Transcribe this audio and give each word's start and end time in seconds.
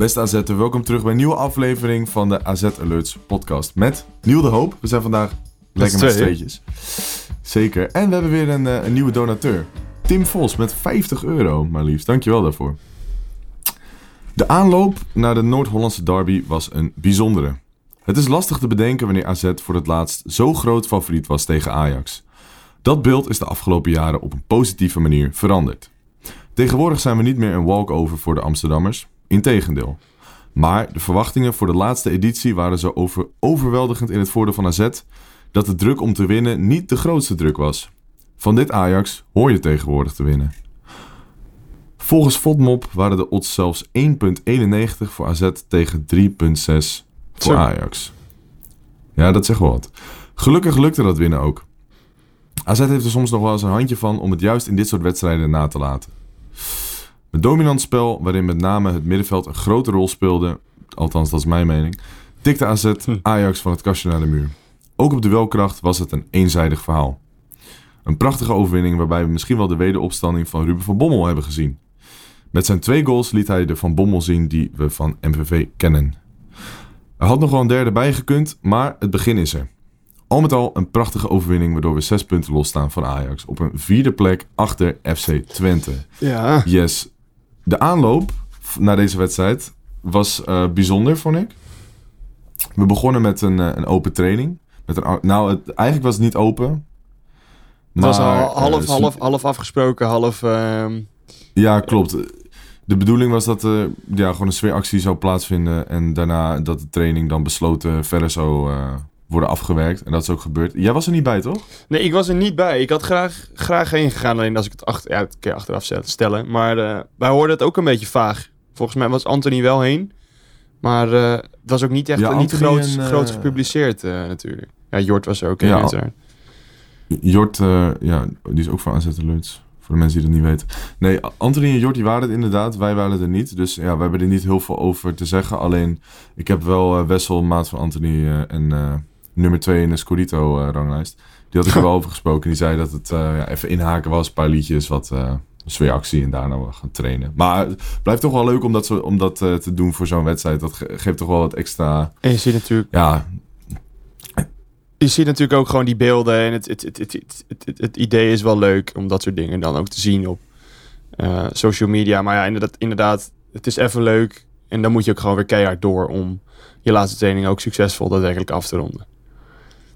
Beste 0.00 0.20
AZ'er, 0.20 0.56
welkom 0.56 0.82
terug 0.82 1.02
bij 1.02 1.10
een 1.10 1.16
nieuwe 1.16 1.34
aflevering 1.34 2.08
van 2.08 2.28
de 2.28 2.44
AZ 2.44 2.64
Alerts 2.80 3.18
podcast 3.26 3.74
met 3.74 4.06
Niel 4.22 4.42
de 4.42 4.48
Hoop. 4.48 4.76
We 4.80 4.86
zijn 4.86 5.02
vandaag 5.02 5.32
lekker 5.72 6.00
met 6.00 6.12
z'n 6.12 6.18
tweetjes. 6.18 6.62
Zeker. 7.42 7.90
En 7.90 8.08
we 8.08 8.12
hebben 8.12 8.30
weer 8.30 8.48
een, 8.48 8.66
eh, 8.66 8.84
een 8.84 8.92
nieuwe 8.92 9.10
donateur. 9.10 9.66
Tim 10.02 10.26
Vos 10.26 10.56
met 10.56 10.74
50 10.74 11.24
euro, 11.24 11.64
maar 11.64 11.84
liefst. 11.84 12.06
Dankjewel 12.06 12.42
daarvoor. 12.42 12.76
De 14.34 14.48
aanloop 14.48 14.98
naar 15.12 15.34
de 15.34 15.42
Noord-Hollandse 15.42 16.02
derby 16.02 16.44
was 16.46 16.68
een 16.72 16.92
bijzondere. 16.94 17.56
Het 18.04 18.16
is 18.16 18.28
lastig 18.28 18.58
te 18.58 18.66
bedenken 18.66 19.06
wanneer 19.06 19.26
AZ 19.26 19.52
voor 19.54 19.74
het 19.74 19.86
laatst 19.86 20.22
zo 20.26 20.54
groot 20.54 20.86
favoriet 20.86 21.26
was 21.26 21.44
tegen 21.44 21.72
Ajax. 21.72 22.22
Dat 22.82 23.02
beeld 23.02 23.28
is 23.28 23.38
de 23.38 23.44
afgelopen 23.44 23.90
jaren 23.90 24.20
op 24.20 24.32
een 24.32 24.44
positieve 24.46 25.00
manier 25.00 25.30
veranderd. 25.32 25.90
Tegenwoordig 26.54 27.00
zijn 27.00 27.16
we 27.16 27.22
niet 27.22 27.36
meer 27.36 27.52
een 27.52 27.64
walkover 27.64 28.18
voor 28.18 28.34
de 28.34 28.40
Amsterdammers. 28.40 29.08
Integendeel. 29.30 29.98
Maar 30.52 30.92
de 30.92 31.00
verwachtingen 31.00 31.54
voor 31.54 31.66
de 31.66 31.72
laatste 31.72 32.10
editie 32.10 32.54
waren 32.54 32.78
zo 32.78 32.90
over 32.94 33.26
overweldigend 33.40 34.10
in 34.10 34.18
het 34.18 34.30
voordeel 34.30 34.54
van 34.54 34.66
AZ 34.66 34.88
dat 35.50 35.66
de 35.66 35.74
druk 35.74 36.00
om 36.00 36.12
te 36.12 36.26
winnen 36.26 36.66
niet 36.66 36.88
de 36.88 36.96
grootste 36.96 37.34
druk 37.34 37.56
was. 37.56 37.90
Van 38.36 38.54
dit 38.54 38.72
Ajax 38.72 39.24
hoor 39.32 39.50
je 39.50 39.58
tegenwoordig 39.58 40.12
te 40.12 40.22
winnen. 40.22 40.52
Volgens 41.96 42.36
FODMOP 42.36 42.88
waren 42.92 43.16
de 43.16 43.28
odds 43.28 43.54
zelfs 43.54 43.84
1,91 43.86 43.90
voor 44.98 45.26
AZ 45.26 45.50
tegen 45.68 46.06
3,6 46.14 46.26
voor 47.34 47.56
Ajax. 47.56 48.12
Ja, 49.14 49.32
dat 49.32 49.46
zegt 49.46 49.58
wel 49.58 49.70
wat. 49.70 49.90
Gelukkig 50.34 50.76
lukte 50.76 51.02
dat 51.02 51.18
winnen 51.18 51.40
ook. 51.40 51.64
AZ 52.64 52.78
heeft 52.78 53.04
er 53.04 53.10
soms 53.10 53.30
nog 53.30 53.42
wel 53.42 53.52
eens 53.52 53.62
een 53.62 53.70
handje 53.70 53.96
van 53.96 54.20
om 54.20 54.30
het 54.30 54.40
juist 54.40 54.66
in 54.66 54.76
dit 54.76 54.88
soort 54.88 55.02
wedstrijden 55.02 55.50
na 55.50 55.68
te 55.68 55.78
laten. 55.78 56.12
Een 57.30 57.40
dominant 57.40 57.80
spel 57.80 58.22
waarin 58.22 58.44
met 58.44 58.60
name 58.60 58.92
het 58.92 59.04
middenveld 59.04 59.46
een 59.46 59.54
grote 59.54 59.90
rol 59.90 60.08
speelde, 60.08 60.60
althans 60.94 61.30
dat 61.30 61.40
is 61.40 61.46
mijn 61.46 61.66
mening, 61.66 62.00
tikte 62.40 62.66
AZ 62.66 62.92
Ajax 63.22 63.60
van 63.60 63.72
het 63.72 63.80
kastje 63.80 64.08
naar 64.08 64.20
de 64.20 64.26
muur. 64.26 64.48
Ook 64.96 65.12
op 65.12 65.22
duelkracht 65.22 65.80
was 65.80 65.98
het 65.98 66.12
een 66.12 66.26
eenzijdig 66.30 66.80
verhaal. 66.80 67.20
Een 68.04 68.16
prachtige 68.16 68.52
overwinning 68.52 68.96
waarbij 68.96 69.24
we 69.24 69.30
misschien 69.30 69.56
wel 69.56 69.66
de 69.66 69.76
wederopstanding 69.76 70.48
van 70.48 70.64
Ruben 70.64 70.82
van 70.82 70.96
Bommel 70.96 71.26
hebben 71.26 71.44
gezien. 71.44 71.78
Met 72.50 72.66
zijn 72.66 72.80
twee 72.80 73.04
goals 73.04 73.30
liet 73.30 73.48
hij 73.48 73.64
de 73.64 73.76
Van 73.76 73.94
Bommel 73.94 74.22
zien 74.22 74.48
die 74.48 74.70
we 74.74 74.90
van 74.90 75.16
MVV 75.20 75.66
kennen. 75.76 76.14
Er 77.18 77.26
had 77.26 77.40
nog 77.40 77.50
wel 77.50 77.60
een 77.60 77.66
derde 77.66 77.92
bijgekund, 77.92 78.58
maar 78.60 78.96
het 78.98 79.10
begin 79.10 79.38
is 79.38 79.54
er. 79.54 79.68
Al 80.26 80.40
met 80.40 80.52
al 80.52 80.70
een 80.74 80.90
prachtige 80.90 81.28
overwinning 81.28 81.72
waardoor 81.72 81.94
we 81.94 82.00
zes 82.00 82.24
punten 82.24 82.52
losstaan 82.52 82.90
van 82.90 83.04
Ajax 83.04 83.44
op 83.44 83.58
een 83.58 83.70
vierde 83.74 84.12
plek 84.12 84.46
achter 84.54 84.96
FC 85.02 85.32
Twente. 85.32 85.92
Ja. 86.18 86.62
Yes. 86.64 87.08
De 87.70 87.78
aanloop 87.78 88.32
naar 88.78 88.96
deze 88.96 89.18
wedstrijd 89.18 89.72
was 90.00 90.44
eh, 90.44 90.68
bijzonder, 90.68 91.18
vond 91.18 91.36
ik. 91.36 91.50
We 92.74 92.86
begonnen 92.86 93.22
met 93.22 93.40
een, 93.40 93.60
eh, 93.60 93.70
een 93.74 93.86
open 93.86 94.12
training. 94.12 94.58
Met 94.86 94.96
een, 94.96 95.18
nou, 95.22 95.50
het, 95.50 95.68
eigenlijk 95.68 96.06
was 96.06 96.14
het 96.14 96.24
niet 96.24 96.34
open. 96.34 96.86
Het 97.92 98.04
was 98.04 98.18
maar, 98.18 98.46
al 98.46 98.70
half, 98.70 98.84
eh, 98.84 98.88
half, 98.88 99.18
half 99.18 99.44
afgesproken, 99.44 100.06
half... 100.06 100.42
ehm, 100.42 101.00
Ja, 101.54 101.80
klopt. 101.80 102.16
De 102.84 102.96
bedoeling 102.96 103.32
was 103.32 103.44
dat 103.44 103.62
er 103.62 103.90
ja, 104.14 104.32
gewoon 104.32 104.46
een 104.46 104.52
sfeeractie 104.52 105.00
zou 105.00 105.16
plaatsvinden. 105.16 105.88
En 105.88 106.12
daarna 106.12 106.60
dat 106.60 106.80
de 106.80 106.88
training 106.88 107.28
dan 107.28 107.42
besloten 107.42 108.04
verder 108.04 108.30
zou 108.30 108.72
worden 109.30 109.48
afgewerkt. 109.48 110.02
En 110.02 110.12
dat 110.12 110.22
is 110.22 110.30
ook 110.30 110.40
gebeurd. 110.40 110.72
Jij 110.74 110.92
was 110.92 111.06
er 111.06 111.12
niet 111.12 111.22
bij, 111.22 111.40
toch? 111.40 111.62
Nee, 111.88 112.02
ik 112.02 112.12
was 112.12 112.28
er 112.28 112.34
niet 112.34 112.54
bij. 112.54 112.80
Ik 112.80 112.90
had 112.90 113.02
graag, 113.02 113.48
graag 113.54 113.90
heen 113.90 114.10
gegaan, 114.10 114.38
alleen 114.38 114.56
als 114.56 114.66
ik 114.66 114.72
het 114.72 114.84
achter, 114.84 115.10
ja, 115.10 115.26
je 115.40 115.54
achteraf 115.54 115.84
zet- 115.84 116.08
stellen. 116.08 116.50
Maar 116.50 116.78
eh, 116.78 117.00
wij 117.18 117.28
hoorden 117.28 117.56
het 117.56 117.62
ook 117.66 117.76
een 117.76 117.84
beetje 117.84 118.06
vaag. 118.06 118.48
Volgens 118.74 118.98
mij 118.98 119.08
was 119.08 119.24
Anthony 119.24 119.62
wel 119.62 119.80
heen. 119.80 120.12
Maar 120.80 121.12
eh, 121.12 121.32
het 121.32 121.48
was 121.64 121.82
ook 121.82 121.90
niet 121.90 122.08
echt 122.08 122.20
Ja, 122.20 122.38
niet 122.38 122.52
groot, 122.52 122.84
en, 122.94 123.00
eh, 123.00 123.06
groot 123.06 123.30
gepubliceerd 123.30 124.02
natuurlijk. 124.02 124.68
Ja, 124.90 124.98
Jort 125.00 125.24
was 125.24 125.42
er 125.42 125.50
ook 125.50 125.60
Ja, 125.60 125.74
al- 125.74 125.80
uiteraard. 125.80 126.12
Jort, 127.20 127.58
eh, 127.60 127.90
ja, 128.00 128.24
die 128.50 128.58
is 128.60 128.68
ook 128.68 128.80
van 128.80 128.94
AZ 128.94 129.06
Alerts. 129.22 129.62
Voor 129.78 129.94
de 129.94 130.00
mensen 130.00 130.20
die 130.20 130.28
dat 130.30 130.38
niet 130.40 130.48
weten. 130.48 130.66
Nee, 130.98 131.20
Anthony 131.36 131.66
en 131.70 131.78
Jort 131.78 131.94
die 131.94 132.04
waren 132.04 132.22
het 132.22 132.30
inderdaad. 132.30 132.76
Wij 132.76 132.94
waren 132.94 133.20
er 133.20 133.28
niet. 133.28 133.56
Dus 133.56 133.74
ja, 133.74 133.94
we 133.96 134.02
hebben 134.02 134.20
er 134.20 134.26
niet 134.26 134.42
heel 134.42 134.60
veel 134.60 134.78
over 134.78 135.14
te 135.14 135.24
zeggen. 135.24 135.58
Alleen, 135.58 136.00
ik 136.34 136.48
heb 136.48 136.62
wel 136.62 137.06
Wessel, 137.06 137.42
maat 137.42 137.68
van 137.68 137.78
Anthony 137.78 138.28
en 138.48 138.72
nummer 139.32 139.60
2 139.60 139.82
in 139.82 139.90
de 139.90 139.96
Scorito-ranglijst. 139.96 141.22
die 141.50 141.60
had 141.60 141.68
ik 141.70 141.74
er 141.76 141.82
wel 141.82 141.92
over 141.98 142.10
gesproken. 142.10 142.48
Die 142.48 142.58
zei 142.58 142.76
dat 142.76 142.92
het 142.92 143.10
eh, 143.10 143.18
ja, 143.18 143.48
even 143.48 143.68
inhaken 143.68 144.10
was. 144.10 144.26
Een 144.28 144.34
paar 144.34 144.48
liedjes, 144.48 144.88
wat 144.88 145.10
eh 145.10 145.34
sfeeractie 145.66 146.22
en 146.22 146.30
daarna 146.30 146.56
gaan 146.70 146.90
trainen. 146.90 147.32
Maar 147.36 147.66
het 147.66 147.82
blijft 148.02 148.20
toch 148.22 148.32
wel 148.32 148.44
leuk 148.44 148.64
om 148.64 148.72
dat, 148.72 148.86
zo, 148.86 148.96
om 148.96 149.18
dat 149.18 149.42
eh, 149.42 149.54
te 149.54 149.74
doen 149.74 149.92
voor 149.92 150.06
zo'n 150.06 150.24
wedstrijd. 150.24 150.60
Dat 150.60 150.72
ge- 150.72 150.92
geeft 150.96 151.18
toch 151.18 151.28
wel 151.28 151.38
wat 151.38 151.54
extra... 151.54 152.12
En 152.20 152.30
je 152.30 152.36
ziet 152.36 152.52
natuurlijk 152.54 152.88
Ja, 152.90 153.26
je 154.98 155.08
ziet 155.08 155.26
natuurlijk 155.26 155.60
ook 155.60 155.68
gewoon 155.68 155.84
die 155.84 155.96
beelden 155.96 156.34
en 156.34 156.52
het, 156.52 156.66
het, 156.68 156.82
het, 156.82 156.98
het, 156.98 157.44
het, 157.76 157.96
idee 157.96 158.32
is 158.32 158.42
wel 158.42 158.58
leuk 158.58 158.92
om 158.96 159.08
dat 159.08 159.22
soort 159.22 159.36
dingen 159.36 159.60
dan 159.60 159.76
ook 159.76 159.88
te 159.88 160.00
zien 160.00 160.28
op 160.28 160.40
eh, 161.10 161.46
social 161.52 161.88
media. 161.88 162.22
Maar 162.22 162.34
ja, 162.34 162.44
inderdaad, 162.44 162.76
inderdaad, 162.78 163.32
het 163.52 163.66
is 163.66 163.76
even 163.76 164.02
leuk 164.02 164.46
en 164.68 164.82
dan 164.82 164.92
moet 164.92 165.04
je 165.04 165.10
ook 165.10 165.20
gewoon 165.20 165.36
weer 165.36 165.44
keihard 165.44 165.82
door 165.82 166.06
om 166.06 166.40
je 166.80 166.92
laatste 166.92 167.18
training 167.18 167.46
ook 167.46 167.60
succesvol 167.60 168.08
daadwerkelijk 168.08 168.50
af 168.50 168.66
te 168.66 168.76
ronden. 168.76 169.06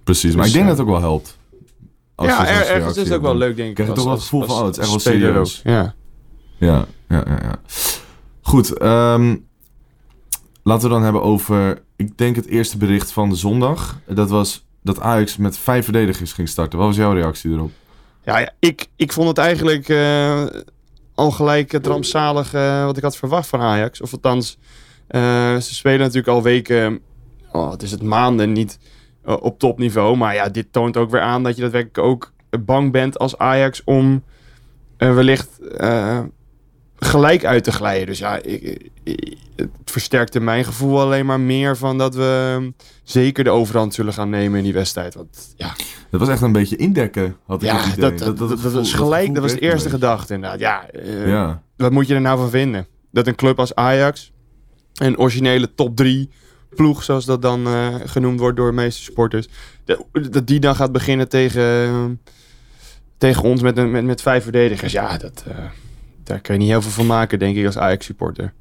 Precies. 0.04 0.34
Maar 0.34 0.44
Dus, 0.44 0.52
ik 0.54 0.58
denk 0.60 0.70
eh, 0.70 0.76
dat 0.76 0.78
het 0.78 0.86
ook 0.86 1.00
wel 1.00 1.10
helpt. 1.10 1.38
Als 2.14 2.28
ja, 2.28 2.46
er- 2.48 2.66
ergens 2.66 2.96
is 2.96 3.04
het 3.08 3.12
ook 3.16 3.22
wel 3.22 3.36
leuk, 3.36 3.56
denk 3.56 3.68
ik. 3.68 3.74
krijg 3.74 3.88
je 3.88 3.94
toch 3.94 4.04
wel 4.04 4.12
het 4.14 4.22
gevoel 4.22 4.42
van, 4.44 4.56
oh, 4.56 4.64
het 4.64 4.72
is 4.76 4.78
echt 4.82 4.88
wel 4.90 4.98
serieus. 4.98 5.60
Ja. 5.64 5.94
Ja, 6.58 6.86
ja, 7.08 7.22
ja, 7.26 7.38
ja. 7.42 7.60
Goed, 8.40 8.78
ehm, 8.78 9.36
laten 10.62 10.88
we 10.88 10.94
dan 10.94 11.02
hebben 11.02 11.22
over, 11.22 11.82
ik 11.96 12.18
denk 12.18 12.36
het 12.36 12.46
eerste 12.46 12.76
bericht 12.76 13.12
van 13.12 13.28
de 13.28 13.34
zondag. 13.36 13.98
Dat 14.06 14.30
was 14.30 14.66
dat 14.82 15.00
Ajax 15.00 15.36
met 15.36 15.58
vijf 15.58 15.84
verdedigers 15.84 16.32
ging 16.32 16.48
starten. 16.48 16.78
Wat 16.78 16.88
was 16.88 16.96
jouw 16.96 17.12
reactie 17.12 17.50
erop? 17.52 17.70
Ja, 18.24 18.52
ik, 18.58 18.86
ik 18.96 19.12
vond 19.12 19.28
het 19.28 19.38
eigenlijk 19.38 19.88
eh, 19.88 20.44
al 21.14 21.30
gelijk 21.30 21.72
het 21.72 21.86
rampzalig 21.86 22.54
eh, 22.54 22.84
wat 22.84 22.96
ik 22.96 23.02
had 23.02 23.16
verwacht 23.16 23.48
van 23.48 23.60
Ajax. 23.60 24.00
Of 24.00 24.12
althans, 24.12 24.58
ze 25.10 25.74
spelen 25.74 25.98
natuurlijk 25.98 26.28
al 26.28 26.42
weken, 26.42 27.00
oh, 27.52 27.70
het 27.70 27.82
is 27.82 27.90
het 27.90 28.02
maanden 28.02 28.52
niet 28.52 28.78
op 29.24 29.58
topniveau. 29.58 30.16
Maar 30.16 30.34
ja, 30.34 30.48
dit 30.48 30.66
toont 30.70 30.96
ook 30.96 31.10
weer 31.10 31.20
aan 31.20 31.42
dat 31.42 31.54
je 31.56 31.62
daadwerkelijk 31.62 31.98
ook 32.08 32.32
bang 32.60 32.92
bent 32.92 33.18
als 33.18 33.38
Ajax 33.38 33.82
om 33.84 34.22
eh, 34.96 35.14
wellicht 35.14 35.60
eh, 35.76 36.20
gelijk 36.98 37.44
uit 37.44 37.64
te 37.64 37.72
glijden. 37.72 38.06
Dus 38.06 38.18
ja, 38.18 38.36
ik, 38.42 38.90
ik- 39.02 39.36
het 39.56 39.68
versterkte 39.84 40.40
mijn 40.40 40.64
gevoel 40.64 41.00
alleen 41.00 41.26
maar 41.26 41.40
meer 41.40 41.76
van 41.76 41.98
dat 41.98 42.14
we 42.14 42.56
eh, 42.60 42.66
zeker 43.02 43.44
de 43.44 43.50
overhand 43.50 43.94
zullen 43.94 44.12
gaan 44.12 44.30
nemen 44.30 44.58
in 44.58 44.64
die 44.64 44.72
wedstrijd. 44.72 45.14
Want 45.14 45.54
ja, 45.56 45.72
Dat 46.10 46.20
was 46.20 46.28
echt 46.28 46.40
een 46.42 46.52
beetje 46.52 46.76
indekken, 46.76 47.36
had 47.46 47.62
ik 47.62 47.68
ja, 47.68 47.76
het 47.76 47.96
idee. 47.96 48.10
dat, 48.10 48.18
dat, 48.18 48.38
dat, 48.38 48.50
gevoel- 48.50 48.72
was 48.72 48.92
gelijk, 48.92 49.34
dat 49.34 49.42
was 49.42 49.52
de 49.52 49.60
eerste 49.60 49.90
gedachte 49.90 50.34
inderdaad. 50.34 50.58
Ja, 50.60 50.86
eh. 50.90 51.28
Ja, 51.28 51.62
wat 51.76 51.92
moet 51.92 52.06
je 52.06 52.14
er 52.14 52.20
nou 52.20 52.38
van 52.38 52.50
vinden? 52.50 52.86
Dat 53.10 53.26
een 53.26 53.34
club 53.34 53.58
als 53.58 53.74
Ajax, 53.74 54.32
een 54.94 55.18
originele 55.18 55.74
top 55.74 55.96
3 55.96 56.30
ploeg, 56.74 57.02
zoals 57.02 57.24
dat 57.24 57.42
dan 57.42 57.66
eh, 57.66 57.94
genoemd 58.04 58.40
wordt 58.40 58.56
door 58.56 58.68
de 58.68 58.76
meeste 58.76 59.02
supporters, 59.02 59.48
dat, 59.84 60.46
die 60.46 60.60
dan 60.60 60.76
gaat 60.76 60.92
beginnen 60.92 61.28
tegen, 61.28 61.62
eh, 61.62 62.04
tegen 63.18 63.42
ons 63.42 63.62
met, 63.62 63.78
een, 63.78 63.90
met, 63.90 64.04
met 64.04 64.22
vijf 64.22 64.42
verdedigers. 64.42 64.92
Ja, 64.92 65.16
dat, 65.18 65.44
eh, 65.48 65.56
daar 66.24 66.40
kan 66.40 66.54
je 66.54 66.60
niet 66.60 66.70
heel 66.70 66.82
veel 66.82 66.90
van 66.90 67.06
maken, 67.06 67.38
denk 67.38 67.56
ik, 67.56 67.66
als 67.66 67.78
Ajax-supporter. 67.78 68.52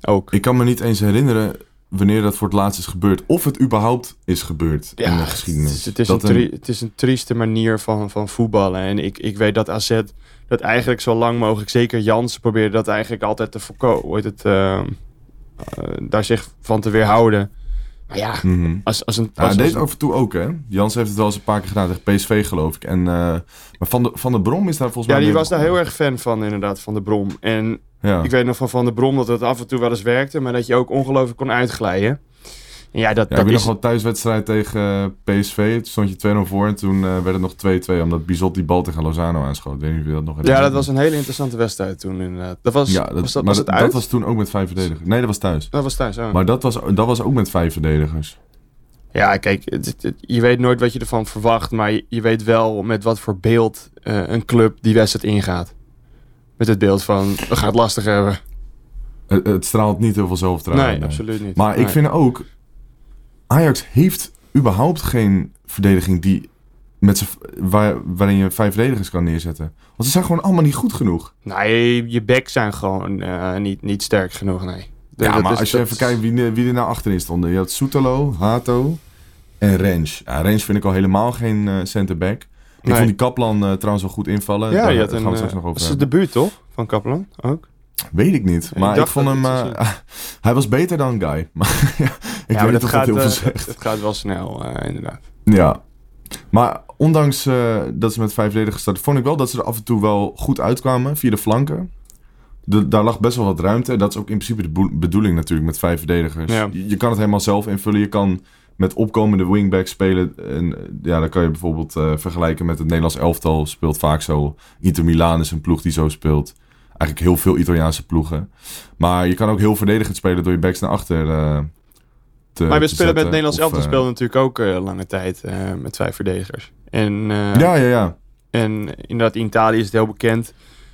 Ook. 0.00 0.32
ik 0.32 0.42
kan 0.42 0.56
me 0.56 0.64
niet 0.64 0.80
eens 0.80 1.00
herinneren 1.00 1.56
wanneer 1.88 2.22
dat 2.22 2.36
voor 2.36 2.48
het 2.48 2.56
laatst 2.56 2.78
is 2.78 2.86
gebeurd. 2.86 3.22
Of 3.26 3.44
het 3.44 3.60
überhaupt 3.60 4.16
is 4.24 4.42
gebeurd 4.42 4.92
in 4.94 5.16
de 5.16 5.26
geschiedenis. 5.26 5.84
Het 5.84 5.98
is, 5.98 6.08
het, 6.08 6.22
is 6.22 6.30
een 6.30 6.50
het 6.50 6.68
is 6.68 6.80
een 6.80 6.92
trieste 6.94 7.34
manier 7.34 7.78
van, 7.78 8.10
van 8.10 8.28
voetballen. 8.28 8.80
En 8.80 8.98
ik, 8.98 9.18
ik 9.18 9.36
weet 9.36 9.54
dat 9.54 9.70
AZ 9.70 10.00
dat 10.48 10.60
eigenlijk 10.60 11.00
zo 11.00 11.14
lang 11.14 11.38
mogelijk, 11.38 11.70
zeker 11.70 12.00
Jans, 12.00 12.38
probeerde 12.38 12.70
dat 12.70 12.88
eigenlijk 12.88 13.22
altijd 13.22 13.52
te 13.52 13.60
voorkomen. 13.60 14.02
Hoe 14.02 14.14
heet 14.14 14.24
het, 14.24 14.44
eh, 14.44 14.78
eh, 14.78 14.86
daar 16.02 16.24
zich 16.24 16.48
van 16.60 16.80
te 16.80 16.90
weerhouden. 16.90 17.50
Maar 18.08 18.16
ja, 18.16 18.34
Mhm. 18.42 18.76
als, 18.84 19.06
als 19.06 19.16
een... 19.16 19.30
Ja, 19.34 19.42
Als, 19.44 19.56
deze 19.56 19.74
een- 19.76 19.80
af 19.82 19.92
en 19.92 19.98
toe 19.98 20.12
ook, 20.12 20.32
hè? 20.32 20.46
Jans 20.68 20.94
heeft 20.94 21.08
het 21.08 21.16
wel 21.16 21.26
eens 21.26 21.34
een 21.34 21.42
paar 21.42 21.58
keer 21.60 21.68
gedaan 21.68 21.86
tegen 21.88 22.02
PSV, 22.16 22.46
geloof 22.48 22.76
ik. 22.76 22.84
En, 22.84 22.98
eh, 22.98 23.04
maar 23.04 23.42
Van 23.88 24.02
de, 24.02 24.10
van 24.14 24.32
de 24.32 24.40
Brom 24.40 24.68
is 24.68 24.76
daar 24.76 24.90
volgens 24.90 25.06
ja, 25.06 25.12
mij... 25.12 25.20
die 25.24 25.32
mee 25.32 25.38
was 25.38 25.48
daar 25.48 25.60
heel 25.60 25.78
erg 25.78 25.92
fan 25.94 26.18
van, 26.18 26.44
inderdaad, 26.44 26.80
van 26.80 26.94
de 26.94 27.02
Brom. 27.02 27.28
En 27.40 27.78
Ja. 28.00 28.22
ik 28.22 28.30
weet 28.30 28.44
nog 28.44 28.56
van 28.56 28.68
Van 28.68 28.84
de 28.84 28.92
Brom 28.92 29.16
dat 29.16 29.28
het 29.28 29.42
af 29.42 29.60
en 29.60 29.66
toe 29.66 29.80
wel 29.80 29.90
eens 29.90 30.02
werkte, 30.02 30.40
maar 30.40 30.52
dat 30.52 30.66
je 30.66 30.74
ook 30.74 30.90
ongelooflijk 30.90 31.36
kon 31.38 31.50
uitglijden. 31.50 32.20
Ja, 32.92 33.14
dat, 33.14 33.28
Ja, 33.28 33.34
dat 33.36 33.38
ik 33.38 33.44
weet 33.44 33.54
is... 33.54 33.64
nog 33.64 33.72
wel 33.72 33.78
thuiswedstrijd 33.78 34.46
tegen 34.46 34.80
eh, 35.24 35.40
PSV. 35.40 35.74
Toen 35.74 35.84
stond 35.84 36.22
je 36.22 36.44
2-0 36.44 36.48
voor 36.48 36.66
en 36.66 36.74
toen 36.74 37.04
eh, 37.04 37.22
werd 37.22 37.40
het 37.40 37.40
nog 37.40 37.54
2-2. 37.98 38.02
Omdat 38.02 38.26
Bizot 38.26 38.54
die 38.54 38.64
bal 38.64 38.82
tegen 38.82 39.02
Lozano 39.02 39.42
aanschoot. 39.42 39.74
Ik 39.74 39.80
weet 39.80 39.90
niet 39.92 40.00
of 40.00 40.06
je 40.06 40.12
dat 40.12 40.24
nog 40.24 40.36
ja, 40.46 40.60
dat 40.60 40.72
was 40.72 40.86
een 40.88 40.96
hele 40.96 41.14
interessante 41.16 41.56
wedstrijd 41.56 42.00
toen 42.00 42.20
inderdaad. 42.20 42.58
Dat 42.62 42.72
was, 42.72 42.92
Ja, 42.92 43.04
dat, 43.04 43.20
was 43.20 43.32
dat, 43.32 43.44
maar 43.44 43.54
was 43.54 43.62
het 43.62 43.70
uit? 43.70 43.80
dat 43.80 43.92
was 43.92 44.06
toen 44.06 44.24
ook 44.24 44.36
met 44.36 44.50
vijf 44.50 44.66
verdedigers. 44.66 45.08
Nee, 45.08 45.18
dat 45.18 45.28
was 45.28 45.38
thuis. 45.38 45.70
dat 45.70 45.82
was 45.82 45.94
thuis, 45.94 46.18
oh. 46.18 46.32
Maar 46.32 46.44
dat 46.44 46.62
was, 46.62 46.78
dat 46.94 47.06
was 47.06 47.22
ook 47.22 47.32
met 47.34 47.50
vijf 47.50 47.72
verdedigers. 47.72 48.38
Ja, 49.12 49.36
kijk, 49.36 49.62
het- 49.64 49.86
het- 49.86 50.02
het- 50.02 50.14
je 50.20 50.40
weet 50.40 50.58
nooit 50.58 50.80
wat 50.80 50.92
je 50.92 50.98
ervan 50.98 51.26
verwacht, 51.26 51.70
maar 51.70 51.90
je, 51.90 52.04
je 52.08 52.20
weet 52.20 52.44
wel 52.44 52.82
met 52.82 53.04
wat 53.04 53.20
voor 53.20 53.38
beeld 53.38 53.90
eh, 54.02 54.28
een 54.28 54.44
club 54.44 54.78
die 54.80 54.94
wedstrijd 54.94 55.24
ingaat. 55.34 55.74
Met 56.56 56.68
het 56.68 56.78
beeld 56.78 57.02
van, 57.02 57.34
we 57.48 57.56
gaan 57.56 57.66
het 57.66 57.76
lastig 57.76 58.04
hebben. 58.04 58.38
Het, 59.28 59.46
het 59.46 59.64
straalt 59.64 59.98
niet 59.98 60.14
heel 60.14 60.26
veel 60.26 60.36
zelfvertrouwen. 60.36 60.94
Nee, 60.98 61.04
absoluut 61.08 61.42
niet. 61.44 61.56
Maar 61.56 61.72
ik 61.76 61.82
Nee. 61.84 61.88
vind 61.92 62.08
ook... 62.10 62.44
Ajax 63.48 63.84
heeft 63.90 64.32
überhaupt 64.56 65.02
geen 65.02 65.52
verdediging 65.66 66.22
die 66.22 66.48
met 66.98 67.24
waar, 67.58 67.96
waarin 68.04 68.36
je 68.36 68.50
vijf 68.50 68.74
verdedigers 68.74 69.10
kan 69.10 69.24
neerzetten. 69.24 69.72
Want 69.86 70.04
ze 70.04 70.10
zijn 70.10 70.24
gewoon 70.24 70.42
allemaal 70.42 70.62
niet 70.62 70.74
goed 70.74 70.92
genoeg. 70.92 71.34
Nee, 71.42 72.08
je 72.08 72.22
backs 72.22 72.52
zijn 72.52 72.72
gewoon 72.74 73.20
eh, 73.20 73.56
niet, 73.56 73.82
niet 73.82 74.02
sterk 74.02 74.32
genoeg, 74.32 74.64
nee. 74.64 74.90
De- 75.10 75.24
ja, 75.24 75.32
dat 75.32 75.42
maar 75.42 75.52
is- 75.52 75.58
als 75.58 75.70
je 75.70 75.76
dat 75.76 75.86
even 75.86 75.98
is- 76.00 76.06
kijkt 76.06 76.20
wie, 76.20 76.50
wie 76.52 76.66
er 76.66 76.72
nou 76.72 76.88
achterin 76.88 77.20
stonden. 77.20 77.50
Je 77.50 77.56
had 77.56 77.70
Soetalo, 77.70 78.34
Hato 78.38 78.98
en 79.58 79.76
Rens. 79.76 80.22
Ja, 80.24 80.40
Rens 80.40 80.64
vind 80.64 80.78
ik 80.78 80.84
al 80.84 80.92
helemaal 80.92 81.32
geen 81.32 81.68
eh 81.68 81.74
centerback. 81.82 82.42
Ik 82.42 82.84
Nee. 82.84 82.94
vond 82.94 83.06
die 83.06 83.16
Kaplan 83.16 83.64
eh, 83.64 83.72
trouwens 83.72 84.04
wel 84.04 84.12
goed 84.14 84.26
invallen. 84.28 84.70
Ja, 84.72 84.82
Daar 84.82 84.92
je 84.92 84.98
had 85.00 85.08
gaan 85.08 85.16
een, 85.18 85.24
we 85.24 85.28
eh, 85.30 85.34
straks 85.36 85.54
nog 85.54 85.62
over 85.64 85.72
was 85.78 85.88
het 85.88 85.98
hebben. 86.00 86.10
debuut 86.18 86.32
toch? 86.32 86.62
Van 86.74 86.86
Kaplan 86.86 87.26
ook? 87.40 87.68
Weet 88.12 88.34
ik 88.34 88.44
niet. 88.44 88.72
Maar 88.76 88.98
ik, 88.98 89.06
vond 89.06 89.28
hem... 89.28 89.44
eh, 89.44 89.80
hij 90.40 90.54
was 90.54 90.68
beter 90.68 90.96
dan 90.96 91.20
Guy. 91.20 91.48
Maar 91.52 91.94
ja, 91.98 92.04
ik 92.04 92.08
ja, 92.08 92.12
weet 92.46 92.56
maar 92.56 92.72
niet 92.72 92.84
of 92.84 92.90
dat 92.90 93.04
heel 93.04 93.16
veel 93.16 93.30
zegt. 93.30 93.66
het 93.66 93.80
gaat 93.80 94.00
wel 94.00 94.14
snel, 94.14 94.64
eh, 94.64 94.88
inderdaad. 94.88 95.20
Ja. 95.44 95.82
Maar 96.50 96.80
ondanks 96.96 97.46
eh, 97.46 97.82
dat 97.94 98.12
ze 98.12 98.20
met 98.20 98.32
vijf 98.32 98.50
verdedigers 98.50 98.82
starten, 98.82 99.02
vond 99.02 99.18
ik 99.18 99.24
wel 99.24 99.36
dat 99.36 99.50
ze 99.50 99.58
er 99.58 99.64
af 99.64 99.76
en 99.76 99.84
toe 99.84 100.00
wel 100.00 100.32
goed 100.36 100.60
uitkwamen 100.60 101.16
via 101.16 101.30
de 101.30 101.36
flanken. 101.36 101.90
De, 102.64 102.88
daar 102.88 103.02
lag 103.02 103.20
best 103.20 103.36
wel 103.36 103.46
wat 103.46 103.60
ruimte. 103.60 103.96
Dat 103.96 104.10
is 104.10 104.16
ook 104.16 104.30
in 104.30 104.38
principe 104.38 104.72
de 104.72 104.90
bedoeling 104.92 105.34
natuurlijk 105.34 105.66
met 105.66 105.78
vijf 105.78 105.98
verdedigers. 105.98 106.52
Ja. 106.52 106.68
Je, 106.72 106.88
je 106.88 106.96
kan 106.96 107.08
het 107.08 107.18
helemaal 107.18 107.40
zelf 107.40 107.66
invullen. 107.66 108.00
Je 108.00 108.08
kan 108.08 108.40
met 108.76 108.94
opkomende 108.94 109.46
wingbacks 109.46 109.90
spelen. 109.90 110.32
En 110.36 110.76
ja, 111.02 111.20
dan 111.20 111.28
kan 111.28 111.42
je 111.42 111.50
bijvoorbeeld 111.50 111.92
vergelijken 111.92 112.66
met 112.66 112.78
het 112.78 112.86
Nederlands 112.86 113.16
elftal. 113.16 113.66
Speelt 113.66 113.98
vaak 113.98 114.22
zo. 114.22 114.56
Inter 114.80 115.04
Milaan 115.04 115.40
is 115.40 115.50
een 115.50 115.60
ploeg 115.60 115.82
die 115.82 115.92
zo 115.92 116.08
speelt. 116.08 116.54
Eigenlijk 116.98 117.20
heel 117.20 117.36
veel 117.36 117.58
Italiaanse 117.58 118.06
ploegen. 118.06 118.50
Maar 118.96 119.26
je 119.26 119.34
kan 119.34 119.48
ook 119.48 119.58
heel 119.58 119.76
verdedigend 119.76 120.16
spelen 120.16 120.42
door 120.42 120.52
je 120.52 120.58
backs 120.58 120.80
naar 120.80 120.90
achter 120.90 121.30
eh, 121.30 121.58
te 122.52 122.64
Maar 122.64 122.80
we 122.80 122.86
te 122.86 122.94
spelen 122.94 123.06
zetten. 123.06 123.16
het 123.16 123.24
Nederlands 123.24 123.58
elftal 123.58 123.78
eh, 123.80 123.86
speelde 123.86 124.08
natuurlijk 124.08 124.38
ook 124.40 124.58
eh, 124.58 124.82
lange 124.84 125.06
tijd 125.06 125.42
met 125.78 125.96
vijf 125.96 126.14
verdedigers. 126.14 126.72
En, 126.90 127.12
Ja, 127.58 127.74
ja, 127.74 127.74
ja. 127.76 128.16
en 128.50 128.94
inderdaad, 128.94 129.36
in 129.36 129.44
Italië 129.46 129.78
is 129.78 129.84
het 129.84 129.92
heel 129.92 130.06
bekend. 130.06 130.52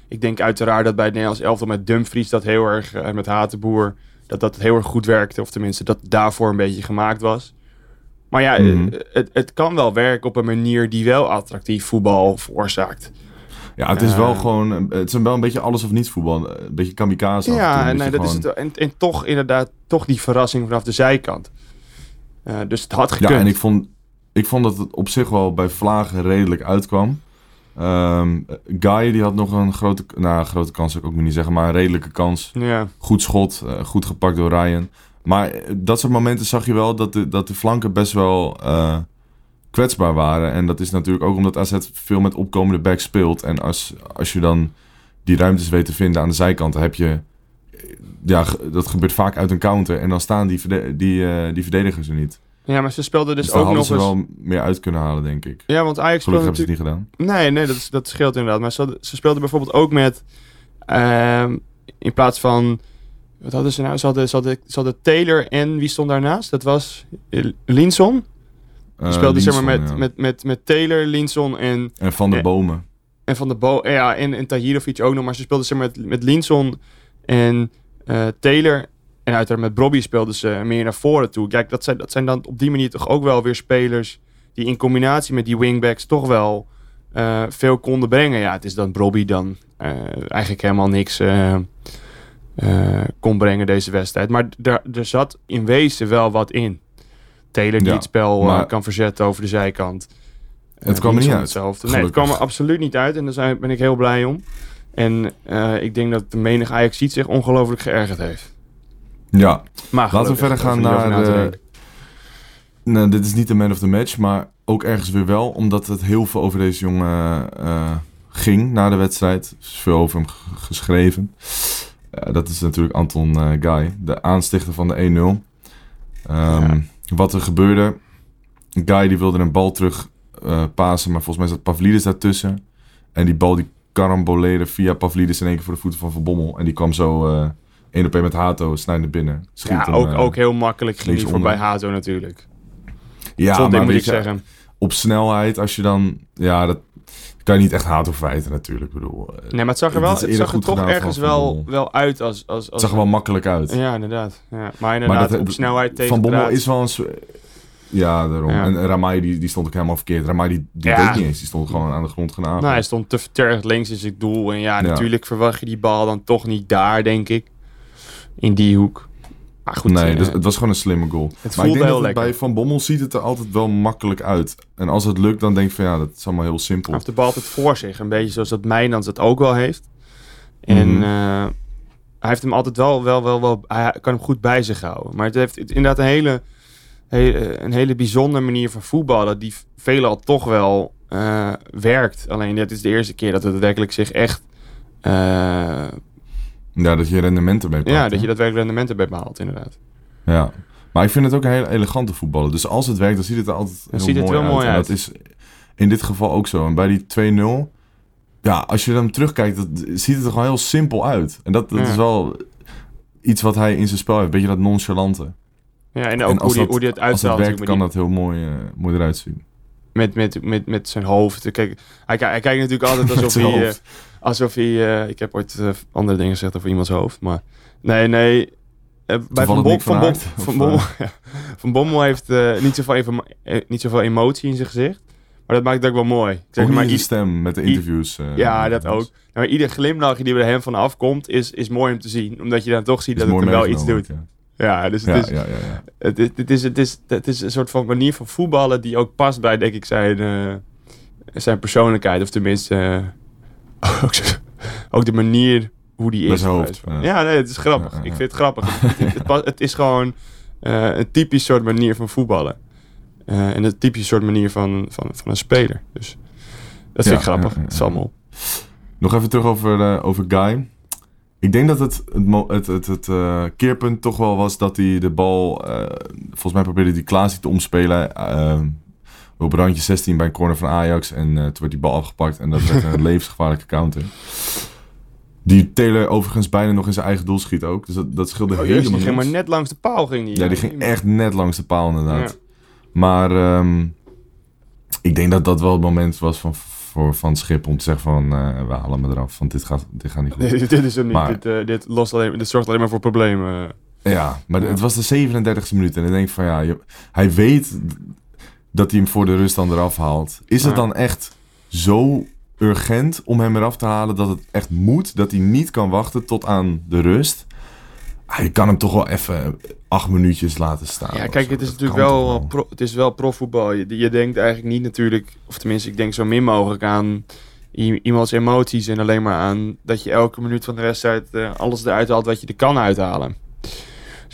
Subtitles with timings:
[0.09, 3.95] Ik denk uiteraard dat bij het Nederlands elftal met Dumfries dat heel erg, met Hatenboer,
[4.27, 5.41] dat dat heel erg goed werkte.
[5.41, 7.55] Of tenminste, dat daarvoor een beetje gemaakt was.
[8.29, 8.89] Maar ja, Mhm.
[9.13, 13.11] het, het kan wel werken op een manier die wel attractief voetbal veroorzaakt.
[13.77, 14.71] Ja, het is Eh, wel gewoon...
[14.91, 16.51] Het is wel een beetje alles of niets voetbal.
[16.51, 18.45] Een beetje kamikaze en toe, Ja, dat nee, dat is het.
[18.47, 21.51] En, en toch inderdaad, toch die verrassing vanaf de zijkant.
[22.43, 23.31] Eh, dus het had gekund.
[23.31, 23.87] Ja, en ik vond,
[24.33, 27.21] ik vond dat het op zich wel bij Vlagen redelijk uitkwam.
[27.79, 28.39] Ehm
[28.79, 30.05] Guy, die had nog een grote...
[30.17, 32.51] Nou, grote kans zou ik ook niet zeggen, maar een redelijke kans.
[32.55, 32.87] Ja.
[32.99, 34.89] Goed schot, eh, goed gepakt door Ryan.
[35.23, 38.57] Maar eh, dat soort momenten zag je wel dat de, dat de flanken best wel
[38.63, 38.97] eh,
[39.75, 40.53] kwetsbaar waren.
[40.53, 43.43] En dat is natuurlijk ook omdat AZ veel met opkomende back speelt.
[43.43, 44.73] En als, als je dan
[45.25, 47.21] die ruimtes weet te vinden aan de zijkant, heb je...
[48.25, 49.99] Ja, dat gebeurt vaak uit een counter.
[49.99, 52.41] En dan staan die, verde- die, eh, die verdedigers er niet.
[52.65, 54.03] ja, maar ze speelden dus, Dus, ook nog ze eens...
[54.03, 55.63] wel meer uit kunnen halen, denk ik.
[55.67, 57.09] Ja, want Ajax speelde Gelukkig hebben ze natuurlijk...
[57.09, 57.37] het niet gedaan.
[57.43, 58.61] Nee, nee, dat, is- dat scheelt inderdaad.
[58.61, 60.25] Maar ze, ze speelden bijvoorbeeld ook met...
[60.79, 61.57] ehm,
[61.99, 62.81] in plaats van...
[63.41, 63.97] Wat hadden ze nou?
[63.97, 66.51] Ze hadden, ze, hadden, ze hadden Taylor en wie stond daarnaast?
[66.51, 67.05] Dat was
[67.65, 68.25] Linson.
[69.05, 69.97] Die Eh, speelde zeg maar met, ja.
[69.97, 72.43] met, met, met Taylor, Linson en, En Van de Ja.
[72.43, 72.85] Bomen.
[73.25, 73.81] en Van de Bo...
[73.83, 75.25] Ja, en, en Tahirovic ook nog.
[75.25, 76.81] Maar ze speelden zeg maar met, met Linson
[77.25, 77.73] en
[78.05, 78.87] eh, Taylor.
[79.25, 81.49] En uiteraard met Bobby speelden ze meer naar voren toe.
[81.49, 84.21] Kijk, dat zijn, dat zijn dan op die manier toch ook wel weer spelers...
[84.53, 86.67] die in combinatie met die wingbacks toch wel
[87.13, 88.41] eh, veel konden brengen.
[88.41, 89.91] Ja, het is dan Bobby dan eh,
[90.29, 91.55] eigenlijk helemaal niks eh,
[92.55, 94.29] eh, kon brengen deze wedstrijd.
[94.29, 94.49] Maar
[94.93, 96.81] er zat in wezen wel wat in.
[97.55, 100.09] Taylor die Ja, het spel eh, maar- kan verzetten over de zijkant.
[100.79, 101.89] Het Eh, kwam er niet uit, Hetzelfde.
[101.91, 103.17] Nee, het kwam er absoluut niet uit.
[103.17, 104.43] En daar zijn- ben ik heel blij om.
[104.95, 108.55] En eh, ik denk dat de menig ajax zich ongelooflijk geërgerd heeft.
[109.31, 111.59] Ja, Maar Laten we verder gaan naar de-
[112.85, 115.49] nou, dit is niet de man of the match, maar ook ergens weer wel.
[115.51, 117.49] Omdat het heel veel over deze jongen
[118.29, 119.47] ging na de wedstrijd.
[119.51, 121.35] Er is veel over hem geschreven.
[122.33, 125.43] Dat is natuurlijk Anton Guy, de aanstichter van de 1-0.
[126.27, 127.97] Ehm, Wat er gebeurde.
[128.85, 130.09] Guy die wilde een bal terug
[130.75, 132.67] pasen, maar volgens mij zat Pavlidis daartussen.
[133.13, 136.23] En die bal die karamboleerde via Pavlidis in één keer voor de voeten van Van
[136.23, 136.59] Bommel.
[136.59, 137.49] En die kwam zo eh
[137.91, 139.45] één op één met Hato snijden binnen.
[139.53, 141.49] Schiet Ja, hem, ook, eh, ook heel makkelijk ging die linksonder.
[141.51, 142.47] voorbij Hato natuurlijk.
[143.37, 144.45] Ja, maar moet ik zeggen.
[144.79, 146.19] op snelheid, als je dan...
[146.35, 146.79] Ja, dat
[147.45, 148.93] kan je niet echt haat of verwijten natuurlijk.
[148.93, 151.17] Ik bedoel, eh, Nee, maar het zag er, wel, het zag er toch gedaan ergens
[151.17, 152.43] wel, wel uit als...
[152.47, 153.75] als, als het zag er wel makkelijk uit.
[153.75, 154.41] Ja, inderdaad.
[154.51, 154.71] Ja.
[154.79, 156.89] Maar inderdaad, maar dat, op snelheid tegen Van Bommel is wel een...
[156.89, 157.01] s-
[157.89, 158.51] Ja, daarom.
[158.51, 158.65] Ja.
[158.65, 160.27] En Ramai die, die stond ook helemaal verkeerd.
[160.27, 161.07] Ramai die, die Ja.
[161.07, 161.39] deed niet eens.
[161.39, 162.61] Die stond gewoon aan de grond genageld.
[162.61, 164.53] Nou, hij stond te vertergd links in zijn doel.
[164.53, 164.87] En ja, Ja.
[164.89, 167.47] natuurlijk verwacht je die bal dan toch niet daar, denk ik.
[168.35, 169.09] In die hoek.
[169.65, 171.31] Maar goed, nee, eh, dus het was gewoon een slimme goal.
[171.41, 173.69] het maar ik denk heel dat het bij Van Bommel ziet het er altijd wel
[173.69, 174.55] makkelijk uit.
[174.75, 176.85] En als het lukt, dan denk ik van ja, dat is allemaal heel simpel.
[176.93, 177.99] Hij heeft de bal altijd voor zich.
[177.99, 179.89] Een beetje zoals dat Mijnans het ook wel heeft.
[180.61, 181.03] En Mhm.
[181.03, 181.47] eh,
[182.19, 183.65] hij heeft hem altijd wel, wel, wel, wel...
[183.67, 185.17] Hij kan hem goed bij zich houden.
[185.17, 186.43] Maar het heeft inderdaad een hele,
[187.09, 189.39] hele, een hele bijzondere manier van voetballen...
[189.39, 192.29] die veelal toch wel eh, werkt.
[192.29, 194.43] Alleen dit is de eerste keer dat het daadwerkelijk zich echt...
[195.01, 195.85] eh,
[196.75, 197.91] Ja, dat je rendementen mee pakt.
[197.97, 199.79] ja, dat je daadwerkelijk rendementen bij behaalt, inderdaad.
[200.27, 200.51] Ja.
[200.93, 202.51] Maar ik vind het ook een hele elegante voetballer.
[202.51, 204.53] Dus als het werkt, dan ziet het er altijd heel ziet het mooi wel uit.
[204.53, 205.11] mooi En dat is
[205.75, 206.67] in dit geval ook zo.
[206.67, 207.33] En bij die
[207.67, 207.73] 2-0...
[208.43, 211.41] Ja, als je dan terugkijkt, dat, ziet het er gewoon heel simpel uit.
[211.43, 211.85] En dat, dat Ja.
[211.87, 212.37] is wel
[213.21, 214.31] iets wat hij in zijn spel heeft.
[214.31, 215.33] Beetje dat nonchalante.
[215.93, 217.39] Ja, en ook als hoe, die, dat- hoe die het Als dat uitstraalt.
[217.39, 219.43] werkt, kan dat heel mooi, eh, mooi eruit zien.
[219.93, 221.51] met, met, met, met zijn hoofd.
[221.51, 223.69] Kijk, hij, hij kijkt natuurlijk altijd alsof hij...
[223.69, 223.75] eh.
[224.25, 225.03] Alsof hij...
[225.03, 227.21] eh, ik heb ooit eh, andere dingen gezegd over iemands hoofd.
[227.21, 227.43] Maar
[227.81, 228.53] nee, nee.
[229.07, 231.13] eh, bij Van, Bom, Nick van van, Bom, Bommel, ja.
[231.57, 232.29] van Bommel heeft
[232.63, 233.23] niet, zoveel even,
[233.69, 235.03] niet zoveel emotie in zijn gezicht.
[235.47, 236.35] Maar dat maakt het ook wel mooi.
[236.35, 238.19] Ik zeg Ook maar, zijn stem met de interviews.
[238.37, 239.11] ja, dat ook.
[239.33, 242.43] Maar ieder glimlachje die bij hem van afkomt, is, is mooi om te zien.
[242.43, 244.07] Omdat je dan toch ziet dat het hem wel iets doet.
[244.07, 244.27] Ja,
[244.57, 245.47] Ja, dus het ja, is...
[245.47, 245.83] ja.
[245.99, 248.97] Het is, het, is, het, is, het is een soort van manier van voetballen die
[248.97, 250.63] ook past bij, denk ik, zijn,
[251.35, 252.23] zijn persoonlijkheid.
[252.23, 253.03] Of tenminste,
[254.91, 256.43] ook, de manier hoe die is.
[256.43, 257.03] hoofd, Ja.
[257.03, 257.23] ja.
[257.23, 257.93] nee, het is grappig.
[257.93, 258.11] Ja, ja, ja.
[258.11, 258.81] Ik vind het grappig.
[258.81, 260.15] het, het, is gewoon
[260.61, 262.57] eh, een typisch soort manier van voetballen.
[263.27, 265.83] Eh, en een typisch soort manier van, van, van een speler.
[265.93, 266.17] Dus
[266.93, 267.55] dat vind ik grappig.
[267.55, 268.13] Het is allemaal.
[268.99, 270.69] Nog even terug over, eh, over Guy.
[271.39, 272.03] Ik denk dat het,
[272.49, 273.09] het, het, het,
[273.57, 275.65] keerpunt toch wel was dat hij de bal...
[276.31, 278.13] volgens mij probeerde hij Klaasie te omspelen.
[279.45, 281.13] Op randje 16 bij een corner van Ajax.
[281.13, 282.39] En eh, toen werd die bal afgepakt.
[282.39, 284.03] En dat werd een levensgevaarlijke counter.
[285.43, 287.87] Die Taylor overigens bijna nog in zijn eigen doel schiet ook.
[287.87, 290.07] Dus dat, dat scheelde Oh, helemaal die ging maar net langs de paal.
[290.07, 292.31] Ging die, Ja, die ging echt net langs de paal inderdaad.
[292.31, 292.37] Ja.
[292.93, 293.87] Maar ehm,
[295.03, 298.03] ik denk dat dat wel het moment was van, voor Van Schip om te zeggen
[298.03, 298.33] van...
[298.33, 300.41] eh, we halen me eraf, want dit gaat, dit gaat niet goed.
[300.71, 301.15] Dit is hem niet.
[301.15, 303.69] Maar- dit, eh, dit, lost alleen, dit zorgt alleen maar voor problemen.
[304.03, 305.97] Ja, maar het was de 37e minuut.
[305.97, 306.79] En dan denk ik van ja, je-
[307.13, 307.79] hij weet
[308.75, 310.41] dat hij hem voor de rust dan eraf haalt.
[310.47, 311.37] Is het dan echt
[311.69, 312.27] zo
[312.59, 315.17] urgent om hem eraf te halen dat het echt moet?
[315.17, 317.47] Dat hij niet kan wachten tot aan de rust?
[318.27, 321.17] Ah, je kan hem toch wel even acht minuutjes laten staan.
[321.17, 323.73] Ja, kijk, het is Dat natuurlijk wel, pro, het is wel profvoetbal.
[323.73, 327.25] Je, je denkt eigenlijk niet natuurlijk, of tenminste, ik denk zo min mogelijk aan
[328.03, 331.85] iemands emoties en alleen maar aan dat je elke minuut van de wedstrijd eh, alles
[331.85, 333.37] eruit haalt wat je er kan uithalen.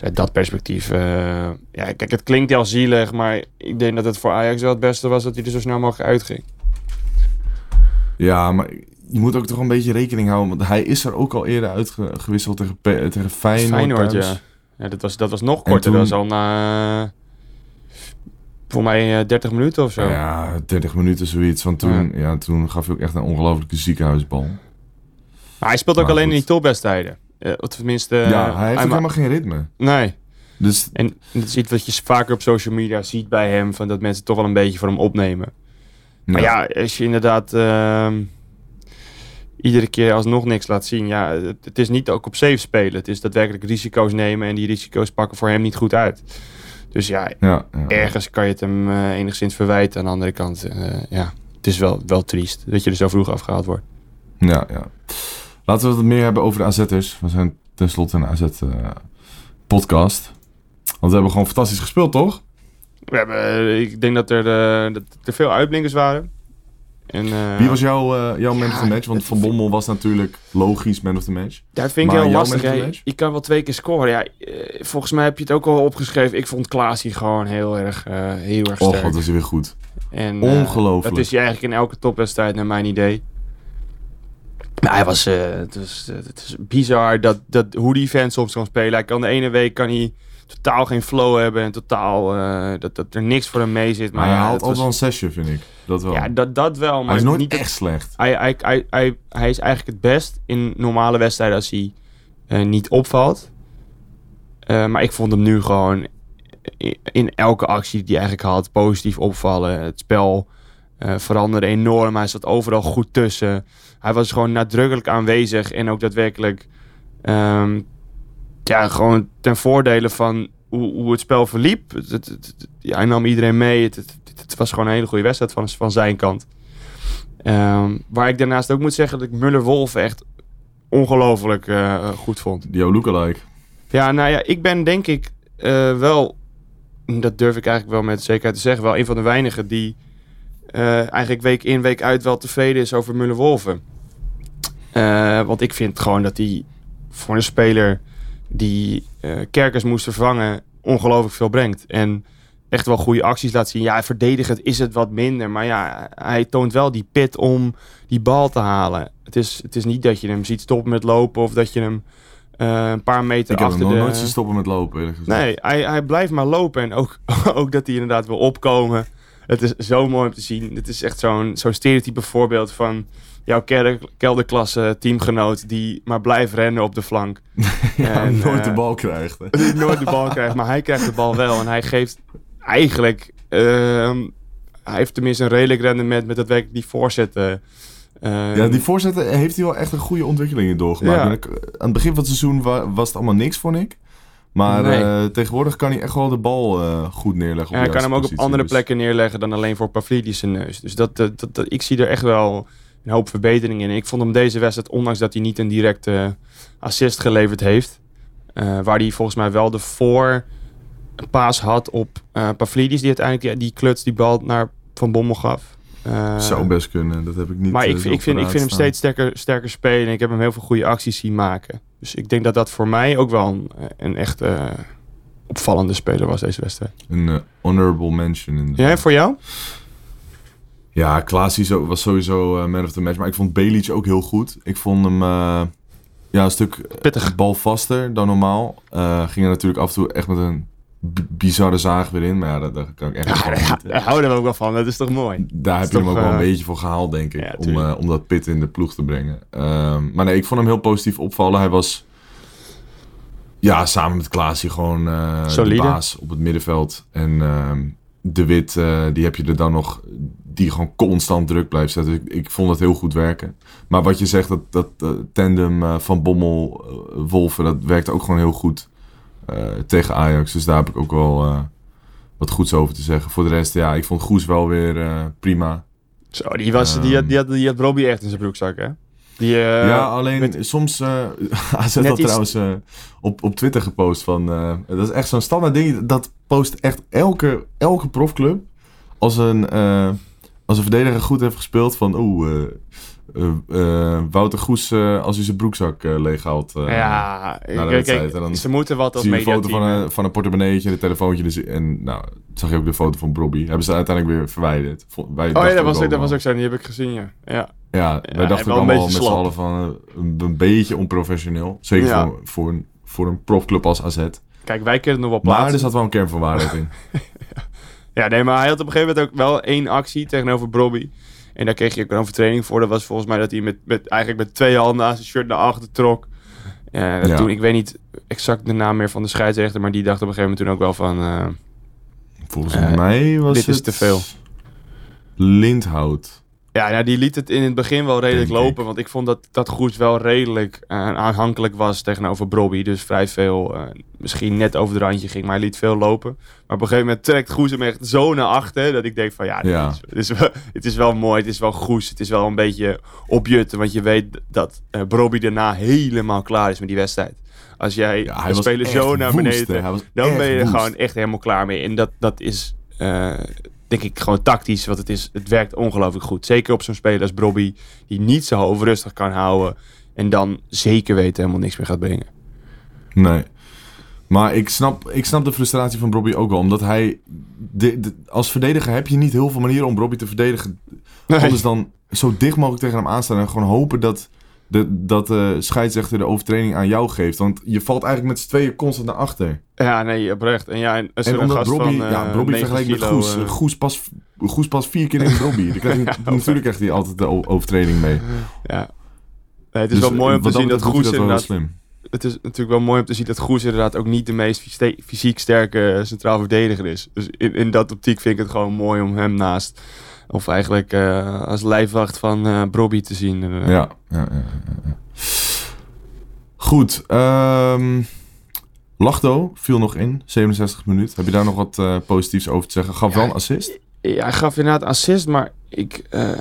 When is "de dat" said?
384.70-385.26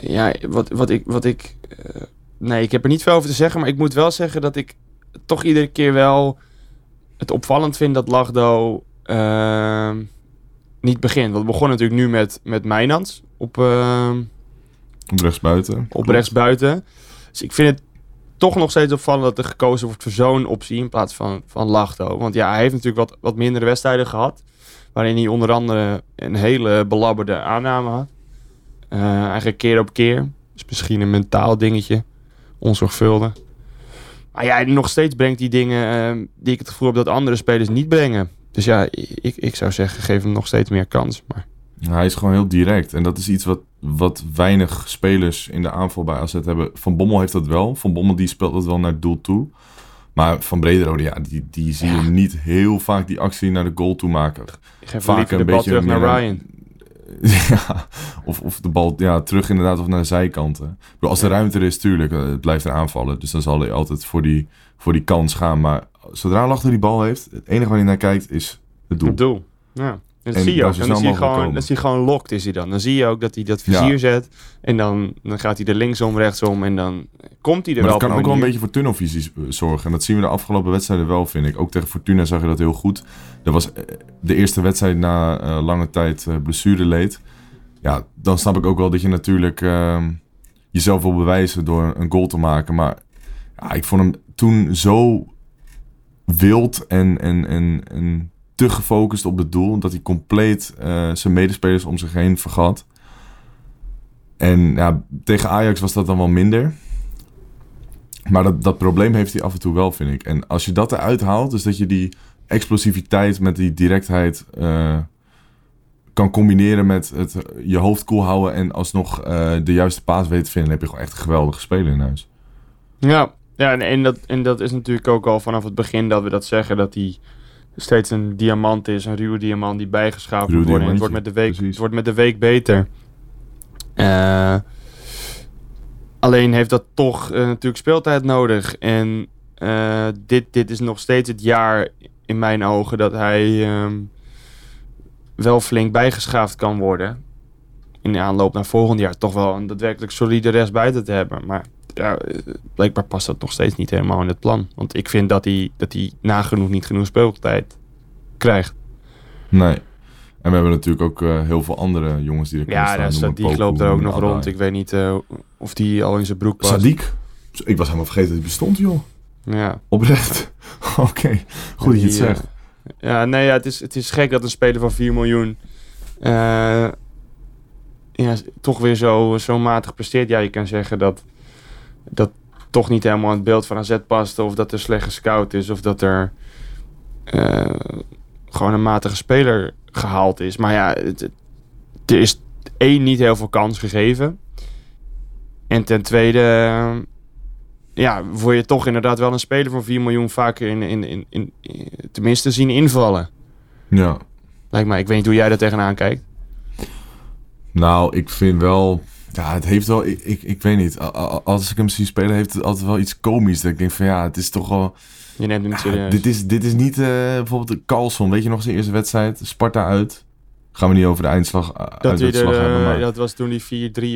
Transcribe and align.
ja, 0.00 0.34
wat, 0.48 0.68
wat 0.68 0.90
ik, 0.90 1.02
wat 1.06 1.24
ik, 1.24 1.56
eh, 1.68 2.02
nee, 2.38 2.62
ik 2.62 2.72
heb 2.72 2.82
er 2.82 2.88
niet 2.88 3.02
veel 3.02 3.12
over 3.14 3.28
te 3.28 3.34
zeggen, 3.34 3.60
maar 3.60 3.68
ik 3.68 3.78
moet 3.78 3.92
wel 3.94 4.10
zeggen 4.10 4.40
dat 4.40 4.56
ik 4.56 4.74
toch 5.26 5.42
iedere 5.44 5.66
keer 5.66 5.92
wel 5.92 6.38
het 7.16 7.30
opvallend 7.30 7.76
vind 7.76 7.94
dat 7.94 8.08
Lagdo 8.08 8.82
eh, 9.02 9.90
niet 10.80 11.00
begint. 11.00 11.32
Want 11.32 11.44
we 11.44 11.50
begonnen 11.50 11.78
natuurlijk 11.78 12.00
nu 12.00 12.08
met, 12.08 12.40
met 12.42 12.64
Mijnans 12.64 13.22
op, 13.38 13.58
eh, 13.58 14.10
Op 15.12 15.20
rechtsbuiten. 15.20 15.86
op 15.92 16.08
rechtsbuiten. 16.08 16.84
Dus 17.30 17.42
ik 17.42 17.52
vind 17.52 17.68
het 17.68 17.82
toch 18.36 18.54
nog 18.54 18.70
steeds 18.70 18.92
opvallend 18.92 19.24
dat 19.24 19.38
er 19.38 19.50
gekozen 19.50 19.86
wordt 19.86 20.02
voor 20.02 20.12
zo'n 20.12 20.46
optie 20.46 20.78
in 20.78 20.88
plaats 20.88 21.14
van, 21.14 21.42
van 21.46 21.66
Lachdo. 21.66 22.18
Want 22.18 22.34
ja, 22.34 22.50
hij 22.50 22.60
heeft 22.60 22.74
natuurlijk 22.74 23.08
wat, 23.08 23.18
wat 23.20 23.36
mindere 23.36 23.64
wedstrijden 23.64 24.06
gehad. 24.06 24.42
Waarin 24.92 25.16
hij 25.16 25.26
onder 25.26 25.52
andere 25.52 26.02
een 26.16 26.34
hele 26.34 26.86
belabberde 26.86 27.40
aanname 27.40 27.88
had. 27.90 28.08
Eh, 28.88 29.26
eigenlijk 29.26 29.58
keer 29.58 29.78
op 29.78 29.92
keer. 29.92 30.28
Dus 30.52 30.64
misschien 30.68 31.00
een 31.00 31.10
mentaal 31.10 31.58
dingetje. 31.58 32.04
Onzorgvuldig. 32.58 33.32
Maar 34.32 34.44
ja, 34.44 34.62
nog 34.62 34.88
steeds 34.88 35.14
brengt 35.14 35.40
hij 35.40 35.48
dingen 35.48 35.94
ehm, 35.94 36.24
die 36.36 36.52
ik 36.52 36.58
het 36.58 36.68
gevoel 36.68 36.88
heb 36.88 36.96
dat 36.96 37.14
andere 37.14 37.36
spelers 37.36 37.68
niet 37.68 37.88
brengen. 37.88 38.30
Dus 38.50 38.64
ja, 38.64 38.88
ik, 38.90 39.36
ik 39.36 39.54
zou 39.54 39.72
zeggen, 39.72 40.02
geef 40.02 40.22
hem 40.22 40.32
nog 40.32 40.46
steeds 40.46 40.70
meer 40.70 40.86
kans. 40.86 41.22
Maar 41.26 41.46
Hij 41.80 42.06
is 42.06 42.14
gewoon 42.14 42.34
heel 42.34 42.48
direct. 42.48 42.94
En 42.94 43.02
dat 43.02 43.18
is 43.18 43.28
iets 43.28 43.44
wat, 43.44 43.58
wat 43.78 44.24
weinig 44.34 44.84
spelers 44.88 45.48
in 45.48 45.62
de 45.62 45.70
aanval 45.70 46.04
bij 46.04 46.14
AZ 46.16 46.32
hebben. 46.32 46.70
Van 46.74 46.96
Bommel 46.96 47.20
heeft 47.20 47.32
dat 47.32 47.46
wel. 47.46 47.74
Van 47.74 47.92
Bommel 47.92 48.16
die 48.16 48.26
speelt 48.26 48.52
dat 48.52 48.64
wel 48.64 48.78
naar 48.78 48.90
het 48.92 49.02
doel 49.02 49.20
toe. 49.20 49.46
Maar 50.12 50.40
Van 50.42 50.60
Brederode, 50.60 51.02
ja, 51.02 51.16
die, 51.28 51.46
die 51.50 51.72
zie 51.72 51.90
je 51.90 52.10
niet 52.10 52.38
heel 52.38 52.78
vaak 52.78 53.06
die 53.06 53.20
actie 53.20 53.50
naar 53.50 53.64
de 53.64 53.72
goal 53.74 53.94
toe 53.94 54.10
maken. 54.10 54.44
ik 54.80 54.88
geef 54.88 55.04
Vaak 55.04 55.30
een 55.30 55.38
de 55.38 55.44
bal 55.44 55.54
beetje 55.56 55.70
terug 55.70 55.84
naar 55.86 56.00
meer- 56.00 56.18
Ryan. 56.18 56.40
ja, 57.48 57.86
of, 58.24 58.40
of 58.40 58.60
de 58.60 58.68
bal 58.68 58.94
ja, 58.96 59.20
terug 59.20 59.50
inderdaad 59.50 59.78
of 59.78 59.86
naar 59.86 59.98
de 60.00 60.04
zijkanten. 60.06 60.78
Bedoel, 60.92 61.10
als 61.10 61.22
er 61.22 61.30
ruimte 61.30 61.58
er 61.58 61.64
is, 61.64 61.78
tuurlijk, 61.78 62.12
eh, 62.12 62.22
het 62.22 62.40
blijft 62.40 62.64
er 62.64 62.72
aanvallen. 62.72 63.20
Dus 63.20 63.30
dan 63.30 63.42
zal 63.42 63.60
hij 63.60 63.72
altijd 63.72 64.04
voor 64.04 64.22
die, 64.22 64.48
voor 64.76 64.92
die 64.92 65.02
kans 65.02 65.34
gaan. 65.34 65.60
Maar 65.60 65.82
zodra 66.12 66.46
Lachter 66.46 66.70
die 66.70 66.78
bal 66.78 67.02
heeft, 67.02 67.28
het 67.30 67.48
enige 67.48 67.68
waar 67.68 67.78
hij 67.78 67.86
naar 67.86 67.96
kijkt 67.96 68.30
is 68.30 68.60
het 68.88 68.98
doel. 68.98 69.08
Het 69.08 69.18
doel. 69.18 69.44
Ja. 69.72 70.00
En 70.28 70.34
dat 70.34 70.42
En 70.42 70.48
zie 70.48 70.54
je 70.54 70.64
ook. 70.64 70.76
En 70.76 70.88
dan 70.88 70.96
zie 70.96 71.08
je 71.08 71.14
gewoon, 71.14 71.54
dat 71.54 71.64
zie 71.64 71.74
je 71.74 71.80
gewoon 71.80 71.98
locked 71.98 72.32
is 72.32 72.44
hij 72.44 72.52
dan. 72.52 72.70
Dan 72.70 72.80
zie 72.80 72.94
je 72.94 73.06
ook 73.06 73.20
dat 73.20 73.34
hij 73.34 73.44
dat 73.44 73.62
vizier 73.62 73.90
Ja. 73.90 73.96
zet. 73.98 74.28
En 74.60 74.76
dan, 74.76 75.14
dan 75.22 75.38
gaat 75.38 75.58
hij 75.58 75.66
er 75.66 75.74
linksom, 75.74 76.16
rechtsom. 76.16 76.64
En 76.64 76.76
dan 76.76 77.06
komt 77.40 77.66
hij 77.66 77.74
er 77.74 77.80
Maar 77.80 77.90
wel 77.90 77.98
dat 77.98 78.08
kan 78.08 78.18
ook 78.18 78.24
wel 78.24 78.34
een 78.34 78.40
beetje 78.40 78.58
voor 78.58 78.70
tunnelvisie 78.70 79.32
eh, 79.36 79.42
zorgen. 79.48 79.86
En 79.86 79.92
dat 79.92 80.02
zien 80.02 80.16
we 80.16 80.22
de 80.22 80.28
afgelopen 80.28 80.70
wedstrijden 80.70 81.06
wel, 81.06 81.26
vind 81.26 81.46
ik. 81.46 81.60
Ook 81.60 81.70
tegen 81.70 81.88
Fortuna 81.88 82.24
zag 82.24 82.40
je 82.40 82.46
dat 82.46 82.58
heel 82.58 82.72
goed. 82.72 83.04
Dat 83.42 83.52
was 83.52 83.72
eh, 83.72 83.82
de 84.20 84.34
eerste 84.34 84.60
wedstrijd 84.60 84.96
na 84.96 85.40
eh, 85.40 85.64
lange 85.64 85.90
tijd 85.90 86.26
blessure 86.42 86.84
leed. 86.84 87.20
Ja, 87.82 88.02
dan 88.14 88.38
snap 88.38 88.56
ik 88.56 88.66
ook 88.66 88.78
wel 88.78 88.90
dat 88.90 89.00
je 89.00 89.08
natuurlijk 89.08 89.60
ehm, 89.60 90.10
jezelf 90.70 91.02
wil 91.02 91.14
bewijzen 91.14 91.64
door 91.64 91.94
een 91.96 92.10
goal 92.12 92.26
te 92.26 92.38
maken. 92.38 92.74
Maar 92.74 92.98
ja, 93.56 93.72
ik 93.72 93.84
vond 93.84 94.00
hem 94.02 94.14
toen 94.34 94.76
zo 94.76 95.26
wild 96.24 96.86
en, 96.86 97.20
en, 97.20 97.46
en, 97.46 97.80
en 97.90 98.30
te 98.58 98.68
gefocust 98.70 99.26
op 99.26 99.38
het 99.38 99.52
doel. 99.52 99.78
Dat 99.78 99.92
hij 99.92 100.02
compleet 100.02 100.74
eh, 100.78 101.14
zijn 101.14 101.34
medespelers 101.34 101.84
om 101.84 101.98
zich 101.98 102.12
heen 102.12 102.38
vergat. 102.38 102.86
En 104.36 104.60
ja, 104.74 105.02
tegen 105.24 105.50
Ajax 105.50 105.80
was 105.80 105.92
dat 105.92 106.06
dan 106.06 106.16
wel 106.16 106.28
minder. 106.28 106.74
Maar 108.30 108.42
dat, 108.42 108.62
dat 108.62 108.78
probleem 108.78 109.14
heeft 109.14 109.32
hij 109.32 109.42
af 109.42 109.52
en 109.52 109.58
toe 109.58 109.74
wel, 109.74 109.92
vind 109.92 110.12
ik. 110.12 110.22
En 110.22 110.46
als 110.46 110.64
je 110.64 110.72
dat 110.72 110.92
eruit 110.92 111.20
haalt, 111.20 111.50
dus 111.50 111.62
dat 111.62 111.78
je 111.78 111.86
die 111.86 112.12
explosiviteit 112.46 113.40
met 113.40 113.56
die 113.56 113.74
directheid 113.74 114.44
eh, 114.58 114.98
kan 116.12 116.30
combineren 116.30 116.86
met 116.86 117.12
het, 117.14 117.34
eh, 117.34 117.66
je 117.66 117.76
hoofd 117.76 118.04
koel 118.04 118.24
houden 118.24 118.54
en 118.54 118.72
alsnog 118.72 119.22
eh, 119.22 119.56
de 119.64 119.72
juiste 119.72 120.04
paas 120.04 120.28
weten 120.28 120.44
te 120.44 120.50
vinden, 120.50 120.70
dan 120.70 120.78
heb 120.78 120.80
je 120.80 120.86
gewoon 120.86 121.04
echt 121.04 121.18
een 121.18 121.24
geweldige 121.24 121.60
speler 121.60 121.92
in 121.92 122.00
huis. 122.00 122.28
Ja, 122.98 123.32
ja 123.56 123.72
en, 123.72 123.80
en, 123.80 124.02
dat, 124.02 124.18
en 124.26 124.42
dat 124.42 124.60
is 124.60 124.72
natuurlijk 124.72 125.08
ook 125.08 125.26
al 125.26 125.40
vanaf 125.40 125.64
het 125.64 125.74
begin 125.74 126.08
dat 126.08 126.22
we 126.22 126.30
dat 126.30 126.44
zeggen. 126.44 126.76
Dat 126.76 126.94
hij 126.94 127.16
steeds 127.80 128.10
een 128.10 128.36
diamant 128.36 128.88
is. 128.88 129.04
Een 129.04 129.16
ruwe 129.16 129.38
diamant 129.38 129.78
die 129.78 129.86
bijgeschaafd 129.86 130.48
moet 130.48 130.68
worden. 130.68 130.82
En 130.82 130.88
het 130.88 130.98
wordt, 130.98 131.14
met 131.14 131.24
de 131.24 131.32
week, 131.32 131.52
precies. 131.52 131.68
het 131.68 131.78
wordt 131.78 131.94
met 131.94 132.04
de 132.04 132.14
week 132.14 132.38
beter. 132.38 132.88
Eh, 133.94 134.56
alleen 136.18 136.52
heeft 136.52 136.70
dat 136.70 136.84
toch 136.94 137.30
eh, 137.30 137.38
natuurlijk 137.38 137.76
speeltijd 137.76 138.24
nodig. 138.24 138.76
En 138.76 139.26
eh, 139.54 140.06
dit, 140.26 140.44
dit 140.50 140.70
is 140.70 140.80
nog 140.80 140.98
steeds 140.98 141.28
het 141.28 141.42
jaar 141.42 141.88
in 142.26 142.38
mijn 142.38 142.64
ogen 142.64 142.98
dat 142.98 143.12
hij 143.12 143.64
ehm, 143.64 143.96
wel 145.34 145.60
flink 145.60 145.92
bijgeschaafd 145.92 146.56
kan 146.56 146.78
worden. 146.78 147.24
In 148.02 148.12
de 148.12 148.18
aanloop 148.18 148.54
naar 148.54 148.66
volgend 148.66 149.00
jaar 149.00 149.18
toch 149.18 149.34
wel 149.34 149.54
een 149.54 149.66
daadwerkelijk 149.66 150.12
solide 150.12 150.48
rest 150.48 150.72
buiten 150.72 151.04
te 151.04 151.12
hebben. 151.12 151.46
Maar 151.46 151.64
ja, 151.94 152.18
blijkbaar 152.74 153.04
past 153.04 153.26
dat 153.26 153.40
nog 153.40 153.52
steeds 153.52 153.76
niet 153.76 153.90
helemaal 153.90 154.20
in 154.20 154.28
het 154.28 154.40
plan. 154.40 154.68
Want 154.74 154.96
ik 154.96 155.08
vind 155.08 155.28
dat 155.28 155.44
hij, 155.44 155.70
dat 155.76 155.92
hij 155.92 156.12
nagenoeg 156.20 156.68
niet 156.68 156.86
genoeg 156.86 157.06
speeltijd 157.06 157.76
krijgt. 158.36 158.74
Nee. 159.48 159.74
En 160.42 160.50
we 160.50 160.50
hebben 160.50 160.70
natuurlijk 160.70 161.02
ook 161.02 161.22
eh, 161.22 161.42
heel 161.42 161.62
veel 161.62 161.76
andere 161.78 162.22
jongens 162.22 162.50
die 162.50 162.60
er 162.60 162.70
Ja, 162.70 163.10
staan. 163.10 163.34
die 163.34 163.44
Poku, 163.44 163.58
loopt 163.58 163.80
er 163.80 163.88
ook 163.90 164.00
nog 164.00 164.18
rond. 164.18 164.46
Ik 164.46 164.56
weet 164.56 164.72
niet 164.72 164.92
eh, 164.92 165.16
of 165.56 165.74
die 165.74 166.04
al 166.04 166.18
in 166.18 166.26
zijn 166.26 166.38
broek 166.38 166.56
past. 166.56 166.86
Sadiq? 166.86 167.02
Ik 167.64 167.76
was 167.76 167.86
helemaal 167.86 168.04
vergeten 168.04 168.28
dat 168.28 168.38
hij 168.38 168.46
bestond, 168.46 168.78
joh. 168.78 169.00
Ja. 169.44 169.80
Oprecht. 169.88 170.52
Oké, 170.96 171.40
goed 171.76 171.92
dat 171.92 172.00
je 172.00 172.06
het 172.06 172.18
eh, 172.18 172.26
zegt. 172.26 172.44
Ja, 172.98 173.24
nee, 173.24 173.46
ja, 173.46 173.52
het, 173.52 173.66
is, 173.66 173.80
het 173.80 173.96
is 173.96 174.10
gek 174.10 174.30
dat 174.30 174.42
een 174.42 174.50
speler 174.50 174.80
van 174.80 174.92
4 174.92 175.12
miljoen 175.12 175.56
ja, 178.22 178.36
toch 178.60 178.78
weer 178.78 178.94
zo, 178.94 179.38
zo 179.38 179.58
matig 179.58 179.94
presteert. 179.94 180.28
Ja, 180.28 180.38
je 180.38 180.48
kan 180.48 180.66
zeggen 180.66 180.98
dat 180.98 181.24
dat 182.10 182.30
toch 182.70 182.88
niet 182.88 183.02
helemaal 183.02 183.30
het 183.30 183.44
beeld 183.44 183.66
van 183.66 183.76
AZ 183.76 183.96
past. 184.06 184.38
Of 184.38 184.54
dat 184.54 184.72
er 184.72 184.78
slecht 184.80 185.04
gescout 185.04 185.54
is. 185.54 185.70
Of 185.70 185.80
dat 185.80 186.02
er 186.02 186.32
eh, 187.24 187.70
gewoon 188.48 188.72
een 188.72 188.82
matige 188.82 189.16
speler 189.16 189.74
gehaald 189.86 190.40
is. 190.40 190.56
Maar 190.56 190.72
ja, 190.72 190.88
het, 190.92 191.20
het- 191.20 191.30
er 192.06 192.18
is 192.20 192.40
één 192.76 193.02
niet 193.02 193.18
heel 193.18 193.36
veel 193.36 193.48
kans 193.48 193.78
gegeven. 193.78 194.38
En 195.66 195.84
ten 195.84 196.02
tweede... 196.02 196.40
eh, 196.40 196.96
ja, 197.94 198.24
word 198.24 198.56
je 198.56 198.64
toch 198.64 198.86
inderdaad 198.86 199.18
wel 199.18 199.32
een 199.32 199.38
speler 199.38 199.70
van 199.72 199.84
4 199.84 200.00
miljoen 200.00 200.30
vaker 200.30 200.68
in, 200.68 200.82
in, 200.82 201.04
in, 201.04 201.26
in, 201.30 201.52
tenminste 202.12 202.50
zien 202.50 202.70
invallen. 202.70 203.28
Ja. 203.88 204.16
Lijkt 204.70 204.88
mij. 204.88 205.00
Ik 205.00 205.06
weet 205.06 205.16
niet 205.16 205.26
hoe 205.26 205.34
jij 205.34 205.48
daar 205.48 205.58
tegenaan 205.58 205.94
kijkt. 205.94 206.22
Nou, 207.70 208.16
ik 208.16 208.28
vind 208.30 208.60
wel... 208.60 209.02
Ja, 209.38 209.54
het 209.54 209.64
heeft 209.64 209.86
wel... 209.86 210.06
Ik, 210.06 210.20
ik, 210.22 210.42
ik 210.42 210.62
weet 210.62 210.76
niet. 210.76 210.98
Als 211.44 211.70
ik 211.70 211.76
hem 211.76 211.88
zie 211.88 212.06
spelen, 212.06 212.34
heeft 212.34 212.52
het 212.52 212.62
altijd 212.62 212.86
wel 212.86 212.98
iets 212.98 213.20
komisch. 213.20 213.60
Dat 213.60 213.72
ik 213.72 213.78
denk 213.78 213.90
van 213.90 214.06
ja, 214.06 214.22
het 214.22 214.36
is 214.36 214.50
toch 214.50 214.68
wel... 214.68 214.94
Je 215.36 215.46
neemt 215.46 215.62
hem 215.62 215.70
niet 215.72 215.82
Ja, 215.82 215.90
serieus. 215.90 216.10
dit, 216.10 216.26
is, 216.26 216.46
dit 216.46 216.64
is 216.64 216.72
niet 216.74 216.98
eh, 216.98 217.06
bijvoorbeeld 217.06 217.68
de 217.68 217.82
Carlson. 217.86 218.30
Weet 218.30 218.42
je 218.42 218.48
nog 218.48 218.62
zijn 218.62 218.76
eerste 218.76 218.92
wedstrijd? 218.92 219.40
Sparta 219.42 219.86
uit. 219.86 220.24
Gaan 220.72 220.88
we 220.88 220.94
niet 220.94 221.04
over 221.04 221.22
de 221.22 221.28
eindslag, 221.28 221.68
uh, 221.80 221.86
dat, 221.98 222.20
er, 222.20 222.32
hebben. 222.34 222.76
eh, 222.78 222.84
Maar 222.84 222.98
dat 223.00 223.16
was 223.16 223.32
toen 223.32 223.48
die 223.48 223.60
4-3 223.62 223.64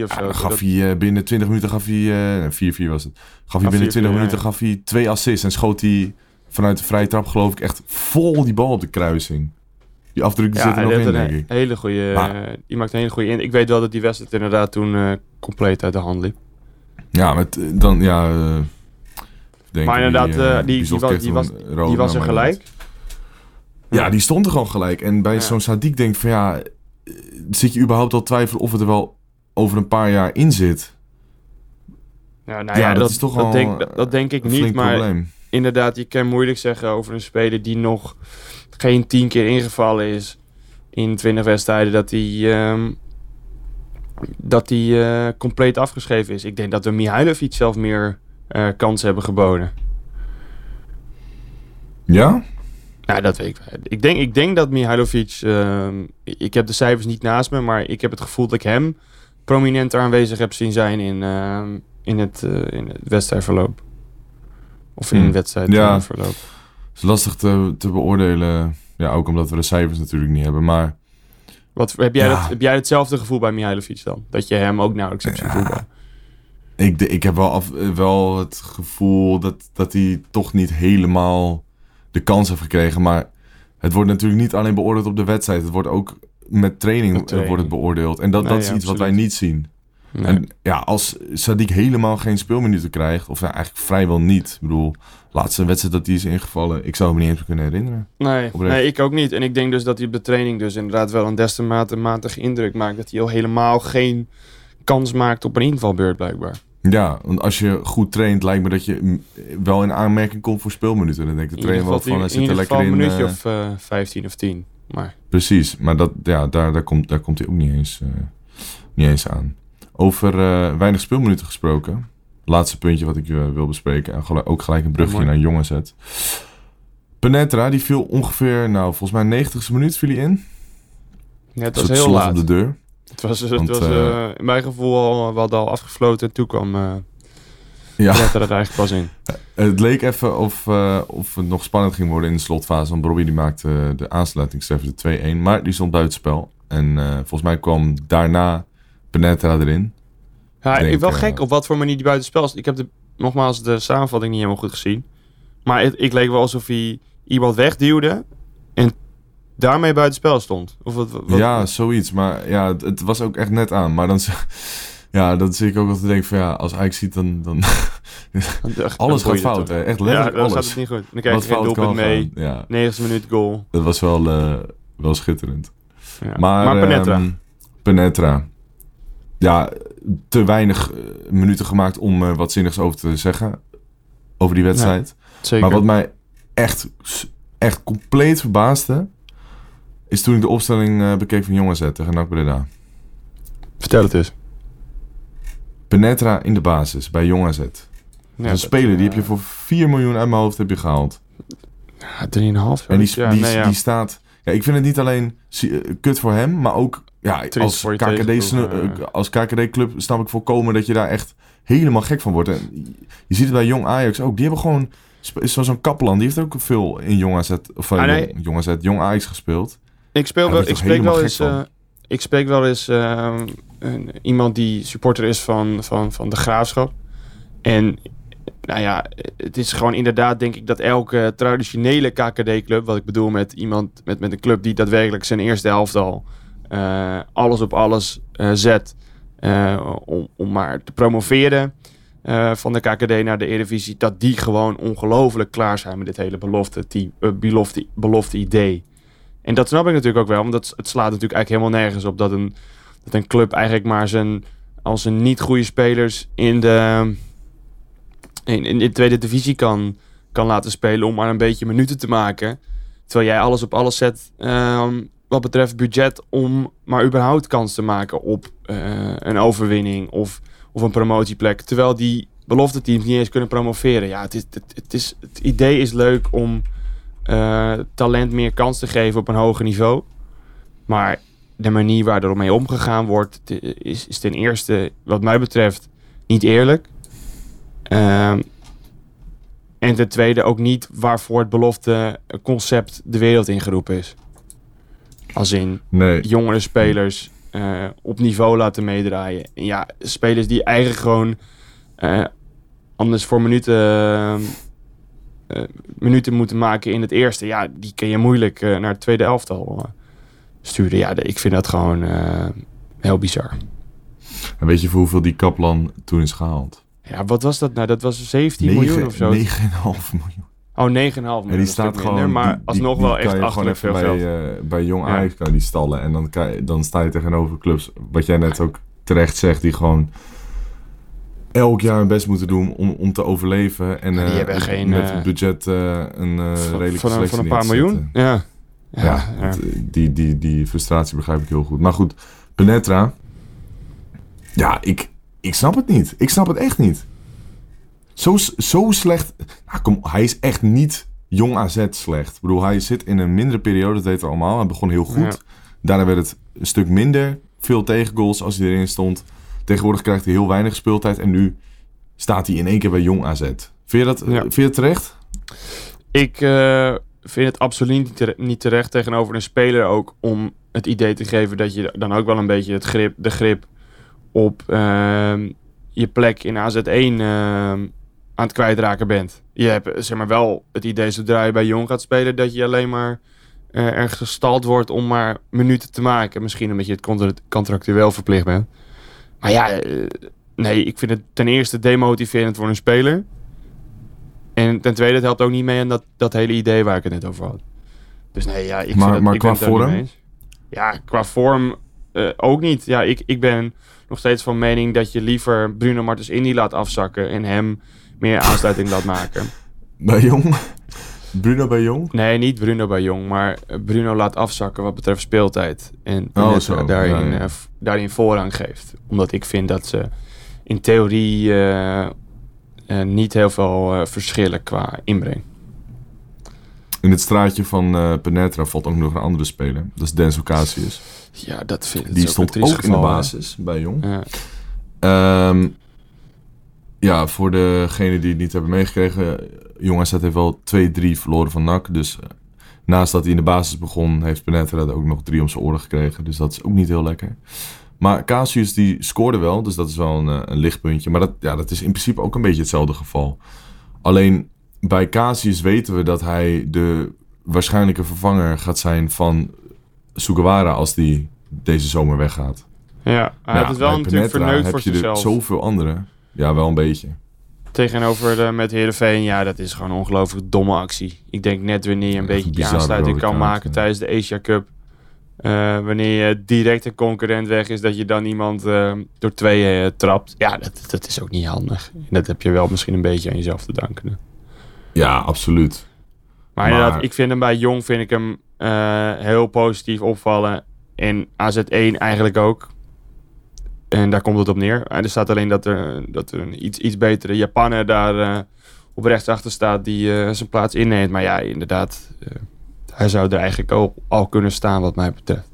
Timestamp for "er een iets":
496.33-496.79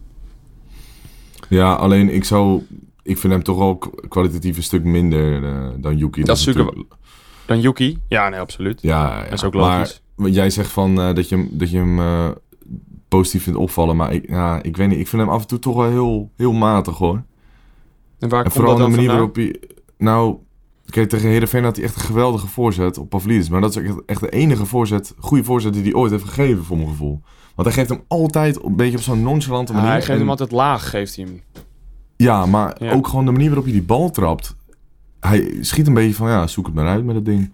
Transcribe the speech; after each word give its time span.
Ja, 1.48 1.72
alleen 1.72 2.14
ik 2.14 2.24
zou... 2.24 2.62
Ik 3.02 3.18
vind 3.18 3.32
hem 3.32 3.42
toch 3.42 3.58
wel 3.58 3.76
k- 3.76 4.08
kwalitatief 4.08 4.56
een 4.56 4.62
stuk 4.62 4.84
minder 4.84 5.40
dan 5.80 5.96
Yuki. 5.96 6.22
Dat 6.22 6.36
is 6.36 6.46
natuurlijk- 6.46 6.78
Dan 7.46 7.60
Yuki? 7.60 7.98
Ja, 8.08 8.28
nee, 8.28 8.40
absoluut. 8.40 8.82
Ja, 8.82 9.16
ja, 9.18 9.22
Dat 9.24 9.32
is 9.32 9.44
ook 9.44 9.54
logisch. 9.54 10.02
Maar 10.16 10.30
jij 10.30 10.50
zegt 10.50 10.70
van 10.70 10.94
dat 10.94 11.28
je 11.28 11.36
hem, 11.36 11.48
dat 11.52 11.70
je 11.70 11.76
hem 11.76 12.34
positief 13.08 13.42
vindt 13.42 13.58
opvallen. 13.58 13.96
Maar 13.96 14.12
ik, 14.12 14.28
ja, 14.28 14.62
ik 14.62 14.76
weet 14.76 14.88
niet. 14.88 14.98
Ik 14.98 15.08
vind 15.08 15.22
hem 15.22 15.30
af 15.30 15.40
en 15.40 15.46
toe 15.46 15.58
toch 15.58 15.74
wel 15.76 15.90
heel, 15.90 16.30
heel 16.36 16.52
matig 16.52 16.96
hoor. 16.98 17.22
En 18.18 18.28
waar 18.28 18.38
En 18.38 18.42
komt 18.44 18.54
vooral 18.54 18.76
dat 18.76 18.84
de 18.84 18.90
manier 18.96 19.08
vandaan? 19.08 19.16
waarop 19.16 19.34
hij... 19.34 19.60
Nou, 19.98 20.36
kijk, 20.90 21.08
tegen 21.08 21.28
Heerenveen 21.28 21.64
had 21.64 21.76
hij 21.76 21.84
echt 21.84 21.94
een 21.94 22.00
geweldige 22.00 22.46
voorzet 22.46 22.98
op 22.98 23.08
Pavlidis. 23.08 23.48
Maar 23.48 23.60
dat 23.60 23.76
is 23.76 23.82
echt, 23.82 24.04
echt 24.06 24.20
de 24.20 24.28
enige 24.30 24.66
voorzet, 24.66 25.14
goede 25.18 25.44
voorzet 25.44 25.72
die 25.72 25.82
hij 25.82 25.94
ooit 25.94 26.10
heeft 26.10 26.24
gegeven, 26.24 26.64
voor 26.64 26.76
mijn 26.76 26.88
gevoel. 26.88 27.20
Want 27.54 27.68
hij 27.68 27.76
geeft 27.76 27.88
hem 27.88 28.04
altijd 28.08 28.64
een 28.64 28.76
beetje 28.76 28.96
op 28.96 29.02
zo'n 29.02 29.22
nonchalante 29.22 29.72
Ja, 29.72 29.78
manier. 29.78 29.92
hij 29.92 30.00
geeft 30.02 30.12
En- 30.12 30.18
hem 30.18 30.30
altijd 30.30 30.50
laag, 30.52 30.90
geeft 30.90 31.16
hij 31.16 31.24
hem. 31.24 31.40
Ja, 32.16 32.46
maar 32.46 32.76
Ja. 32.84 32.92
ook 32.92 33.06
gewoon 33.08 33.24
de 33.24 33.30
manier 33.30 33.46
waarop 33.46 33.64
hij 33.64 33.72
die 33.72 33.82
bal 33.82 34.10
trapt. 34.10 34.56
Hij 35.20 35.56
schiet 35.60 35.86
een 35.86 35.94
beetje 35.94 36.14
van, 36.14 36.28
ja, 36.28 36.46
zoek 36.46 36.66
het 36.66 36.74
maar 36.74 36.86
uit 36.88 37.04
met 37.04 37.14
dat 37.14 37.24
ding. 37.24 37.50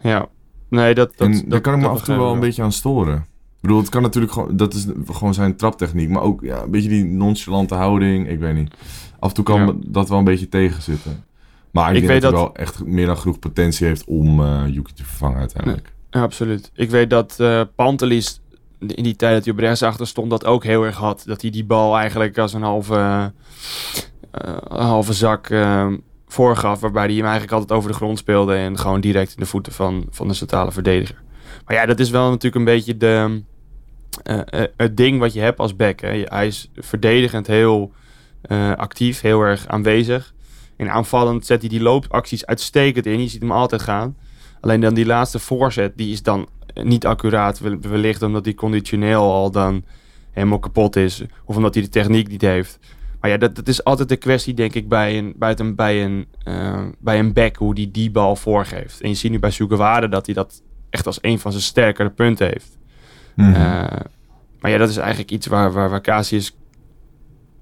Ja. 0.00 0.26
Nee, 0.68 0.94
dat, 0.94 1.16
dat, 1.16 1.26
en 1.28 1.32
dat, 1.32 1.44
daar 1.50 1.60
kan 1.60 1.74
ik 1.74 1.80
me 1.80 1.88
af 1.88 1.98
en 1.98 2.04
toe 2.04 2.16
wel 2.16 2.32
een 2.32 2.40
beetje 2.40 2.62
aan 2.62 2.72
storen. 2.72 3.16
Ik 3.16 3.60
bedoel, 3.60 3.78
het 3.78 3.88
kan 3.88 4.02
natuurlijk 4.02 4.32
gewoon, 4.32 4.56
dat 4.56 4.74
is 4.74 4.86
gewoon 5.12 5.34
zijn 5.34 5.56
traptechniek. 5.56 6.08
Maar 6.08 6.22
ook 6.22 6.42
ja, 6.42 6.62
een 6.62 6.70
beetje 6.70 6.88
die 6.88 7.04
nonchalante 7.04 7.74
houding, 7.74 8.28
ik 8.28 8.38
weet 8.38 8.54
niet. 8.54 8.74
Af 9.24 9.30
en 9.30 9.36
toe 9.36 9.44
kan 9.44 9.66
Ja. 9.66 9.72
dat 9.86 10.08
wel 10.08 10.18
een 10.18 10.24
beetje 10.24 10.48
tegenzitten. 10.48 11.24
Maar 11.70 11.90
ik, 11.90 11.94
Ik 11.94 12.06
denk 12.06 12.12
weet 12.12 12.22
dat 12.22 12.32
hij 12.32 12.40
wel 12.40 12.54
echt 12.54 12.84
meer 12.84 13.06
dan 13.06 13.18
genoeg 13.18 13.38
potentie 13.38 13.86
heeft 13.86 14.04
om 14.04 14.40
eh 14.42 14.62
Yuki 14.66 14.92
te 14.92 15.04
vervangen 15.04 15.38
uiteindelijk. 15.38 15.92
Absoluut. 16.10 16.70
Ik 16.74 16.90
weet 16.90 17.10
dat 17.10 17.40
eh 17.40 17.60
Pantelis 17.74 18.40
in 18.78 19.02
die 19.02 19.16
tijd 19.16 19.34
dat 19.34 19.44
hij 19.44 19.52
op 19.52 19.58
rechtsachter 19.58 20.06
stond, 20.06 20.30
dat 20.30 20.44
ook 20.44 20.64
heel 20.64 20.84
erg 20.84 20.96
had. 20.96 21.22
Dat 21.26 21.40
hij 21.42 21.50
die 21.50 21.64
bal 21.64 21.96
eigenlijk 21.96 22.38
als 22.38 22.52
een 22.52 22.62
halve, 22.62 22.94
eh, 24.30 24.54
een 24.68 24.84
halve 24.86 25.12
zak 25.12 25.48
eh, 25.48 25.86
voorgaf. 26.26 26.80
Waarbij 26.80 27.04
hij 27.04 27.14
hem 27.14 27.22
eigenlijk 27.24 27.52
altijd 27.52 27.72
over 27.78 27.90
de 27.90 27.96
grond 27.96 28.18
speelde. 28.18 28.54
En 28.54 28.78
gewoon 28.78 29.00
direct 29.00 29.30
in 29.30 29.40
de 29.40 29.46
voeten 29.46 29.72
van, 29.72 30.06
van 30.10 30.28
de 30.28 30.34
centrale 30.34 30.72
verdediger. 30.72 31.22
Maar 31.66 31.76
ja, 31.76 31.86
dat 31.86 32.00
is 32.00 32.10
wel 32.10 32.28
natuurlijk 32.28 32.54
een 32.54 32.64
beetje 32.64 32.96
de, 32.96 33.42
het 34.76 34.96
ding 34.96 35.18
wat 35.18 35.32
je 35.32 35.40
hebt 35.40 35.58
als 35.58 35.76
back. 35.76 36.00
Hè. 36.00 36.22
Hij 36.24 36.46
is 36.46 36.70
verdedigend 36.76 37.46
heel 37.46 37.92
eh, 38.46 38.72
actief, 38.72 39.20
heel 39.20 39.40
erg 39.40 39.66
aanwezig. 39.66 40.34
En 40.76 40.90
aanvallend 40.90 41.46
zet 41.46 41.60
hij 41.60 41.68
die 41.68 41.80
loopacties 41.82 42.46
uitstekend 42.46 43.06
in. 43.06 43.20
Je 43.20 43.28
ziet 43.28 43.40
hem 43.40 43.52
altijd 43.52 43.82
gaan. 43.82 44.16
Alleen 44.60 44.80
dan 44.80 44.94
die 44.94 45.06
laatste 45.06 45.38
voorzet, 45.38 45.96
die 45.96 46.12
is 46.12 46.22
dan 46.22 46.48
niet 46.74 47.06
accuraat. 47.06 47.58
wel- 47.58 47.80
Wellicht 47.80 48.22
omdat 48.22 48.44
die 48.44 48.54
conditioneel 48.54 49.32
al 49.32 49.50
dan 49.50 49.84
helemaal 50.30 50.58
kapot 50.58 50.96
is. 50.96 51.22
Of 51.44 51.56
omdat 51.56 51.74
hij 51.74 51.82
de 51.82 51.88
techniek 51.88 52.28
niet 52.28 52.40
heeft. 52.40 52.78
Maar 53.20 53.30
ja, 53.30 53.36
dat, 53.36 53.54
dat 53.56 53.68
is 53.68 53.84
altijd 53.84 54.08
de 54.08 54.16
kwestie, 54.16 54.54
denk 54.54 54.74
ik, 54.74 54.88
bij 54.88 55.18
een, 55.18 55.34
bij 55.36 55.54
een, 55.58 55.74
bij 55.74 56.04
een, 56.04 56.26
eh, 56.44 56.82
bij 56.98 57.18
een 57.18 57.32
back. 57.32 57.56
Hoe 57.56 57.74
die 57.74 57.90
die 57.90 58.10
bal 58.10 58.36
voorgeeft. 58.36 59.00
En 59.00 59.08
je 59.08 59.14
ziet 59.14 59.30
nu 59.30 59.38
bij 59.38 59.50
Sugawara 59.50 60.06
dat 60.06 60.26
hij 60.26 60.34
dat 60.34 60.62
echt 60.90 61.06
als 61.06 61.18
een 61.20 61.38
van 61.38 61.50
zijn 61.50 61.62
sterkere 61.64 62.10
punten 62.10 62.46
heeft. 62.46 62.78
Mhm. 63.36 63.48
Eh, 63.54 63.60
maar 64.60 64.70
ja, 64.70 64.78
dat 64.78 64.88
is 64.88 64.96
eigenlijk 64.96 65.30
iets 65.30 65.46
waar, 65.46 65.72
waar, 65.72 65.90
waar 65.90 66.00
Casius, 66.00 66.56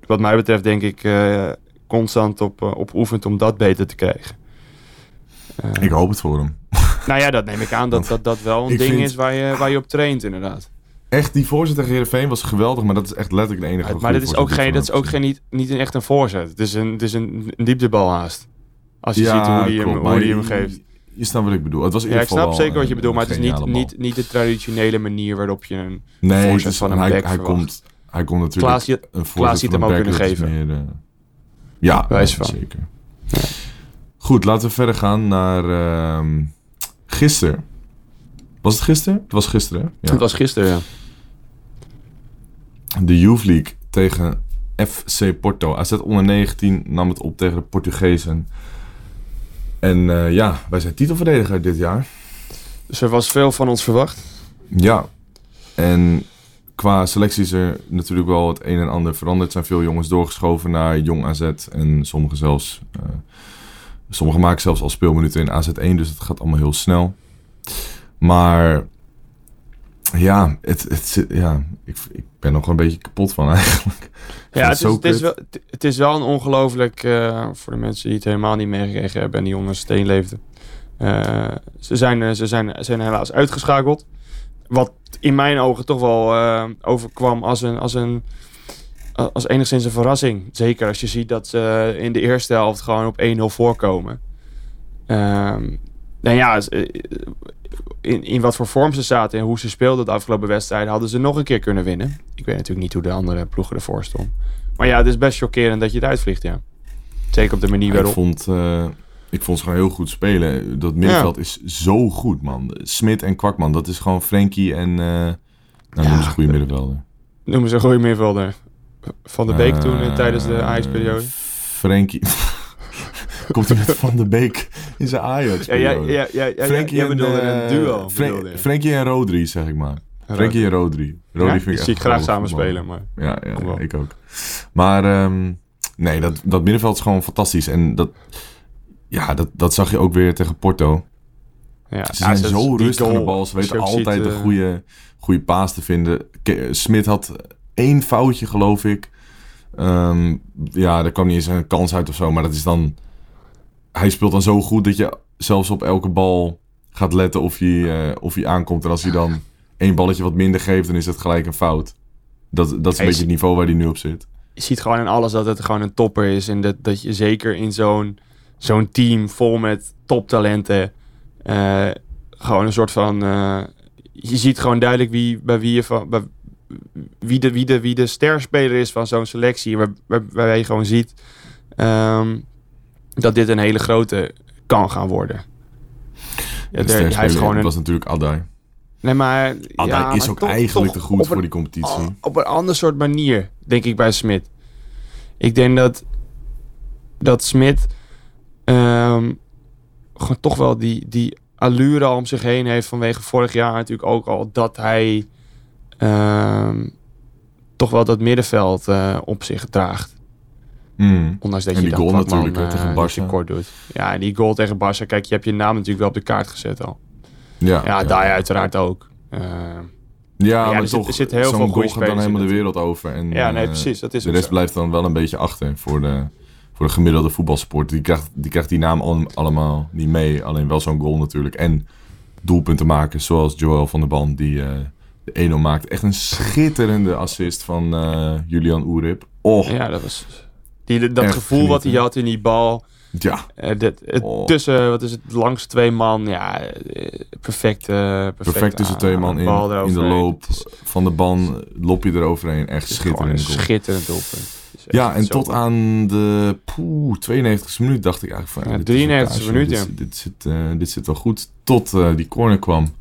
wat 0.07 0.21
mij 0.21 0.37
betreft, 0.37 0.63
denk 0.65 0.83
ik, 0.83 1.05
eh, 1.05 1.51
constant 1.87 2.41
op, 2.41 2.63
eh, 2.63 2.71
op 2.75 2.95
oefent 2.95 3.27
om 3.27 3.37
dat 3.39 3.57
beter 3.57 3.87
te 3.87 3.95
krijgen. 3.95 4.37
Eh, 5.57 5.71
ik 5.81 5.91
hoop 5.91 6.09
het 6.09 6.21
voor 6.21 6.39
hem. 6.39 6.57
nou 7.07 7.21
ja, 7.21 7.31
dat 7.31 7.45
neem 7.45 7.61
ik 7.61 7.73
aan 7.73 7.91
dat 7.91 8.07
dat, 8.09 8.25
dat 8.25 8.43
wel 8.43 8.63
een 8.71 8.77
ding 8.77 8.91
vind- 8.91 9.01
is 9.03 9.15
waar 9.15 9.35
je, 9.35 9.57
waar 9.57 9.71
je 9.71 9.77
op 9.77 9.87
traint, 9.87 10.25
inderdaad. 10.25 10.71
Echt, 11.09 11.33
die 11.33 11.47
voorzet 11.47 11.77
tegen 11.77 11.91
Heerenveen 11.91 12.29
was 12.29 12.43
geweldig, 12.43 12.85
maar 12.85 12.95
dat 12.95 13.05
is 13.05 13.15
echt 13.15 13.33
letterlijk 13.33 13.67
de 13.67 13.73
enige 13.73 13.97
maar 14.01 14.13
dat 14.13 14.23
is 14.23 14.37
ook 14.37 14.51
geen, 14.53 14.73
dat 14.73 14.83
is 14.83 14.91
ook 14.91 15.03
hem 15.03 15.11
geen, 15.13 15.21
niet, 15.21 15.41
niet 15.51 15.71
een, 15.71 15.79
echt 15.79 15.95
een 15.95 16.03
voorzet. 16.03 16.49
Het 16.49 16.59
is 16.59 16.75
een, 16.75 16.93
het 16.93 17.03
is 17.03 17.13
een, 17.13 17.53
een 17.57 17.65
dieptebal 17.65 18.11
haast. 18.11 18.49
Als 19.01 19.17
je 19.17 19.23
Ja, 19.23 19.45
ziet 19.45 19.55
hoe 19.55 19.67
die 19.67 19.81
hem, 19.81 20.07
hoe 20.07 20.19
die 20.21 20.31
hem 20.33 20.43
geeft. 20.43 20.81
Je 21.15 21.25
snapt 21.25 21.45
wat 21.47 21.55
ik 21.55 21.63
bedoel. 21.63 21.83
Het 21.83 21.93
was 21.93 22.05
in 22.05 22.11
Ja, 22.13 22.21
ik 22.21 22.29
snap 22.29 22.53
zeker 22.53 22.79
wat 22.79 22.89
je 22.89 22.95
bedoelt, 22.95 23.15
maar 23.15 23.23
het 23.27 23.33
is 23.33 23.39
niet, 23.39 23.65
niet, 23.67 23.99
niet 23.99 24.15
de 24.15 24.27
traditionele 24.27 24.99
manier 24.99 25.37
waarop 25.37 25.65
je 25.65 25.75
een 25.75 26.03
Nee, 26.21 26.51
voorzet 26.51 26.77
van 26.77 26.91
een 26.93 26.99
hij, 26.99 27.11
hij, 27.11 27.21
verwacht. 27.21 27.43
komt, 27.43 27.83
hij 28.13 28.25
komt 28.25 28.41
natuurlijk 28.41 28.67
Klaas, 28.67 28.87
je- 28.87 29.09
een 29.13 29.27
Klaas 29.35 29.61
ziet 29.61 29.73
hem 29.73 29.85
ook 29.85 29.95
kunnen 29.95 30.15
geven. 30.15 30.67
meer, 30.67 30.77
eh, 30.77 30.83
ja, 31.79 32.07
Wijs 32.09 32.35
van. 32.35 32.47
zeker. 32.47 32.79
Goed, 34.17 34.45
laten 34.45 34.69
we 34.69 34.75
verder 34.75 34.95
gaan 34.95 35.29
naar 35.29 35.65
ehm 36.19 36.43
gisteren. 37.07 37.65
Was 38.61 38.75
het 38.75 38.83
gisteren? 38.83 39.21
Het 39.23 39.33
was 39.33 39.47
gisteren, 39.47 39.83
hè? 39.83 39.89
Ja. 40.01 40.11
Het 40.11 40.21
was 40.21 40.33
gisteren, 40.33 40.69
ja. 40.69 40.79
De 43.03 43.19
Youth 43.19 43.45
League 43.45 43.73
tegen 43.91 44.43
FC 44.77 45.41
Porto. 45.41 45.77
AZ 45.77 45.93
onder 45.93 46.25
19 46.25 46.83
nam 46.87 47.09
het 47.09 47.21
op 47.21 47.37
tegen 47.37 47.57
de 47.57 47.63
Portugezen. 47.63 48.49
En 49.79 50.11
eh, 50.11 50.33
ja, 50.33 50.61
wij 50.71 50.81
zijn 50.81 50.95
titelverdediger 50.95 51.63
dit 51.63 51.77
jaar. 51.77 52.07
Dus 52.87 53.01
er 53.01 53.09
was 53.09 53.31
veel 53.31 53.53
van 53.53 53.69
ons 53.69 53.83
verwacht. 53.85 54.19
Ja. 54.69 55.05
En 55.75 56.23
qua 56.75 57.07
selectie 57.07 57.43
is 57.43 57.53
er 57.53 57.81
natuurlijk 57.89 58.29
wel 58.29 58.49
het 58.49 58.65
een 58.65 58.79
en 58.79 58.89
ander 58.89 59.15
veranderd. 59.15 59.47
Er 59.47 59.53
zijn 59.53 59.65
veel 59.65 59.83
jongens 59.83 60.09
doorgeschoven 60.09 60.71
naar 60.71 60.99
Jong 60.99 61.25
AZ. 61.25 61.41
En 61.73 62.05
sommigen 62.05 62.37
zelfs... 62.37 62.81
eh 62.93 63.03
sommigen 64.11 64.43
maken 64.43 64.61
zelfs 64.61 64.83
al 64.83 64.91
speelminuten 64.91 65.41
in 65.41 65.51
AZ1. 65.51 65.97
Dus 65.97 66.09
het 66.09 66.21
gaat 66.21 66.41
allemaal 66.41 66.59
heel 66.59 66.73
snel. 66.73 67.15
Maar... 68.19 68.85
Ja, 70.17 70.59
het, 70.63 70.83
het, 70.83 71.27
ja 71.29 71.63
ik, 71.85 71.97
ik 72.11 72.25
ben 72.39 72.53
nog 72.53 72.67
een 72.67 72.77
beetje 72.77 72.99
kapot 72.99 73.33
van 73.35 73.51
eigenlijk. 73.55 74.11
Ja, 74.53 74.69
het 74.69 74.77
is, 74.81 74.83
het, 74.83 75.05
is 75.05 75.21
wel, 75.21 75.35
het- 75.71 75.85
is 75.85 75.97
wel 75.97 76.17
een 76.17 76.23
ongelooflijk, 76.23 77.03
eh, 77.03 77.49
voor 77.53 77.73
de 77.73 77.79
mensen 77.79 78.05
die 78.09 78.15
het 78.17 78.25
helemaal 78.25 78.57
niet 78.57 78.69
meegekregen 78.69 79.21
hebben 79.21 79.39
en 79.39 79.45
die 79.45 79.57
onder 79.57 79.77
steen 79.77 80.07
leefden. 80.07 80.41
Eh, 80.97 81.45
ze 81.79 81.97
zijn, 81.97 82.37
ze 82.37 82.47
zijn, 82.47 82.85
zijn 82.85 83.01
helaas 83.01 83.33
uitgeschakeld. 83.33 84.07
Wat 84.73 84.93
in 85.21 85.35
mijn 85.35 85.59
ogen 85.59 85.85
toch 85.85 86.01
wel 86.01 86.35
eh, 86.35 86.65
overkwam 86.81 87.45
als 87.45 87.63
een, 87.63 87.79
als 87.79 87.95
een 87.95 88.23
als 89.33 89.49
enigszins 89.49 89.85
een 89.85 89.91
verrassing. 89.91 90.49
Zeker 90.53 90.87
als 90.87 91.01
je 91.01 91.07
ziet 91.07 91.29
dat 91.29 91.47
ze 91.47 91.95
in 91.99 92.13
de 92.13 92.21
eerste 92.21 92.53
helft 92.53 92.81
gewoon 92.81 93.07
op 93.07 93.23
1-0 93.23 93.55
voorkomen. 93.55 94.21
Ehm 95.07 95.77
nou 96.23 96.37
ja, 96.37 96.61
eh, 96.61 96.89
in, 98.01 98.25
in 98.25 98.41
wat 98.41 98.57
voor 98.57 98.67
vorm 98.67 98.93
ze 98.93 99.03
zaten 99.03 99.39
en 99.39 99.45
hoe 99.45 99.59
ze 99.59 99.69
speelden 99.69 100.05
de 100.05 100.11
afgelopen 100.11 100.49
wedstrijd, 100.49 100.89
hadden 100.89 101.09
ze 101.09 101.19
nog 101.19 101.37
een 101.37 101.45
keer 101.45 101.59
kunnen 101.59 101.85
winnen. 101.85 102.17
Ik 102.35 102.45
weet 102.45 102.57
natuurlijk 102.57 102.83
niet 102.83 102.93
hoe 102.93 103.03
de 103.03 103.11
andere 103.11 103.47
ploegen 103.47 103.77
ervoor 103.77 104.05
stonden. 104.05 104.35
Maar 104.77 104.87
ja, 104.87 104.97
het 104.97 105.07
is 105.07 105.19
best 105.19 105.39
chockerend 105.39 105.81
dat 105.81 105.93
je 105.93 105.99
het 105.99 106.09
uitvliegt, 106.09 106.43
ja. 106.43 106.61
Zeker 107.31 107.55
op 107.55 107.61
de 107.61 107.69
manier 107.69 107.93
waarop. 107.93 108.09
Ik 108.09 108.15
vond, 108.15 108.47
uh, 108.49 108.85
ik 109.33 109.43
vond 109.43 109.59
ze 109.59 109.65
gewoon 109.65 109.79
heel 109.79 109.89
goed 109.89 110.09
spelen. 110.09 110.79
Dat 110.79 110.95
middenveld 110.95 111.39
is 111.39 111.63
zo 111.65 112.11
goed, 112.11 112.43
man. 112.43 112.71
Smit 112.83 113.23
en 113.23 113.37
Kwakman, 113.37 113.73
dat 113.73 113.87
is 113.89 113.99
gewoon 113.99 114.23
Frenkie 114.23 114.75
en... 114.75 114.89
Uh, 114.89 114.97
nou, 114.97 115.37
noemen 115.91 116.23
ze 116.23 116.29
een 116.29 116.35
goede 116.35 116.51
middenvelder. 116.51 117.05
Noemen 117.45 117.69
ze 117.69 117.75
een 117.75 117.81
goede 117.81 117.99
middenvelder. 117.99 118.55
Van 119.25 119.47
de 119.47 119.55
Beek 119.55 119.75
toen, 119.75 120.15
tijdens 120.15 120.47
de 120.47 120.63
Ajax-periode. 120.63 121.23
Frenkie... 121.23 122.23
Komt 123.51 123.69
hij 123.69 123.77
met 123.77 123.97
Van 123.97 124.17
de 124.17 124.29
Beek 124.29 124.69
in 124.99 125.09
zijn 125.09 125.23
Ajax. 125.23 125.67
Ja, 125.67 125.75
ja, 125.75 125.91
ja, 125.91 126.07
ja, 126.07 126.27
ja, 126.33 126.55
en, 126.55 127.11
een 127.11 127.69
duo. 127.69 128.09
Frank, 128.09 128.49
Frankie 128.57 128.95
en 128.95 129.05
Rodri, 129.05 129.47
zeg 129.47 129.67
ik 129.67 129.75
maar. 129.75 129.97
Frankie 130.27 130.65
en 130.65 130.71
Rodri. 130.71 131.21
Rodri 131.33 131.55
ja, 131.55 131.61
vind 131.61 131.79
ik 131.79 131.85
zie 131.85 131.95
ik 131.95 132.01
graag 132.01 132.23
samen 132.23 132.49
spelen, 132.49 132.87
maar... 132.87 133.03
Ja, 133.17 133.39
ja 133.45 133.79
ik 133.79 133.95
ook. 133.95 134.15
Maar 134.73 135.25
um, 135.25 135.59
nee, 135.97 136.21
dat, 136.21 136.41
dat 136.45 136.63
middenveld 136.63 136.97
is 136.97 137.03
gewoon 137.03 137.23
fantastisch. 137.23 137.69
En 137.69 137.95
dat, 137.95 138.11
ja, 139.13 139.35
dat, 139.35 139.49
dat 139.53 139.75
zag 139.75 139.91
je 139.91 139.99
ook 139.99 140.13
weer 140.13 140.35
tegen 140.35 140.57
Porto. 140.57 141.05
Ja, 141.91 142.05
ze 142.07 142.15
zijn 142.15 142.37
zo 142.37 142.77
rustig 142.77 143.07
aan 143.07 143.13
de 143.13 143.25
bal. 143.25 143.47
Ze 143.47 143.57
weten 143.57 143.81
altijd 143.81 144.23
ziet, 144.23 144.33
de 144.33 144.39
goede, 144.39 144.83
goede 145.19 145.41
paas 145.41 145.75
te 145.75 145.83
vinden. 145.83 146.27
Smit 146.71 147.07
had 147.07 147.33
één 147.75 148.03
foutje, 148.03 148.47
geloof 148.47 148.85
ik. 148.85 149.11
Um, 149.79 150.43
ja, 150.71 151.03
daar 151.03 151.13
kwam 151.13 151.27
niet 151.27 151.37
eens 151.37 151.47
een 151.47 151.67
kans 151.67 151.95
uit 151.95 152.09
of 152.09 152.15
zo. 152.15 152.33
Maar 152.33 152.43
dat 152.43 152.53
is 152.53 152.63
dan 152.63 152.95
hij 153.93 154.11
speelt 154.11 154.33
dan 154.33 154.43
zo 154.43 154.61
goed 154.61 154.85
dat 154.85 154.97
je 154.97 155.19
zelfs 155.37 155.71
op 155.71 155.83
elke 155.83 156.09
bal 156.09 156.61
gaat 156.91 157.13
letten 157.13 157.41
of 157.41 157.59
hij, 157.59 157.69
uh, 157.69 158.15
of 158.21 158.35
hij 158.35 158.47
aankomt. 158.47 158.85
En 158.85 158.91
als 158.91 159.03
hij 159.03 159.13
dan 159.13 159.41
één 159.77 159.95
balletje 159.95 160.23
wat 160.23 160.35
minder 160.35 160.61
geeft, 160.61 160.87
dan 160.87 160.97
is 160.97 161.07
het 161.07 161.19
gelijk 161.19 161.47
een 161.47 161.53
fout. 161.53 161.95
Dat, 162.51 162.69
dat 162.85 162.93
is 162.93 162.99
een 162.99 163.05
beetje 163.05 163.21
het 163.21 163.31
niveau 163.31 163.57
waar 163.57 163.67
hij 163.67 163.75
nu 163.75 163.87
op 163.87 163.97
zit. 163.97 164.27
Je 164.55 164.63
ziet 164.63 164.81
gewoon 164.81 164.99
in 164.99 165.09
alles 165.09 165.33
dat 165.33 165.47
het 165.47 165.65
gewoon 165.65 165.81
een 165.81 165.95
topper 165.95 166.25
is. 166.25 166.49
En 166.49 166.61
dat, 166.61 166.77
dat 166.79 167.03
je 167.03 167.13
zeker 167.13 167.57
in 167.57 167.73
zo'n 167.73 168.19
zo'n 168.63 168.89
team 168.91 169.29
vol 169.29 169.59
met 169.59 169.95
toptalenten... 170.07 170.93
Uh, 171.45 171.91
gewoon 172.31 172.67
een 172.67 172.73
soort 172.73 172.91
van... 172.91 173.25
Uh, 173.25 173.63
je 174.13 174.37
ziet 174.37 174.61
gewoon 174.61 174.79
duidelijk 174.79 175.11
wie, 175.11 175.39
bij 175.39 175.61
wie 175.61 175.73
je 175.73 175.83
van... 175.83 176.09
Bij, 176.09 176.23
wie 177.19 177.39
de, 177.39 177.53
wie, 177.53 177.65
de, 177.65 177.81
wie 177.81 177.95
de 177.95 178.07
sterspeler 178.07 178.77
is 178.77 178.93
van 178.93 179.07
zo'n 179.07 179.27
selectie. 179.27 179.77
Waar, 179.77 179.93
waar, 180.07 180.23
waar 180.33 180.57
je 180.57 180.65
gewoon 180.65 180.87
ziet... 180.87 181.15
Um, 181.77 182.45
dat 183.09 183.35
dit 183.35 183.49
een 183.49 183.59
hele 183.59 183.79
grote 183.79 184.35
kan 184.67 184.91
gaan 184.91 185.09
worden. 185.09 185.43
Ja, 186.73 186.83
de 186.83 186.93
hij 186.93 187.15
heeft 187.15 187.37
gewoon 187.37 187.57
een... 187.57 187.63
was 187.63 187.75
natuurlijk 187.75 188.07
Adai. 188.07 188.43
Nee, 189.01 189.15
maar... 189.15 189.57
Adai 189.75 190.03
ja, 190.03 190.13
is 190.13 190.29
ook 190.29 190.43
eigenlijk 190.43 190.93
te 190.93 191.01
goed 191.01 191.27
voor 191.27 191.41
die 191.41 191.51
competitie. 191.51 192.17
Op 192.21 192.37
een 192.37 192.45
ander 192.45 192.77
soort 192.77 192.99
manier, 192.99 193.51
denk 193.59 193.85
ik, 193.85 193.97
bij 193.97 194.13
Smit. 194.13 194.51
Ik 195.37 195.55
denk 195.55 195.77
dat, 195.77 196.05
dat 197.19 197.43
Smit 197.43 197.87
um, 198.65 199.39
gewoon 200.15 200.41
toch 200.41 200.57
wel 200.57 200.79
die, 200.79 201.09
die 201.09 201.39
allure 201.57 202.09
om 202.09 202.27
zich 202.27 202.43
heen 202.43 202.67
heeft 202.67 202.89
vanwege 202.89 203.23
vorig 203.23 203.53
jaar 203.53 203.73
natuurlijk 203.73 204.09
ook 204.09 204.27
al 204.27 204.51
dat 204.53 204.77
hij 204.77 205.27
um, 205.99 206.95
toch 207.77 207.91
wel 207.91 208.05
dat 208.05 208.21
middenveld 208.21 208.89
uh, 208.89 209.19
op 209.25 209.45
zich 209.45 209.65
draagt. 209.65 210.15
Mm. 210.97 211.37
Ondanks 211.41 211.65
dat 211.65 211.75
en 211.75 211.83
je 211.83 211.89
die 211.89 211.97
goal 211.97 212.13
natuurlijk 212.13 212.71
tegen 212.71 212.95
Barça. 212.95 213.27
kort 213.27 213.47
doet. 213.47 213.67
Ja, 213.93 214.13
en 214.13 214.21
die 214.21 214.37
goal 214.37 214.55
tegen 214.55 214.77
Barça. 214.77 215.07
Kijk, 215.07 215.25
je 215.25 215.35
hebt 215.35 215.45
je 215.45 215.53
naam 215.53 215.73
natuurlijk 215.73 215.99
wel 215.99 216.09
op 216.09 216.15
de 216.15 216.21
kaart 216.21 216.49
gezet 216.49 216.85
al. 216.85 216.99
Ja, 217.59 217.83
ja, 217.85 218.05
daar 218.05 218.33
uiteraard 218.33 218.77
ook. 218.77 219.11
Uh, 219.31 219.41
ja, 220.37 220.67
maar 220.67 220.83
er 220.83 220.89
toch, 220.89 221.05
zit, 221.05 221.15
zit 221.15 221.31
heel 221.31 221.51
veel 221.51 221.69
goede 221.69 221.89
gaat 221.89 222.07
dan 222.07 222.19
helemaal 222.19 222.41
de 222.41 222.49
wereld 222.49 222.77
over. 222.77 223.15
En, 223.15 223.31
ja, 223.31 223.51
nee, 223.51 223.67
precies. 223.67 224.01
Dat 224.01 224.15
is 224.15 224.25
de 224.25 224.31
rest 224.31 224.49
blijft 224.49 224.75
dan 224.75 224.91
wel 224.91 225.05
een 225.05 225.13
beetje 225.13 225.37
achter 225.37 225.73
voor 225.77 226.01
de, 226.01 226.27
voor 226.83 226.91
de 226.91 226.97
gemiddelde 226.97 227.31
voetbalsport. 227.31 227.89
Die 227.89 228.01
krijgt, 228.01 228.31
die 228.35 228.51
krijgt 228.51 228.69
die 228.69 228.79
naam 228.79 229.27
allemaal 229.35 229.89
niet 229.93 230.09
mee. 230.09 230.45
Alleen 230.45 230.69
wel 230.69 230.81
zo'n 230.81 231.01
goal 231.01 231.17
natuurlijk. 231.17 231.55
En 231.55 231.87
doelpunten 232.41 232.87
maken, 232.87 233.21
zoals 233.21 233.55
Joel 233.57 233.87
van 233.87 234.01
der 234.01 234.09
Ban, 234.09 234.35
die 234.35 234.55
uh, 234.55 234.71
de 235.25 235.51
1-0 235.51 235.55
maakt. 235.55 235.89
Echt 235.89 236.03
een 236.03 236.15
schitterende 236.15 237.15
assist 237.15 237.63
van 237.63 237.95
uh, 237.95 238.35
Julian 238.47 238.87
Oerip. 238.87 239.27
Oh. 239.41 239.67
Ja, 239.67 239.89
dat 239.89 240.03
was 240.03 240.27
die, 240.85 241.13
dat 241.13 241.33
gevoel 241.33 241.69
wat 241.69 241.83
hij 241.83 241.93
had 241.93 242.17
in 242.17 242.25
die 242.25 242.41
bal. 242.41 242.85
Ja. 243.19 243.47
Uh, 243.65 243.79
dit, 243.79 244.03
het, 244.05 244.23
oh. 244.23 244.45
Tussen, 244.45 244.91
wat 244.91 245.03
is 245.03 245.11
het, 245.11 245.21
langs 245.29 245.67
twee 245.67 245.91
man. 245.91 246.27
Ja, 246.27 246.61
perfect. 247.41 247.89
Uh, 247.89 247.97
perfect, 247.97 248.37
perfect 248.37 248.77
tussen 248.77 248.99
twee 248.99 249.17
man 249.17 249.39
in, 249.39 249.49
in 249.87 249.95
de 249.95 250.01
loop 250.01 250.45
van 250.85 251.05
de 251.05 251.11
ban. 251.11 251.65
Lop 251.81 252.05
je 252.05 252.13
eroverheen. 252.13 252.69
Echt 252.69 252.89
schitterend. 252.89 253.41
Schitterend 253.41 254.07
doelpunt. 254.07 254.62
Ja, 254.93 255.15
en 255.15 255.29
tot 255.29 255.51
aan 255.51 256.07
de 256.07 256.59
poeh, 256.65 257.17
92e 257.31 257.79
minuut 257.79 258.03
dacht 258.03 258.23
ik 258.23 258.31
eigenlijk 258.31 258.67
van... 258.67 258.79
Ja, 258.79 258.85
93 258.85 259.47
minuut, 259.47 259.71
ja. 259.71 259.85
Dit, 259.85 259.99
dit, 259.99 260.17
zit, 260.17 260.45
uh, 260.47 260.55
dit 260.77 260.91
zit 260.91 261.07
wel 261.07 261.15
goed. 261.15 261.51
Tot 261.65 261.93
uh, 261.93 262.17
die 262.17 262.29
corner 262.29 262.59
kwam. 262.59 262.95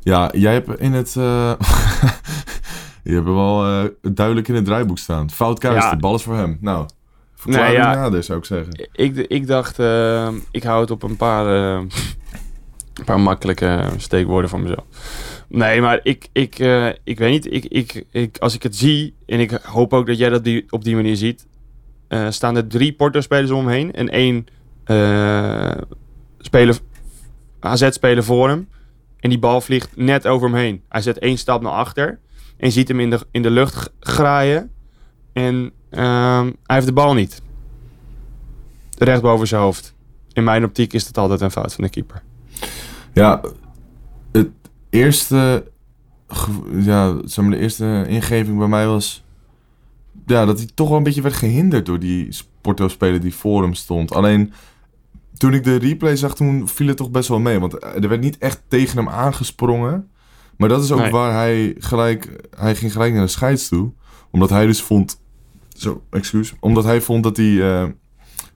Ja, 0.00 0.30
jij 0.34 0.52
hebt 0.52 0.80
in 0.80 0.92
het... 0.92 1.14
Uh, 1.18 1.52
je 3.04 3.14
hebt 3.14 3.24
wel 3.24 3.88
duidelijk 4.02 4.48
in 4.48 4.54
het 4.54 4.64
draaiboek 4.64 4.98
staan. 4.98 5.30
Fout 5.30 5.62
ja. 5.62 5.90
de 5.90 5.96
bal 5.96 6.14
is 6.14 6.22
voor 6.22 6.36
hem. 6.36 6.58
Nou, 6.60 6.86
Verklaar 7.34 7.66
nee, 7.66 7.76
ja, 7.76 7.94
nader, 7.94 8.22
zou 8.22 8.38
ik 8.38 8.44
zeggen. 8.44 8.88
Ik, 8.92 9.16
ik 9.16 9.46
dacht, 9.46 9.78
ik 10.50 10.62
hou 10.62 10.80
het 10.80 10.90
op 10.90 11.02
een 11.02 11.16
paar, 11.16 11.46
een 11.46 13.04
paar 13.04 13.20
makkelijke 13.20 13.88
steekwoorden 13.96 14.50
van 14.50 14.62
mezelf. 14.62 14.84
Nee, 15.52 15.80
maar 15.80 16.00
ik, 16.02 16.28
ik, 16.32 16.58
uh, 16.58 16.88
ik 17.04 17.18
weet 17.18 17.30
niet. 17.30 17.52
Ik, 17.52 17.64
ik, 17.64 18.04
ik, 18.10 18.38
als 18.38 18.54
ik 18.54 18.62
het 18.62 18.76
zie, 18.76 19.14
en 19.26 19.40
ik 19.40 19.50
hoop 19.50 19.92
ook 19.92 20.06
dat 20.06 20.18
jij 20.18 20.28
dat 20.28 20.44
die, 20.44 20.64
op 20.68 20.84
die 20.84 20.94
manier 20.94 21.16
ziet, 21.16 21.46
staan 22.28 22.56
er 22.56 22.66
drie 22.66 22.92
Porto-spelers 22.92 23.50
omheen 23.50 23.92
en 23.92 24.08
één 24.08 24.46
speler, 26.38 26.78
AZ-speler 27.60 28.24
voor 28.24 28.48
hem. 28.48 28.68
En 29.20 29.30
die 29.30 29.38
bal 29.38 29.60
vliegt 29.60 29.96
net 29.96 30.26
over 30.26 30.48
hem 30.48 30.56
heen. 30.56 30.82
Hij 30.88 31.00
zet 31.00 31.18
één 31.18 31.38
stap 31.38 31.62
naar 31.62 31.72
achter 31.72 32.18
en 32.56 32.72
ziet 32.72 32.88
hem 32.88 33.00
in 33.00 33.10
de, 33.10 33.20
in 33.30 33.42
de 33.42 33.50
lucht 33.50 33.92
graaien. 34.00 34.70
En 35.32 35.72
Ehm, 35.92 36.44
hij 36.44 36.76
heeft 36.76 36.86
de 36.86 36.92
bal 36.92 37.14
niet. 37.14 37.42
Recht 38.98 39.22
boven 39.22 39.46
zijn 39.46 39.60
hoofd. 39.60 39.94
In 40.32 40.44
mijn 40.44 40.64
optiek 40.64 40.92
is 40.92 41.06
dat 41.06 41.18
altijd 41.18 41.40
een 41.40 41.50
fout 41.50 41.74
van 41.74 41.84
de 41.84 41.90
keeper. 41.90 42.22
Ja, 43.12 43.40
eerste, 44.92 45.64
ja, 46.72 47.16
zeg 47.24 47.44
maar 47.44 47.54
de 47.54 47.62
eerste 47.62 48.04
ingeving 48.08 48.58
bij 48.58 48.68
mij 48.68 48.86
was 48.86 49.24
ja, 50.26 50.44
dat 50.44 50.58
hij 50.58 50.68
toch 50.74 50.88
wel 50.88 50.96
een 50.96 51.02
beetje 51.02 51.22
werd 51.22 51.34
gehinderd 51.34 51.86
door 51.86 51.98
die 51.98 52.36
Porto-speler 52.60 53.20
die 53.20 53.34
voor 53.34 53.62
hem 53.62 53.74
stond. 53.74 54.14
Alleen 54.14 54.52
toen 55.36 55.54
ik 55.54 55.64
de 55.64 55.76
replay 55.76 56.16
zag, 56.16 56.34
toen 56.34 56.68
viel 56.68 56.86
het 56.86 56.96
toch 56.96 57.10
best 57.10 57.28
wel 57.28 57.38
mee. 57.38 57.60
Want 57.60 57.84
er 57.84 58.08
werd 58.08 58.20
niet 58.20 58.38
echt 58.38 58.62
tegen 58.68 58.96
hem 58.96 59.08
aangesprongen. 59.08 60.08
Maar 60.56 60.68
dat 60.68 60.82
is 60.82 60.92
ook 60.92 61.08
waar 61.08 61.32
hij 61.32 61.74
gelijk... 61.78 62.48
Hij 62.56 62.74
ging 62.74 62.92
gelijk 62.92 63.12
naar 63.12 63.22
de 63.22 63.28
scheids 63.28 63.68
toe. 63.68 63.92
Omdat 64.30 64.50
hij 64.50 64.66
dus 64.66 64.82
vond 64.82 65.20
zo, 65.68 66.02
excuus. 66.10 66.54
Omdat 66.60 66.84
hij 66.84 67.00
vond 67.00 67.22
dat 67.22 67.36
hij, 67.36 67.46
uh, 67.46 67.84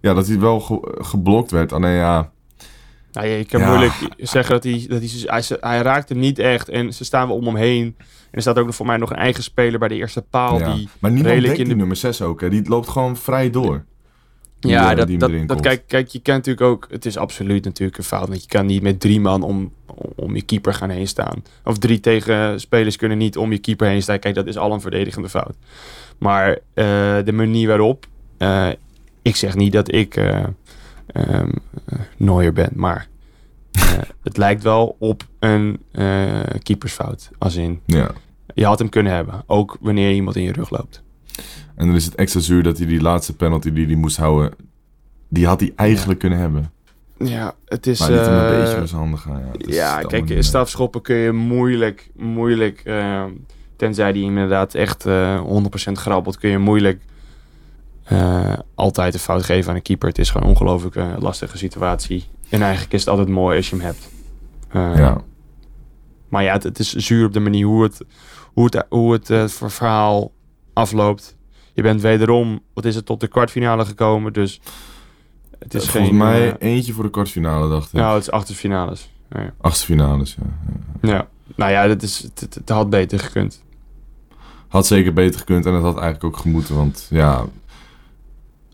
ja, 0.00 0.14
dat 0.14 0.26
hij 0.26 0.38
wel 0.38 0.60
ge 0.60 0.98
geblokt 0.98 1.50
werd. 1.50 1.72
Alleen 1.72 1.94
ja... 1.94 2.34
Nou, 3.16 3.28
je 3.28 3.44
kan 3.44 3.64
moeilijk 3.64 3.92
zeggen 4.16 4.52
dat 4.54 4.64
hij, 4.64 4.86
dat 4.88 5.00
hij, 5.00 5.10
hij, 5.24 5.58
hij 5.60 5.80
raakte 5.80 6.14
niet 6.14 6.38
echt. 6.38 6.68
En 6.68 6.92
ze 6.92 7.04
staan 7.04 7.28
wel 7.28 7.36
om 7.36 7.46
hem 7.46 7.56
heen. 7.56 7.94
En 7.98 8.04
er 8.30 8.40
staat 8.40 8.58
ook 8.58 8.74
voor 8.74 8.86
mij 8.86 8.96
nog 8.96 9.10
een 9.10 9.16
eigen 9.16 9.42
speler 9.42 9.78
bij 9.78 9.88
de 9.88 9.94
eerste 9.94 10.22
paal. 10.22 10.58
Ja. 10.58 10.74
Die 10.74 10.88
maar 10.98 11.10
niemand 11.10 11.34
redelijk 11.34 11.58
in 11.58 11.68
de 11.68 11.76
nummer 11.76 11.96
6 11.96 12.22
ook. 12.22 12.40
Hè? 12.40 12.48
Die 12.48 12.68
loopt 12.68 12.88
gewoon 12.88 13.16
vrij 13.16 13.50
door. 13.50 13.84
Ja, 14.60 14.94
dat, 14.94 15.20
dat, 15.20 15.30
dat 15.46 15.60
kijk, 15.60 15.82
kijk, 15.86 16.08
je 16.08 16.20
kan 16.20 16.34
natuurlijk 16.34 16.66
ook... 16.66 16.86
Het 16.90 17.06
is 17.06 17.16
absoluut 17.16 17.64
natuurlijk 17.64 17.98
een 17.98 18.04
fout. 18.04 18.28
Want 18.28 18.42
je 18.42 18.48
kan 18.48 18.66
niet 18.66 18.82
met 18.82 19.00
drie 19.00 19.20
man 19.20 19.42
om, 19.42 19.72
om 20.14 20.34
je 20.34 20.42
keeper 20.42 20.74
gaan 20.74 20.90
heen 20.90 21.08
staan. 21.08 21.42
Of 21.64 21.78
drie 21.78 22.00
tegen 22.00 22.60
spelers 22.60 22.96
kunnen 22.96 23.18
niet 23.18 23.36
om 23.36 23.52
je 23.52 23.58
keeper 23.58 23.88
heen 23.88 24.02
staan. 24.02 24.18
Kijk, 24.18 24.34
dat 24.34 24.46
is 24.46 24.56
al 24.56 24.72
een 24.72 24.80
verdedigende 24.80 25.28
fout. 25.28 25.54
Maar 26.18 26.48
uh, 26.50 26.56
de 27.24 27.32
manier 27.32 27.68
waarop... 27.68 28.06
Uh, 28.38 28.68
ik 29.22 29.36
zeg 29.36 29.54
niet 29.54 29.72
dat 29.72 29.92
ik 29.92 30.16
uh, 30.16 30.44
um, 31.14 31.52
nooier 32.16 32.52
ben, 32.52 32.70
maar... 32.74 33.08
het 34.22 34.36
lijkt 34.36 34.62
wel 34.62 34.96
op 34.98 35.26
een 35.38 35.80
keepersfout. 36.62 37.30
Als 37.38 37.56
in, 37.56 37.80
ja. 37.86 38.10
je 38.54 38.64
had 38.64 38.78
hem 38.78 38.88
kunnen 38.88 39.12
hebben. 39.12 39.42
Ook 39.46 39.76
wanneer 39.80 40.12
iemand 40.12 40.36
in 40.36 40.42
je 40.42 40.52
rug 40.52 40.70
loopt. 40.70 41.02
En 41.74 41.86
dan 41.86 41.94
is 41.94 42.04
het 42.04 42.14
extra 42.14 42.40
zuur 42.40 42.62
dat 42.62 42.78
hij 42.78 42.86
die 42.86 43.00
laatste 43.00 43.36
penalty 43.36 43.72
die 43.72 43.86
hij 43.86 43.94
moest 43.94 44.16
houden... 44.16 44.52
Die 45.28 45.46
had 45.46 45.60
hij 45.60 45.72
eigenlijk 45.76 46.18
kunnen 46.18 46.38
hebben. 46.38 46.70
Ja, 47.18 47.54
het 47.64 47.86
is... 47.86 47.98
Maar 47.98 48.10
niet 48.10 48.18
uh, 48.18 48.26
een 48.26 48.80
beetje 48.80 48.96
handig. 48.96 49.26
Ja, 49.26 49.52
ja 49.56 50.00
kijk, 50.00 50.36
strafschoppen 50.38 51.02
kun 51.02 51.16
je 51.16 51.32
moeilijk, 51.32 52.10
moeilijk 52.14 52.82
uh, 52.84 53.24
Tenzij 53.76 54.12
die 54.12 54.24
inderdaad 54.24 54.74
echt 54.74 55.06
eh 55.06 55.42
100% 55.88 55.92
grabbelt, 55.92 56.38
kun 56.38 56.50
je 56.50 56.58
moeilijk 56.58 57.02
eh, 58.06 58.52
altijd 58.74 59.14
een 59.14 59.20
fout 59.20 59.42
geven 59.44 59.70
aan 59.70 59.76
een 59.76 59.82
keeper. 59.82 60.08
Het 60.08 60.18
is 60.18 60.30
gewoon 60.30 60.42
een 60.48 60.54
ongelooflijk 60.54 60.96
eh, 60.96 61.12
lastige 61.18 61.58
situatie. 61.58 62.24
En 62.48 62.62
eigenlijk 62.62 62.92
is 62.92 63.00
het 63.00 63.08
altijd 63.08 63.28
mooi 63.28 63.56
als 63.56 63.70
je 63.70 63.76
hem 63.76 63.84
hebt. 63.84 64.08
Eh, 64.68 64.98
ja. 64.98 65.20
Maar 66.28 66.42
ja, 66.42 66.52
het, 66.52 66.62
het 66.62 66.78
is 66.78 66.92
zuur 66.94 67.26
op 67.26 67.32
de 67.32 67.40
manier 67.40 67.66
hoe 67.66 67.82
het, 67.82 68.00
hoe 68.52 68.64
het, 68.64 68.84
hoe 68.88 69.12
het 69.12 69.26
ver- 69.52 69.70
verhaal 69.70 70.32
afloopt. 70.72 71.36
Je 71.72 71.82
bent 71.82 72.00
wederom, 72.00 72.60
wat 72.74 72.84
is 72.84 72.94
het, 72.94 73.06
tot 73.06 73.20
de 73.20 73.28
kwartfinale 73.28 73.84
gekomen. 73.84 74.32
Dus 74.32 74.60
het 75.58 75.74
is 75.74 75.88
Volgens 75.88 76.08
geen... 76.08 76.16
mij 76.16 76.56
eh, 76.58 76.74
eentje 76.74 76.92
voor 76.92 77.04
de 77.04 77.10
kwartfinale, 77.10 77.68
dacht 77.68 77.86
ik. 77.86 77.92
nou, 78.00 78.14
het 78.14 78.22
is 78.22 78.30
achter 78.30 78.54
de 78.54 78.60
finales. 78.60 79.10
Ja. 79.30 79.52
Achtste 79.60 79.84
finales, 79.84 80.36
ja. 80.40 80.70
ja. 81.08 81.14
ja. 81.14 81.28
Nou 81.56 81.70
ja, 81.72 81.86
dat 81.86 82.02
is, 82.02 82.22
het, 82.22 82.40
het, 82.40 82.54
het 82.54 82.68
had 82.68 82.90
beter 82.90 83.18
gekund. 83.18 83.62
Had 84.68 84.86
zeker 84.86 85.12
beter 85.12 85.38
gekund 85.38 85.66
en 85.66 85.72
het 85.74 85.82
had 85.82 85.94
eigenlijk 85.98 86.24
ook 86.24 86.36
gemoeten. 86.36 86.76
Want 86.76 87.06
ja, 87.10 87.44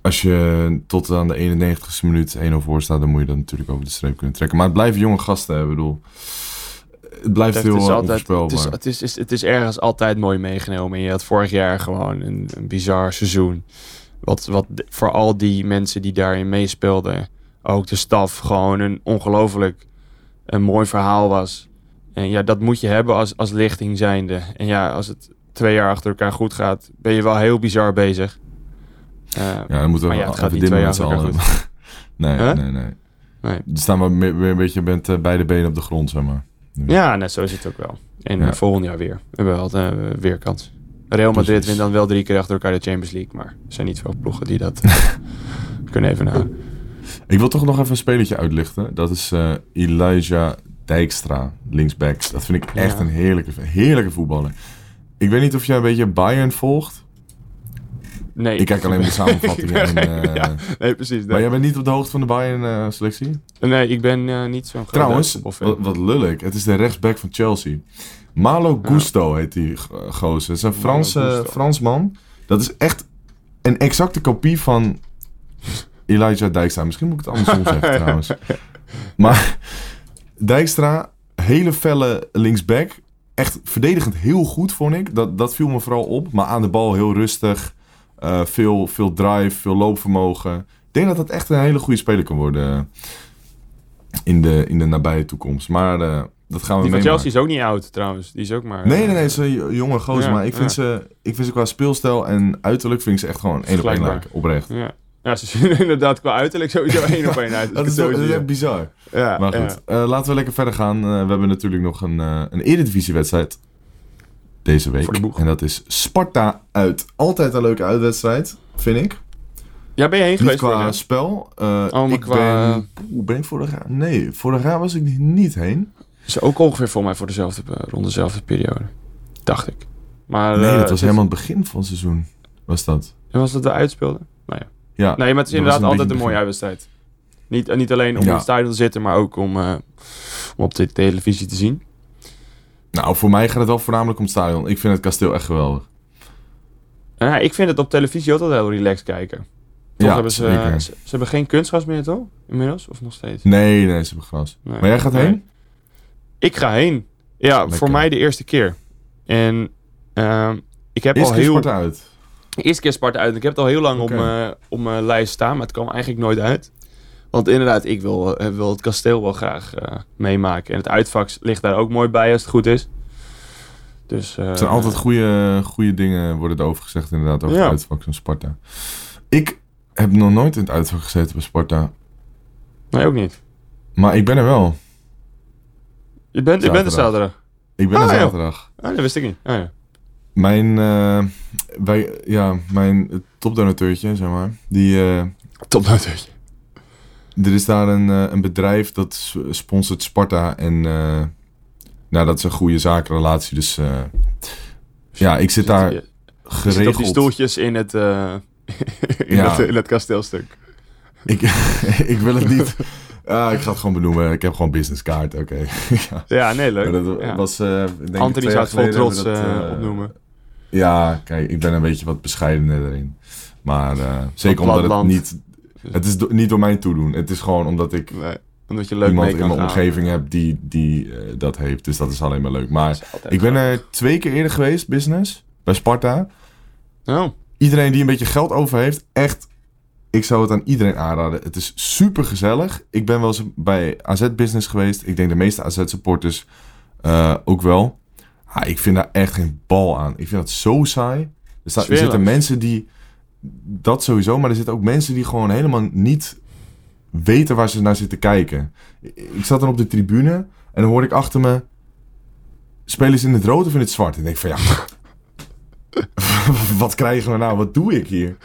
als 0.02 0.22
je 0.22 0.80
tot 0.86 1.10
aan 1.10 1.28
de 1.28 1.36
91ste 1.36 2.00
minuut 2.02 2.36
1-0 2.36 2.40
voor 2.58 2.82
staat, 2.82 3.00
dan 3.00 3.08
moet 3.08 3.20
je 3.20 3.26
dat 3.26 3.36
natuurlijk 3.36 3.70
over 3.70 3.84
de 3.84 3.90
streep 3.90 4.16
kunnen 4.16 4.36
trekken. 4.36 4.56
Maar 4.56 4.66
het 4.66 4.74
blijven 4.76 5.00
jonge 5.00 5.18
gasten, 5.18 5.54
hè, 5.56 5.62
ik 5.62 5.68
bedoel. 5.68 6.00
Het 7.22 7.32
blijft 7.32 7.62
heel 7.62 7.76
is, 7.76 7.86
eh, 7.86 7.94
altijd, 7.94 8.20
het, 8.20 8.30
onvoorspelbaar. 8.30 8.66
is, 8.66 8.72
het, 8.72 8.86
is, 8.86 9.02
is- 9.02 9.16
het 9.16 9.32
is 9.32 9.44
ergens 9.44 9.80
altijd 9.80 10.18
mooi 10.18 10.38
meegenomen. 10.38 10.98
En 10.98 11.04
je 11.04 11.10
had 11.10 11.24
vorig 11.24 11.50
jaar 11.50 11.80
gewoon 11.80 12.20
een, 12.20 12.48
een 12.54 12.66
bizar 12.68 13.12
seizoen. 13.12 13.64
Wat, 14.20 14.46
wat 14.46 14.66
voor 14.88 15.10
al 15.10 15.36
die 15.36 15.64
mensen 15.64 16.02
die 16.02 16.12
daarin 16.12 16.48
meespeelden, 16.48 17.28
ook 17.62 17.86
de 17.86 17.96
staf, 17.96 18.38
gewoon 18.38 18.80
een 18.80 19.00
ongelooflijk 19.02 19.86
een 20.46 20.62
mooi 20.62 20.86
verhaal 20.86 21.28
was. 21.28 21.68
En 22.12 22.30
ja, 22.30 22.42
dat 22.42 22.60
moet 22.60 22.80
je 22.80 22.86
hebben 22.86 23.14
als, 23.14 23.36
als 23.36 23.50
lichting 23.50 23.98
zijnde. 23.98 24.40
En 24.56 24.66
ja, 24.66 24.90
als 24.90 25.06
het 25.06 25.30
twee 25.52 25.74
jaar 25.74 25.90
achter 25.90 26.10
elkaar 26.10 26.32
goed 26.32 26.52
gaat, 26.52 26.90
ben 26.96 27.12
je 27.12 27.22
wel 27.22 27.36
heel 27.36 27.58
bizar 27.58 27.92
bezig. 27.92 28.38
Eh, 29.36 29.44
Ja, 29.68 29.80
dan 29.80 29.90
moeten 29.90 30.08
we 30.08 30.14
Maar 30.14 30.24
ja, 30.24 30.30
het 30.30 30.42
even 30.42 30.58
dimmen 30.60 30.82
met 30.82 30.94
z'n 30.94 31.02
jaar 31.02 31.16
allen. 31.16 31.34
nee, 32.16 32.36
Huh? 32.36 32.52
nee, 32.52 32.70
nee. 32.70 32.82
nee. 33.42 33.52
Er 33.54 33.60
staan 33.72 34.18
we 34.18 34.32
weer 34.34 34.50
een 34.50 34.56
beetje 34.56 34.82
met 34.82 35.08
eh, 35.08 35.18
beide 35.18 35.44
benen 35.44 35.66
op 35.68 35.74
de 35.74 35.80
grond, 35.80 36.10
zeg 36.10 36.22
maar. 36.22 36.44
Ja, 36.86 37.16
net 37.16 37.32
zo 37.32 37.42
is 37.42 37.52
het 37.52 37.66
ook 37.66 37.76
wel. 37.76 37.98
En 38.22 38.38
Ja. 38.38 38.52
volgend 38.54 38.84
jaar 38.84 38.98
weer. 38.98 39.20
We 39.30 39.42
hebben 39.42 39.54
wel 39.54 39.70
uh, 39.74 40.10
weer 40.20 40.38
kans. 40.38 40.72
Real 41.08 41.26
Madrid 41.32 41.44
Precies. 41.46 41.66
wint 41.66 41.78
dan 41.78 41.92
wel 41.92 42.06
drie 42.06 42.22
keer 42.22 42.38
achter 42.38 42.52
elkaar 42.52 42.72
de 42.72 42.78
Champions 42.78 43.10
League. 43.10 43.30
Maar 43.34 43.46
er 43.46 43.72
zijn 43.72 43.86
niet 43.86 44.00
veel 44.00 44.14
ploegen 44.20 44.46
die 44.46 44.58
dat 44.58 44.80
kunnen 45.90 46.10
even. 46.10 46.56
Ik 47.26 47.38
wil 47.38 47.48
toch 47.48 47.64
nog 47.64 47.78
even 47.78 47.90
een 47.90 47.96
spelletje 47.96 48.36
uitlichten. 48.36 48.94
Dat 48.94 49.10
is 49.10 49.32
eh, 49.32 49.52
Elijah 49.72 50.52
Dijkstra, 50.84 51.52
linksback. 51.70 52.30
Dat 52.30 52.44
vind 52.44 52.64
ik 52.64 52.70
echt 52.74 52.94
Ja. 52.94 53.00
een 53.00 53.08
heerlijke, 53.10 53.50
heerlijke 53.60 54.10
voetballer. 54.10 54.52
Ik 55.18 55.30
weet 55.30 55.40
niet 55.40 55.54
of 55.54 55.64
jij 55.64 55.76
een 55.76 55.82
beetje 55.82 56.06
Bayern 56.06 56.52
volgt. 56.52 57.04
Nee. 58.34 58.58
Ik 58.58 58.66
kijk 58.66 58.84
alleen 58.84 58.98
maar 58.98 59.06
de 59.06 59.12
samenvattingen. 59.12 59.74
en, 59.96 59.96
eh, 60.24 60.34
Ja, 60.34 60.54
nee, 60.78 60.94
precies. 60.94 61.24
Maar 61.24 61.40
jij 61.40 61.50
bent 61.50 61.62
niet 61.62 61.76
op 61.76 61.84
de 61.84 61.90
hoogte 61.90 62.10
van 62.10 62.20
de 62.20 62.26
Bayern-selectie? 62.26 63.30
nee 63.60 63.88
ik 63.88 64.00
ben 64.00 64.28
eh, 64.28 64.46
niet 64.46 64.66
zo'n 64.66 64.80
groot 64.80 64.92
Trouwens, 64.92 65.38
wat, 65.42 65.58
wat 65.78 65.96
lullig. 65.96 66.40
Het 66.40 66.54
is 66.54 66.64
de 66.64 66.74
rechtsback 66.74 67.18
van 67.18 67.28
Chelsea. 67.32 67.76
Malo 68.32 68.80
Gusto 68.82 69.34
heet 69.34 69.52
die 69.52 69.76
go- 69.76 70.10
gozer. 70.10 70.48
Het 70.48 70.58
is 70.58 70.62
een 70.62 70.72
Franse. 70.72 71.44
Fransman. 71.50 72.16
Dat 72.46 72.60
is 72.60 72.76
echt 72.76 73.04
een 73.62 73.78
exacte 73.78 74.20
kopie 74.20 74.60
van 74.60 74.98
Elijah 76.06 76.52
Dijkstra. 76.52 76.84
Misschien 76.84 77.08
moet 77.08 77.20
ik 77.20 77.24
het 77.26 77.34
andersom 77.34 77.64
zeggen 77.64 77.94
trouwens. 78.00 78.30
Maar 79.16 79.58
Dijkstra, 80.38 81.10
hele 81.34 81.72
felle 81.72 82.28
linksback. 82.32 82.90
Echt 83.34 83.58
verdedigend 83.64 84.14
heel 84.16 84.44
goed, 84.44 84.72
vond 84.72 84.94
ik. 84.94 85.14
Dat, 85.14 85.38
dat 85.38 85.54
viel 85.54 85.68
me 85.68 85.80
vooral 85.80 86.04
op. 86.04 86.32
Maar 86.32 86.46
aan 86.46 86.62
de 86.62 86.68
bal 86.68 86.94
heel 86.94 87.14
rustig. 87.14 87.74
Eh, 88.22 88.44
veel, 88.44 88.86
veel 88.86 89.12
drive, 89.12 89.50
veel 89.50 89.76
loopvermogen. 89.76 90.58
Ik 90.58 90.64
denk 90.90 91.06
dat 91.06 91.16
dat 91.16 91.30
echt 91.30 91.48
een 91.48 91.58
hele 91.58 91.78
goede 91.78 91.98
speler 91.98 92.24
kan 92.24 92.36
worden 92.36 92.88
eh, 94.10 94.20
in 94.24 94.42
de, 94.42 94.64
in 94.68 94.78
de 94.78 94.84
nabije 94.84 95.24
toekomst. 95.24 95.68
Maar 95.68 96.00
eh, 96.00 96.22
dat 96.48 96.62
gaan 96.62 96.76
we 96.76 96.82
Die 96.82 96.92
van. 96.92 97.00
Chelsea 97.00 97.26
is 97.26 97.36
ook 97.36 97.46
niet 97.46 97.60
oud 97.60 97.92
trouwens. 97.92 98.32
Die 98.32 98.42
is 98.42 98.52
ook 98.52 98.62
maar... 98.62 98.86
Nee, 98.86 99.06
nee, 99.06 99.14
nee, 99.14 99.28
ze 99.28 99.48
is 99.48 99.60
een 99.60 99.74
jonge 99.74 99.98
gozer. 99.98 100.22
Ja, 100.22 100.30
maar 100.30 100.46
ik 100.46 100.54
vind, 100.54 100.74
ja. 100.74 100.82
ze, 100.82 101.06
ik 101.22 101.34
vind 101.34 101.46
ze 101.46 101.52
qua 101.52 101.64
speelstijl 101.64 102.26
en 102.26 102.58
uiterlijk 102.60 103.02
vind 103.02 103.14
ik 103.14 103.20
ze 103.20 103.28
echt 103.30 103.40
gewoon 103.40 103.64
één 103.64 103.78
op 103.78 103.86
één 103.86 104.02
lijken. 104.02 104.30
Oprecht. 104.32 104.68
Ja. 104.68 104.94
ja, 105.22 105.36
ze 105.36 105.46
zien 105.46 105.70
er 105.70 105.80
inderdaad 105.86 106.20
qua 106.20 106.34
uiterlijk 106.34 106.70
sowieso 106.70 107.02
één 107.14 107.28
op 107.28 107.36
één 107.36 107.54
uit. 107.54 107.74
Dat 107.74 107.86
is, 107.86 107.94
Zo 107.94 108.10
dat 108.10 108.20
is 108.20 108.30
echt 108.30 108.46
bizar. 108.46 108.90
Ja, 109.10 109.38
Maar 109.38 109.58
ja. 109.58 109.68
goed, 109.68 109.80
laten 109.86 110.28
we 110.28 110.34
lekker 110.34 110.52
verder 110.52 110.74
gaan. 110.74 111.00
We 111.00 111.28
hebben 111.30 111.48
natuurlijk 111.48 111.82
nog 111.82 112.00
een, 112.00 112.20
eh 112.20 112.42
een 112.50 112.60
eredivisiewedstrijd 112.60 113.58
deze 114.62 114.90
week. 114.90 115.04
Voor 115.04 115.14
de 115.14 115.20
boeg. 115.20 115.38
En 115.38 115.46
dat 115.46 115.62
is 115.62 115.82
Sparta 115.86 116.60
uit. 116.72 117.04
Altijd 117.16 117.54
een 117.54 117.62
leuke 117.62 117.84
uitwedstrijd, 117.84 118.56
vind 118.76 118.96
ik. 119.04 119.20
Ja, 119.94 120.08
ben 120.08 120.18
je 120.18 120.22
heen 120.24 120.32
Niet 120.32 120.40
geweest? 120.40 120.58
qua 120.58 120.78
vorig 120.78 120.94
spel. 120.94 121.48
Eh, 121.56 121.90
maar 121.92 122.08
ik 122.10 122.20
qua- 122.20 122.70
ben... 122.72 122.88
Oeh, 123.12 123.24
ben 123.24 123.36
ik 123.36 123.44
vorig 123.44 123.70
jaar? 123.70 123.84
Nee, 123.88 124.32
vorig 124.32 124.62
jaar 124.62 124.78
was 124.78 124.94
ik 124.94 125.18
niet 125.18 125.54
heen. 125.54 125.92
Is 126.26 126.40
ook 126.40 126.58
ongeveer 126.58 126.88
voor 126.88 127.04
mij 127.04 127.14
voor 127.14 127.26
dezelfde, 127.26 127.62
eh, 127.74 127.82
rond 127.90 128.04
dezelfde 128.04 128.42
periode. 128.42 128.82
Dacht 129.44 129.66
ik. 129.66 129.86
Maar, 130.26 130.58
Nee, 130.58 130.66
eh, 130.66 130.70
dat 130.72 130.80
was 130.80 130.90
het- 130.90 131.00
helemaal 131.00 131.20
het 131.24 131.30
begin 131.30 131.64
van 131.64 131.78
het 131.78 131.88
seizoen. 131.88 132.26
Was 132.64 132.84
dat? 132.84 133.14
Was 133.30 133.52
dat 133.52 133.62
de 133.62 133.70
uitspeelde? 133.72 134.20
Nou 134.46 134.60
ja. 134.60 134.68
Ja. 134.94 135.16
Nee, 135.16 135.28
maar 135.34 135.42
het 135.42 135.52
is 135.52 135.58
inderdaad 135.58 135.80
was 135.80 135.90
altijd 135.90 136.10
een 136.10 136.16
mooie 136.16 136.36
uitwedstrijd. 136.36 136.88
Niet, 137.48 137.68
en 137.68 137.78
niet 137.78 137.92
alleen 137.92 138.16
om 138.16 138.22
Ja. 138.22 138.28
in 138.28 138.34
het 138.34 138.42
stadion 138.42 138.70
te 138.70 138.76
zitten, 138.76 139.02
maar 139.02 139.16
ook 139.16 139.36
om, 139.36 139.56
eh, 139.56 139.74
om 140.56 140.64
op 140.64 140.74
de 140.74 140.86
televisie 140.86 141.46
te 141.46 141.54
zien. 141.54 141.82
Nou, 142.92 143.16
voor 143.16 143.30
mij 143.30 143.48
gaat 143.48 143.58
het 143.58 143.66
wel 143.66 143.78
voornamelijk 143.78 144.18
om 144.18 144.24
het 144.24 144.32
stadion. 144.32 144.68
Ik 144.68 144.78
vind 144.78 144.92
het 144.92 145.02
kasteel 145.02 145.34
echt 145.34 145.44
geweldig. 145.44 145.88
Ja, 147.16 147.38
ik 147.38 147.54
vind 147.54 147.68
het 147.68 147.78
op 147.78 147.90
televisie 147.90 148.32
altijd 148.32 148.50
heel 148.52 148.70
relaxed 148.70 149.02
kijken. 149.06 149.38
Toch 149.96 150.08
Ja, 150.08 150.14
hebben 150.14 150.32
ze, 150.32 150.44
zeker. 150.44 150.80
ze, 150.80 150.92
ze 151.02 151.10
hebben 151.10 151.28
geen 151.28 151.46
kunstgras 151.46 151.84
meer, 151.84 152.02
toch? 152.02 152.24
Inmiddels? 152.48 152.88
Of 152.88 153.00
nog 153.00 153.12
steeds? 153.12 153.42
Nee, 153.44 153.86
nee, 153.86 154.02
ze 154.02 154.08
hebben 154.08 154.26
gras. 154.26 154.58
Nee. 154.62 154.80
Maar 154.80 154.88
jij 154.88 154.98
gaat 155.00 155.12
Nee. 155.12 155.24
heen? 155.24 155.44
Ik 156.38 156.56
ga 156.56 156.72
heen. 156.72 157.06
Ja, 157.38 157.58
Lekker. 157.60 157.76
voor 157.78 157.90
mij 157.90 158.08
de 158.08 158.16
eerste 158.16 158.44
keer. 158.44 158.74
En 159.26 159.68
ehm, 160.12 160.56
ik 160.92 161.02
heb 161.02 161.18
al 161.18 161.32
heel... 161.32 161.50
Sparta 161.50 161.74
uit. 161.74 162.02
Eerste 162.56 162.82
keer 162.82 162.92
Sparta 162.92 163.18
uit. 163.18 163.36
Ik 163.36 163.42
heb 163.42 163.52
het 163.52 163.60
al 163.60 163.66
heel 163.66 163.80
lang 163.80 164.00
op, 164.00 164.10
mijn- 164.10 164.54
op 164.68 164.78
mijn 164.80 165.04
lijst 165.04 165.32
staan, 165.32 165.52
maar 165.52 165.62
het 165.66 165.72
kwam 165.72 165.88
eigenlijk 165.88 166.20
nooit 166.22 166.38
uit. 166.38 166.70
Want 167.32 167.48
inderdaad, 167.48 167.84
ik 167.84 168.00
wil, 168.02 168.36
eh, 168.36 168.48
wil 168.48 168.70
het 168.70 168.80
kasteel 168.80 169.22
wel 169.22 169.32
graag 169.32 169.74
eh, 169.74 169.98
meemaken. 170.16 170.72
En 170.72 170.78
het 170.78 170.88
uitvak 170.88 171.30
ligt 171.40 171.62
daar 171.62 171.76
ook 171.76 171.90
mooi 171.90 172.08
bij 172.08 172.32
als 172.32 172.40
het 172.42 172.50
goed 172.50 172.66
is. 172.66 172.88
Dus, 174.06 174.38
eh, 174.38 174.46
Het 174.46 174.58
zijn 174.58 174.70
altijd 174.70 174.94
goede, 174.94 175.60
goede 175.64 175.94
dingen 175.94 176.36
worden 176.36 176.60
erover 176.60 176.82
gezegd 176.82 177.12
inderdaad 177.12 177.44
over 177.44 177.56
Ja. 177.56 177.62
het 177.62 177.70
uitvak 177.70 178.02
van 178.02 178.14
Sparta. 178.14 178.56
Ik 179.28 179.58
heb 179.92 180.12
nog 180.12 180.30
nooit 180.30 180.54
in 180.56 180.60
het 180.62 180.70
uitvak 180.70 181.02
gezeten 181.02 181.32
bij 181.32 181.42
Sparta. 181.42 181.90
Nee, 182.90 183.06
ook 183.06 183.14
niet. 183.14 183.40
Maar 183.94 184.16
ik 184.16 184.24
ben 184.24 184.36
er 184.36 184.44
wel. 184.44 184.76
Je 186.30 186.42
bent, 186.42 186.62
je 186.62 186.70
bent 186.70 186.86
er 186.86 186.92
Zaterdag. 186.92 187.42
Ik 187.76 187.88
ben 187.88 187.98
Ah, 187.98 188.08
er 188.08 188.14
ja. 188.14 188.20
zaterdag. 188.20 188.70
Ah, 188.76 188.90
dat 188.90 189.00
wist 189.00 189.16
ik 189.16 189.22
niet. 189.22 189.36
Ah, 189.42 189.54
ja. 189.54 189.70
Mijn, 190.32 190.74
wij, 191.84 192.20
ja, 192.24 192.56
mijn 192.72 193.24
topdonateurtje, 193.38 194.16
zeg 194.16 194.28
maar. 194.28 194.52
Die, 194.68 194.96
Top 195.68 195.86
natuurlijk. 195.86 196.31
Er 197.42 197.52
is 197.52 197.64
daar 197.64 197.88
een, 197.88 198.10
eh, 198.10 198.24
een 198.32 198.40
bedrijf 198.40 198.92
dat 198.92 199.34
sponsort 199.50 200.02
Sparta. 200.02 200.56
En 200.56 200.86
eh, 200.86 201.22
nou, 202.08 202.26
dat 202.26 202.38
is 202.38 202.44
een 202.44 202.50
goede 202.50 202.78
zakenrelatie. 202.78 203.54
Dus 203.54 203.78
eh, 203.78 204.00
ja, 205.12 205.38
ik 205.38 205.50
zit 205.50 205.66
daar 205.66 205.92
Je 205.92 206.00
zit 206.00 206.06
op 206.44 206.62
die 206.62 206.72
geregeld. 206.72 207.06
stoeltjes 207.06 207.56
in 207.56 207.74
het, 207.74 207.94
eh, 207.94 208.34
in, 209.26 209.36
Ja. 209.36 209.50
het, 209.56 209.68
in 209.68 209.74
het 209.74 209.86
kasteelstuk. 209.86 210.56
Ik, 211.24 211.40
ik 212.14 212.18
wil 212.18 212.34
het 212.34 212.48
niet. 212.48 212.76
Ah, 213.26 213.52
ik 213.52 213.60
ga 213.60 213.70
het 213.70 213.78
gewoon 213.80 213.94
benoemen. 213.94 214.32
Ik 214.32 214.42
heb 214.42 214.54
gewoon 214.54 214.70
businesskaart, 214.70 215.34
oké. 215.34 215.56
ja. 216.10 216.24
Ja, 216.26 216.52
nee, 216.52 216.72
leuk. 216.72 216.90
Maar 216.92 217.02
dat 217.02 217.20
Ja. 217.20 217.36
was, 217.36 217.56
denk 217.56 218.16
Anthony 218.16 218.50
zou 218.50 218.60
het 218.62 218.70
vol 218.70 218.88
trots 218.90 219.22
dat, 219.22 219.38
opnoemen. 219.70 220.12
Ja, 220.68 221.20
kijk, 221.24 221.50
ik 221.50 221.60
ben 221.60 221.72
een 221.72 221.82
beetje 221.82 222.04
wat 222.04 222.20
bescheidener 222.22 222.86
erin. 222.86 223.16
Maar 223.62 223.96
zeker 224.34 224.62
omdat 224.62 224.90
het 224.90 225.02
niet... 225.04 225.36
Het 225.90 226.04
is 226.04 226.16
do- 226.18 226.28
niet 226.30 226.48
door 226.48 226.58
mij 226.58 226.76
toedoen. 226.76 227.12
Het 227.12 227.30
is 227.30 227.40
gewoon 227.40 227.66
omdat 227.66 227.92
ik 227.92 228.12
Nee, 228.14 228.36
omdat 228.68 228.88
je 228.88 228.96
leuk 228.96 229.08
iemand 229.08 229.30
in 229.30 229.36
mijn 229.38 229.50
gaan. 229.50 229.60
omgeving 229.62 230.08
heb 230.08 230.30
die, 230.30 230.58
die 230.60 231.12
eh, 231.18 231.34
dat 231.38 231.56
heeft. 231.56 231.84
Dus 231.84 231.96
dat 231.96 232.10
is 232.12 232.22
alleen 232.22 232.42
maar 232.42 232.50
leuk. 232.50 232.70
Maar 232.70 232.98
ik 233.28 233.40
ben 233.40 233.54
er 233.54 233.90
twee 233.90 234.18
keer 234.18 234.32
eerder 234.32 234.50
geweest, 234.52 234.88
business, 234.88 235.44
bij 235.64 235.74
Sparta. 235.74 236.26
Oh, 237.04 237.26
Iedereen 237.58 237.92
die 237.92 238.00
een 238.00 238.06
beetje 238.06 238.24
geld 238.24 238.50
over 238.50 238.78
heeft, 238.78 239.04
echt... 239.12 239.48
Ik 240.10 240.24
zou 240.24 240.42
het 240.42 240.50
aan 240.50 240.62
iedereen 240.64 240.96
aanraden. 240.96 241.40
Het 241.42 241.56
is 241.56 241.72
super 241.74 242.24
gezellig. 242.24 242.82
Ik 242.90 243.06
ben 243.06 243.18
wel 243.20 243.28
eens 243.28 243.42
bij 243.54 243.98
AZ 244.02 244.28
Business 244.36 244.66
geweest. 244.66 245.02
Ik 245.06 245.16
denk 245.16 245.28
de 245.28 245.34
meeste 245.34 245.62
AZ 245.62 245.82
supporters 245.84 246.46
eh, 247.00 247.34
ook 247.44 247.62
wel. 247.62 247.98
Ah, 248.44 248.68
ik 248.68 248.78
vind 248.78 248.96
daar 248.96 249.08
echt 249.12 249.32
geen 249.34 249.60
bal 249.66 249.98
aan. 249.98 250.12
Ik 250.16 250.28
vind 250.28 250.40
dat 250.40 250.50
zo 250.50 250.84
saai. 250.84 251.20
Er, 251.64 251.76
er 251.90 251.96
zitten 251.96 252.22
mensen 252.22 252.58
die... 252.58 252.88
Dat 253.64 254.02
sowieso, 254.04 254.38
maar 254.38 254.50
er 254.50 254.56
zitten 254.56 254.74
ook 254.74 254.82
mensen 254.82 255.14
die 255.14 255.24
gewoon 255.24 255.50
helemaal 255.50 255.88
niet 255.92 256.40
weten 257.10 257.56
waar 257.56 257.68
ze 257.68 257.82
naar 257.82 257.96
zitten 257.96 258.18
kijken. 258.18 258.72
Ik 259.14 259.44
zat 259.44 259.60
dan 259.60 259.68
op 259.68 259.76
de 259.76 259.86
tribune 259.86 260.32
en 260.72 260.82
dan 260.82 260.84
hoorde 260.84 261.06
ik 261.06 261.12
achter 261.12 261.40
me... 261.40 261.62
Spelen 262.84 263.18
ze 263.18 263.26
in 263.26 263.32
het 263.34 263.44
rood 263.44 263.66
of 263.66 263.74
in 263.74 263.80
het 263.80 263.90
zwart? 263.90 264.14
En 264.14 264.18
ik 264.20 264.24
denk 264.24 264.36
van 264.36 264.50
ja, 264.50 264.56
wat 266.78 266.94
krijgen 266.94 267.32
we 267.32 267.38
nou? 267.38 267.56
Wat 267.56 267.74
doe 267.74 267.94
ik 267.94 268.06
hier? 268.06 268.36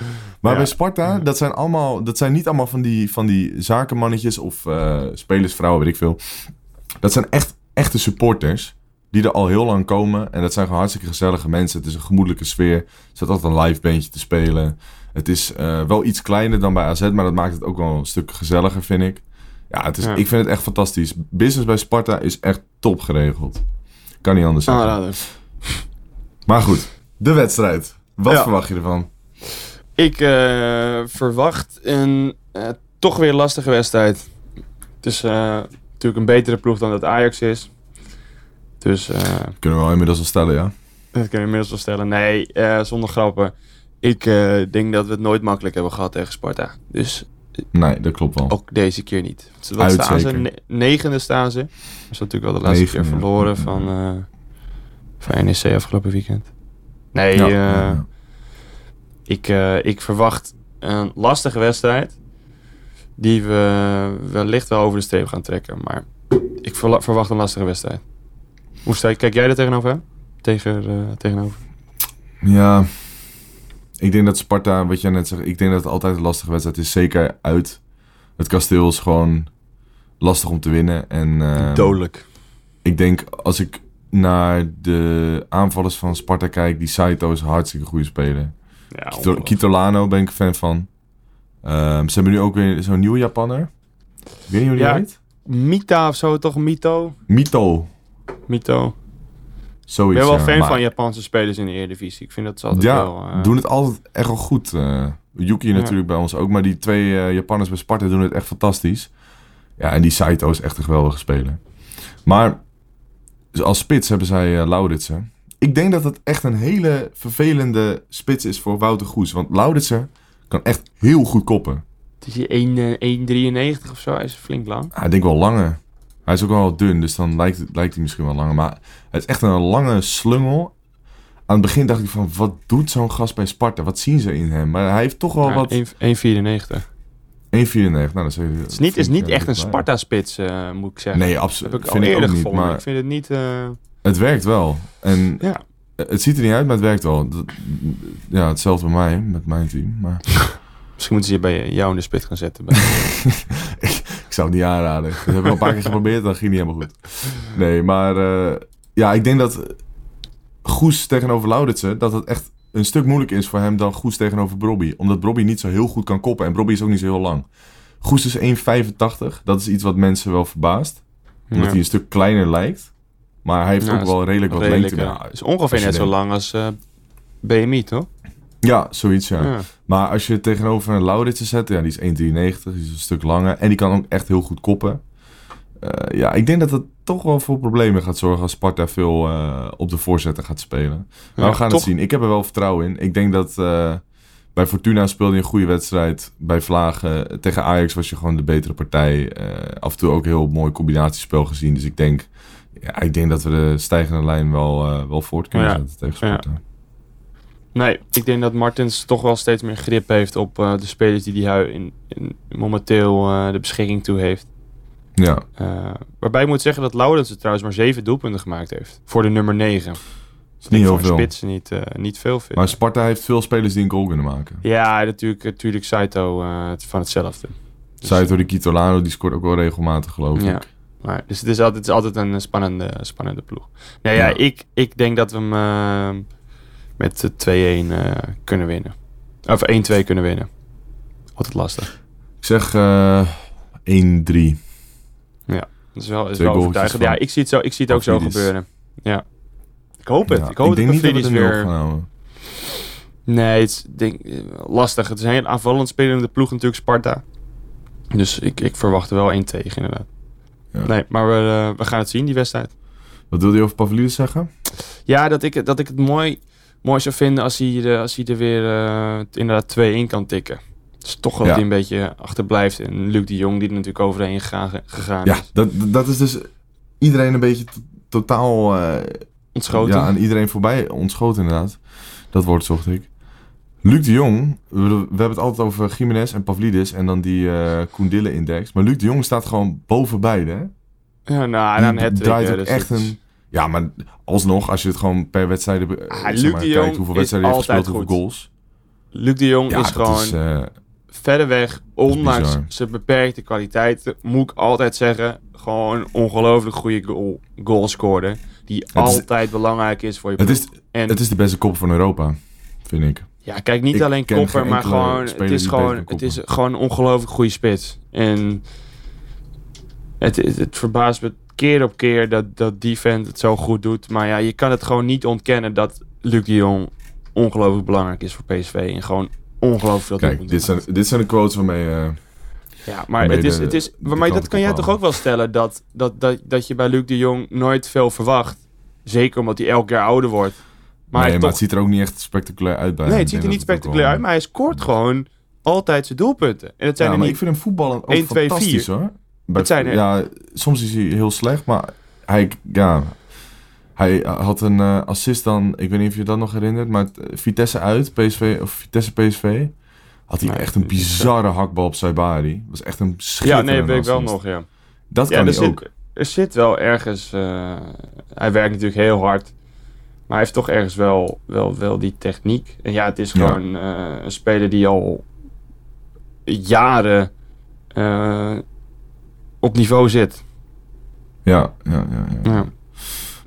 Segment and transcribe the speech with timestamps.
[0.41, 0.57] Maar Ja.
[0.57, 4.65] bij Sparta, dat zijn, allemaal, dat zijn niet allemaal van die, van die zakenmannetjes of
[4.65, 6.19] eh spelersvrouwen, weet ik veel.
[6.99, 8.75] Dat zijn echt echte supporters
[9.11, 10.33] die er al heel lang komen.
[10.33, 11.79] En dat zijn gewoon hartstikke gezellige mensen.
[11.79, 12.75] Het is een gemoedelijke sfeer.
[12.75, 14.79] Er zit altijd een live bandje te spelen.
[15.13, 17.97] Het is eh, wel iets kleiner dan bij AZ, maar dat maakt het ook wel
[17.97, 19.21] een stuk gezelliger, vind ik.
[19.69, 20.15] Ja, het is, Ja.
[20.15, 21.13] ik vind het echt fantastisch.
[21.15, 23.63] Business bij Sparta is echt top geregeld.
[24.21, 25.13] Kan niet anders zeggen.
[26.45, 26.87] Maar goed,
[27.17, 27.95] de wedstrijd.
[28.15, 28.41] Wat Ja.
[28.43, 29.09] verwacht je ervan?
[29.95, 34.27] Ik eh, verwacht een eh, toch weer lastige wedstrijd.
[34.95, 37.71] Het is natuurlijk een betere ploeg dan dat Ajax is.
[38.88, 39.21] Dus eh,
[39.59, 40.71] Kunnen we wel inmiddels wel stellen, ja.
[41.11, 42.07] dat kun je inmiddels wel stellen.
[42.07, 43.53] Nee, eh, zonder grappen.
[43.99, 46.71] Ik eh, denk dat we het nooit makkelijk hebben gehad tegen Sparta.
[46.91, 47.25] Dus
[47.71, 48.49] Nee, dat klopt wel.
[48.51, 49.51] ook deze keer niet.
[49.69, 50.31] Wat Uit staan ze?
[50.31, 51.59] Ne- negende staan ze.
[51.59, 51.69] Dat
[52.11, 53.09] is natuurlijk wel de laatste keer ja.
[53.09, 54.25] verloren van,
[55.17, 56.45] van NEC afgelopen weekend.
[57.11, 58.05] Nee, Ja, ja, ja.
[59.23, 59.47] Ik,
[59.85, 62.19] ik verwacht een lastige wedstrijd.
[63.15, 65.77] Die we wellicht wel over de streep gaan trekken.
[65.83, 66.03] Maar
[66.61, 67.99] ik verwacht een lastige wedstrijd.
[68.84, 69.89] Hoe sta je, kijk jij er tegenover?
[69.89, 69.95] hè?
[70.41, 71.57] Tegen, eh, tegenover?
[72.41, 72.86] Ja,
[73.97, 76.49] ik denk dat Sparta, wat jij net zegt, ik denk dat het altijd een lastige
[76.51, 76.91] wedstrijd is.
[76.91, 77.82] Zeker uit.
[78.38, 79.45] Het kasteel is gewoon
[80.17, 81.09] lastig om te winnen.
[81.09, 82.25] En eh, Dodelijk.
[82.82, 87.86] ik denk als ik naar de aanvallers van Sparta kijk, die Saito is een hartstikke
[87.86, 88.51] goede speler.
[88.89, 89.36] Ja, Kito-.
[89.41, 90.88] Kitolano ben ik een fan van.
[91.63, 93.69] Ehm, ze hebben nu ook weer zo'n nieuwe Japanner.
[94.47, 94.93] Weet niet hoe die Ja.
[94.95, 95.19] heet.
[95.45, 96.55] Mita of zo, toch?
[96.55, 97.13] Mito?
[97.28, 97.88] Mito.
[98.47, 98.95] Mito.
[99.86, 100.51] Zoiets, Ik ben wel ja.
[100.51, 102.25] fan Maar- van Japanse spelers in de Eredivisie.
[102.25, 103.28] Ik vind dat ze altijd Ja, wel...
[103.32, 104.73] eh, doen het altijd echt wel goed.
[104.73, 105.05] eh
[105.36, 105.73] Yuki Ja.
[105.73, 106.49] natuurlijk bij ons ook.
[106.49, 109.11] Maar die twee eh, Japanners bij Sparta doen het echt fantastisch.
[109.78, 111.57] Ja, en die Saito is echt een geweldige speler.
[112.25, 112.59] Maar
[113.51, 115.32] dus als spits hebben zij uh, Lauritsen.
[115.57, 119.32] Ik denk dat het echt een hele vervelende spits is voor Wouter Goes.
[119.32, 120.09] Want Lauritsen
[120.47, 121.84] kan echt heel goed koppen.
[122.19, 123.17] Het is hier 1, eh,
[123.78, 124.13] 1,93 of zo.
[124.13, 124.93] Hij is flink lang.
[124.93, 125.80] Ah, ik denk wel langer.
[126.28, 128.55] Hij is ook wel dun, dus dan lijkt, het- lijkt hij misschien wel langer.
[128.55, 128.78] Maar
[129.09, 130.75] het is echt een lange slungel.
[131.45, 133.84] Aan het begin dacht ik van, wat doet zo'n gast bij Sparta?
[133.84, 134.69] Wat zien ze in hem?
[134.69, 135.71] Maar hij heeft toch wel Ja, wat...
[135.71, 135.86] 1
[136.65, 136.91] 1,94.
[137.49, 138.13] 1,94.
[138.13, 141.21] Nou, dat is, Het is niet, is niet echt een Sparta-spits, eh, moet ik zeggen.
[141.21, 141.71] Nee, Dat absoluut.
[141.71, 142.43] heb ik al Vind ik eerder ook niet.
[142.45, 142.65] gevonden.
[142.67, 143.30] Maar Ik vind het niet...
[143.30, 143.69] eh,
[144.01, 144.78] het werkt wel.
[144.99, 145.61] En Ja.
[145.95, 147.28] het ziet er niet uit, maar het werkt wel.
[147.30, 147.45] Dat-
[148.30, 149.97] ja, hetzelfde bij mij, met mijn team.
[150.01, 150.17] Maar
[150.95, 152.65] Misschien moeten ze je bij jou in de spits gaan zetten.
[154.38, 155.09] zou het niet aanraden.
[155.11, 156.93] Dat hebben we al een paar keer geprobeerd, dat ging niet helemaal goed.
[157.57, 158.55] Nee, maar eh,
[158.93, 159.75] ja, ik denk dat
[160.61, 164.57] Goes tegenover Lauritsen, dat het echt een stuk moeilijker is voor hem dan Goes tegenover
[164.57, 164.93] Brobby.
[164.97, 167.19] Omdat Brobby niet zo heel goed kan koppen en Brobby is ook niet zo heel
[167.21, 167.45] lang.
[167.99, 169.43] Goes is 1,85.
[169.43, 171.03] Dat is iets wat mensen wel verbaast.
[171.49, 171.69] Omdat Ja.
[171.71, 172.93] hij een stuk kleiner lijkt.
[173.41, 175.19] Maar hij heeft Ja, ook wel redelijk wat Redelijk, lengte.
[175.23, 175.31] ja.
[175.31, 176.67] is ongeveer net zo lang als eh,
[177.39, 178.05] BMI, toch?
[178.59, 179.43] Ja, zoiets ja.
[179.43, 179.59] Ja.
[179.85, 182.97] Maar als je het tegenover een Lauritsen zet, ja, die is 1,93, die is een
[182.97, 183.57] stuk langer.
[183.57, 185.01] En die kan ook echt heel goed koppen.
[185.79, 189.27] Eh, ja, ik denk dat het toch wel voor problemen gaat zorgen als Sparta veel
[189.27, 191.07] eh, op de voorzetten gaat spelen.
[191.35, 191.99] Maar Ja, we gaan toch- het zien.
[191.99, 192.97] Ik heb er wel vertrouwen in.
[192.99, 193.93] Ik denk dat eh,
[194.53, 196.31] bij Fortuna speelde je een goede wedstrijd.
[196.37, 199.31] Bij Vlagen tegen Ajax was je gewoon de betere partij.
[199.79, 201.73] Af en toe ook heel mooi combinatiespel gezien.
[201.73, 202.27] Dus ik denk,
[202.81, 205.77] ja, ik denk dat we de stijgende lijn wel, wel voort kunnen Ja.
[205.77, 206.33] zetten tegen Ja.
[206.33, 206.61] Sparta.
[207.78, 211.23] Nee, ik denk dat Martens toch wel steeds meer grip heeft op eh, de spelers
[211.23, 214.47] die hij in, in, momenteel eh, de beschikking toe heeft.
[215.13, 215.38] Ja.
[215.53, 219.01] Eh, waarbij ik moet zeggen dat Laurens er trouwens maar zeven doelpunten gemaakt heeft.
[219.05, 219.93] Voor de nummer 9.
[219.93, 220.01] Dat
[220.59, 221.13] is niet heel veel.
[221.17, 222.41] spits niet, niet veel.
[222.53, 224.59] Maar Sparta heeft veel spelers die een goal kunnen maken.
[224.61, 226.38] Ja, natuurlijk, natuurlijk Saito
[226.78, 227.47] van hetzelfde.
[227.99, 230.55] Dus- Saito de Kitolano, die scoort ook wel regelmatig, geloof Ja.
[230.55, 230.67] ik.
[231.01, 233.69] Maar, dus het is altijd, het is altijd een spannende, spannende ploeg.
[234.01, 234.36] Nee, ja, Ja.
[234.36, 235.53] Ik, ik denk dat we hem
[236.97, 238.11] met eh, 2-1 eh,
[238.43, 238.93] kunnen winnen.
[239.45, 240.49] Of 1-2 kunnen winnen.
[241.33, 242.01] Altijd lastig.
[242.39, 243.27] Ik zeg eh
[243.83, 244.57] 1-3.
[245.93, 247.01] Dat is wel, is Twee wel overtuigend.
[247.01, 248.65] Ja, ik zie het, zo, ik zie het ook zo gebeuren.
[249.03, 249.25] Ja.
[249.99, 250.39] Ik hoop het.
[250.39, 251.53] Ja, ik hoop denk dat niet dat we weer...
[251.53, 252.07] gaan.
[253.23, 254.33] Nee, het is denk, eh,
[254.67, 255.07] lastig.
[255.07, 257.23] Het is een heel aanvallend spelende ploeg natuurlijk, Sparta.
[258.07, 260.05] Dus ik, ik verwacht er wel 1 tegen, inderdaad.
[260.73, 260.85] Ja.
[260.87, 262.75] Nee, maar we, we gaan het zien, die wedstrijd.
[263.29, 264.51] Wat wilde je over Pavlidis zeggen?
[265.05, 266.39] Ja, dat ik, het- dat ik het mooi,
[266.88, 270.25] mooi zou vinden als hij, er- als hij er weer eh, inderdaad 2 in kan
[270.25, 270.59] tikken.
[270.99, 271.53] Dus toch dat Ja.
[271.53, 272.79] hij een beetje achterblijft.
[272.79, 275.49] En Luc de Jong, die er natuurlijk overheen gegaan, gegaan Ja, is.
[275.53, 276.38] dat, dat is dus
[276.97, 277.63] iedereen een beetje
[278.09, 278.95] totaal eh,
[279.53, 279.95] Ontschoten.
[279.95, 281.77] ja, aan iedereen voorbij ontschoten inderdaad.
[282.29, 283.09] Dat woord zocht ik.
[283.81, 287.49] Luc de Jong, we, we hebben het altijd over Jiménez en Pavlidis en dan die
[287.49, 288.73] eh Koendille-index.
[288.73, 290.51] Maar Luc de Jong staat gewoon boven beide.
[290.51, 290.63] hè?
[291.33, 293.19] Ja, nou, en dan het draait ook echt een...
[293.57, 293.89] Ja, maar
[294.23, 297.87] alsnog, als je het gewoon per wedstrijd Ah, zeg maar, kijkt hoeveel wedstrijden heeft gespeeld,
[297.87, 298.51] hoeveel goals.
[299.09, 300.61] Luc de Jong Ja, is gewoon is, eh,
[301.07, 302.65] verreweg, ondanks bizar.
[302.67, 308.37] zijn beperkte kwaliteiten, moet ik altijd zeggen, gewoon een ongelooflijk goede goal, goalscorer.
[308.65, 311.91] Die altijd belangrijk is voor je het, is, En het is de beste kop van
[311.91, 312.35] Europa,
[312.83, 313.23] vind ik.
[313.39, 316.79] ja, kijk, niet ik alleen kopper, maar gewoon, het is gewoon, het is gewoon een
[316.79, 317.99] ongelooflijk goede spits.
[318.11, 318.63] En
[320.17, 323.81] het, het, het verbaast me keer op keer dat, dat die vent het zo goed
[323.81, 324.09] doet.
[324.09, 326.89] Maar ja, je kan het gewoon niet ontkennen dat Luc de Jong
[327.33, 328.73] ongelooflijk belangrijk is voor PSV.
[328.95, 329.29] En gewoon
[329.59, 331.85] ongelooflijk veel Kijk, dit zijn, dit zijn de quotes waarmee...
[331.89, 331.93] eh,
[332.85, 334.99] Ja, maar waarmee het is, de- het is, maar kant dat kan jij toch ook
[334.99, 338.67] wel stellen dat, dat, dat, dat je bij Luc de Jong nooit veel verwacht.
[339.03, 340.53] Zeker omdat hij elk jaar ouder wordt.
[341.09, 343.43] Maar, nee, maar het ziet er ook niet echt spectaculair uit bij nee, het ziet
[343.43, 345.25] er niet spectaculair wel- uit, maar hij scoort gewoon
[345.61, 346.71] altijd zijn doelpunten.
[346.77, 347.29] En het zijn Ja, er maar niet...
[347.41, 348.95] ik vind hem voetballen ook 1, 2, fantastisch 4.
[348.95, 349.11] hoor.
[349.47, 350.23] Bij, Het zijn er- Ja,
[350.53, 351.89] soms is hij heel slecht, maar
[352.25, 353.03] hij, ja,
[353.93, 357.03] hij had een eh, assist dan, ik weet niet of je dat nog herinnert, maar
[357.03, 359.65] het, eh, Vitesse uit, PSV, of Vitesse PSV,
[360.25, 362.53] had hij Nee, echt een is, bizarre hakbal op Saibari.
[362.53, 364.63] Dat was echt een Ja, schitterende nee, weet ik wel nog, ja.
[365.07, 365.79] Dat Ja, kan er hij ook.
[365.79, 367.33] zit, er zit wel ergens...
[367.33, 367.75] eh,
[368.33, 369.43] hij werkt natuurlijk heel hard.
[370.27, 372.75] Maar hij heeft toch ergens wel, wel, wel die techniek.
[372.83, 373.47] En ja, het is Ja.
[373.47, 375.23] gewoon eh, een speler die al
[376.43, 377.31] jaren
[377.87, 378.57] eh,
[379.59, 380.43] op niveau zit.
[381.43, 382.51] Ja, ja, ja, ja.
[382.53, 382.65] Ja,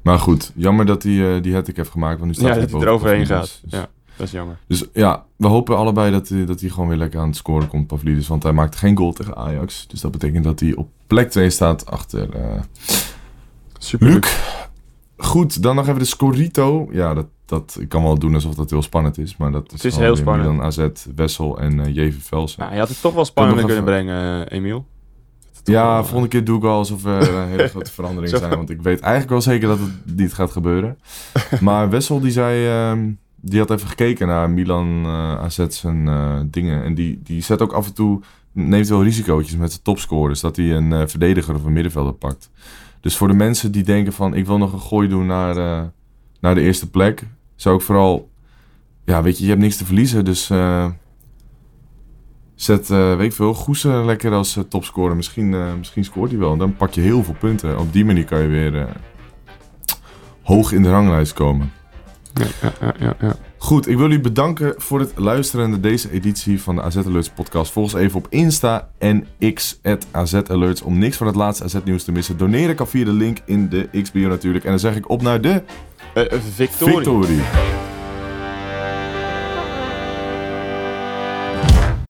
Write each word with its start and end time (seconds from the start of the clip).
Maar 0.02 0.18
goed, 0.18 0.52
jammer 0.54 0.86
dat 0.86 1.02
hij 1.02 1.36
eh, 1.36 1.42
die 1.42 1.54
hat 1.54 1.66
heeft 1.74 1.90
gemaakt, 1.90 2.18
want 2.18 2.26
nu 2.30 2.34
staat 2.34 2.46
ja 2.46 2.52
hij 2.52 2.60
dat 2.60 2.70
hij 2.70 2.80
eroverheen 2.80 3.26
gaat. 3.26 3.60
Dus- 3.62 3.72
Ja, 3.72 3.88
dat 4.16 4.26
is 4.26 4.32
jammer. 4.32 4.56
Dus 4.66 4.84
ja, 4.92 5.24
we 5.36 5.46
hopen 5.46 5.76
allebei 5.76 6.10
dat 6.10 6.28
hij, 6.28 6.44
dat 6.44 6.60
hij 6.60 6.70
gewoon 6.70 6.88
weer 6.88 6.96
lekker 6.98 7.20
aan 7.20 7.26
het 7.28 7.36
scoren 7.36 7.68
komt, 7.68 7.86
Pavlidis. 7.86 8.28
Want 8.28 8.42
hij 8.42 8.52
maakte 8.52 8.78
geen 8.78 8.96
goal 8.96 9.12
tegen 9.12 9.36
Ajax. 9.36 9.86
Dus 9.88 10.00
dat 10.00 10.10
betekent 10.10 10.44
dat 10.44 10.60
hij 10.60 10.74
op 10.74 10.88
plek 11.06 11.30
2 11.30 11.50
staat 11.50 11.86
achter 11.90 12.34
eh, 12.34 12.60
Super. 13.78 14.08
Luc. 14.08 14.36
Goed, 15.16 15.62
dan 15.62 15.74
nog 15.76 15.86
even 15.88 15.98
de 15.98 16.04
Scorito. 16.04 16.88
Ja, 16.92 17.14
dat, 17.14 17.26
dat 17.46 17.76
ik 17.80 17.88
kan 17.88 18.02
wel 18.02 18.18
doen 18.18 18.34
alsof 18.34 18.54
dat 18.54 18.70
heel 18.70 18.82
spannend 18.82 19.18
is. 19.18 19.36
Maar 19.36 19.52
dat 19.52 19.66
is, 19.66 19.82
Het 19.82 19.92
is 19.92 19.96
heel 19.98 20.16
spannend. 20.16 20.50
Milan, 20.50 20.66
AZ, 20.66 20.86
Wessel 21.14 21.58
en 21.58 21.80
eh 21.80 21.94
Jeven 21.94 22.20
Velsen. 22.20 22.60
Nou, 22.60 22.72
je 22.72 22.78
had 22.78 22.88
het 22.88 23.00
toch 23.00 23.14
wel 23.14 23.24
spannender 23.24 23.62
nog 23.62 23.70
kunnen 23.74 23.94
even- 23.94 24.04
brengen, 24.12 24.48
eh, 24.48 24.56
Emiel. 24.58 24.86
Ja, 25.64 25.92
wel, 25.92 26.02
volgende 26.04 26.28
keer 26.28 26.44
doe 26.44 26.56
ik 26.56 26.62
wel 26.62 26.76
alsof 26.76 27.04
er 27.04 27.34
een 27.34 27.48
hele 27.48 27.68
grote 27.74 27.90
veranderingen 27.90 28.38
Zo. 28.38 28.44
zijn. 28.44 28.56
Want 28.56 28.70
ik 28.70 28.82
weet 28.82 29.00
eigenlijk 29.00 29.30
wel 29.30 29.40
zeker 29.40 29.68
dat 29.68 29.78
het 29.78 30.16
niet 30.16 30.32
gaat 30.32 30.50
gebeuren. 30.50 30.98
Maar 31.60 31.90
Wessel 31.90 32.20
die 32.20 32.30
zei... 32.30 32.66
ehm, 32.66 33.10
die 33.40 33.58
had 33.58 33.70
even 33.70 33.88
gekeken 33.88 34.26
naar 34.26 34.50
Milan 34.50 35.02
eh 35.04 35.42
AZ 35.42 35.66
zijn 35.68 36.08
eh, 36.08 36.40
dingen. 36.46 36.84
En 36.84 36.94
die, 36.94 37.20
die 37.22 37.42
zet 37.42 37.62
ook 37.62 37.72
af 37.72 37.86
en 37.86 37.94
toe... 37.94 38.20
Neemt 38.52 38.88
wel 38.88 39.02
risicootjes 39.02 39.56
met 39.56 39.70
zijn 39.70 39.82
topscorers. 39.82 40.40
Dat 40.40 40.56
hij 40.56 40.76
een 40.76 40.92
eh, 40.92 41.02
verdediger 41.06 41.54
of 41.54 41.64
een 41.64 41.72
middenvelder 41.72 42.12
pakt. 42.12 42.50
Dus 43.00 43.16
voor 43.16 43.28
de 43.28 43.34
mensen 43.34 43.72
die 43.72 43.82
denken 43.82 44.12
van... 44.12 44.34
Ik 44.34 44.46
wil 44.46 44.58
nog 44.58 44.72
een 44.72 44.80
gooi 44.80 45.08
doen 45.08 45.26
naar, 45.26 45.56
eh, 45.56 45.82
naar 46.40 46.54
de 46.54 46.60
eerste 46.60 46.90
plek. 46.90 47.26
Zou 47.56 47.76
ik 47.76 47.82
vooral... 47.82 48.30
Ja, 49.04 49.22
weet 49.22 49.36
je, 49.36 49.42
je 49.42 49.50
hebt 49.50 49.62
niks 49.62 49.76
te 49.76 49.84
verliezen. 49.84 50.24
Dus... 50.24 50.50
Zet, 52.60 52.90
eh, 52.90 53.16
weet 53.16 53.26
ik 53.26 53.32
veel, 53.32 53.54
Goesen 53.54 54.04
lekker 54.04 54.32
als 54.32 54.56
eh, 54.56 54.62
topscorer. 54.68 55.16
Misschien, 55.16 55.54
eh, 55.54 55.74
misschien 55.78 56.04
scoort 56.04 56.30
hij 56.30 56.38
wel. 56.38 56.56
Dan 56.56 56.76
pak 56.76 56.92
je 56.92 57.00
heel 57.00 57.24
veel 57.24 57.36
punten. 57.38 57.78
Op 57.78 57.92
die 57.92 58.04
manier 58.04 58.24
kan 58.24 58.40
je 58.40 58.46
weer 58.46 58.76
eh, 58.76 58.84
hoog 60.42 60.72
in 60.72 60.82
de 60.82 60.90
ranglijst 60.90 61.32
komen. 61.32 61.72
Ja, 62.34 62.72
ja, 62.80 62.94
ja, 62.98 63.14
ja. 63.20 63.34
Goed, 63.58 63.88
ik 63.88 63.96
wil 63.96 64.10
u 64.10 64.20
bedanken 64.20 64.74
voor 64.76 65.00
het 65.00 65.12
luisteren 65.16 65.70
naar 65.70 65.80
deze 65.80 66.10
editie 66.10 66.62
van 66.62 66.74
de 66.74 66.82
AZ 66.82 66.96
Alerts 66.96 67.30
podcast. 67.30 67.72
Volg 67.72 67.92
ons 67.92 68.02
even 68.02 68.18
op 68.18 68.26
Insta 68.30 68.90
en 68.98 69.26
X 69.54 69.80
AZ 70.10 70.34
Alerts 70.34 70.82
om 70.82 70.98
niks 70.98 71.16
van 71.16 71.26
het 71.26 71.36
laatste 71.36 71.64
AZ 71.64 71.76
nieuws 71.84 72.04
te 72.04 72.12
missen. 72.12 72.36
Doneren 72.36 72.74
kan 72.74 72.88
via 72.88 73.04
de 73.04 73.12
link 73.12 73.38
in 73.44 73.68
de 73.68 73.88
X-bio 74.02 74.28
natuurlijk. 74.28 74.64
En 74.64 74.70
dan 74.70 74.80
zeg 74.80 74.96
ik 74.96 75.08
op 75.08 75.22
naar 75.22 75.40
de 75.40 75.62
Victorie. 76.54 76.94
victorie. 76.94 77.40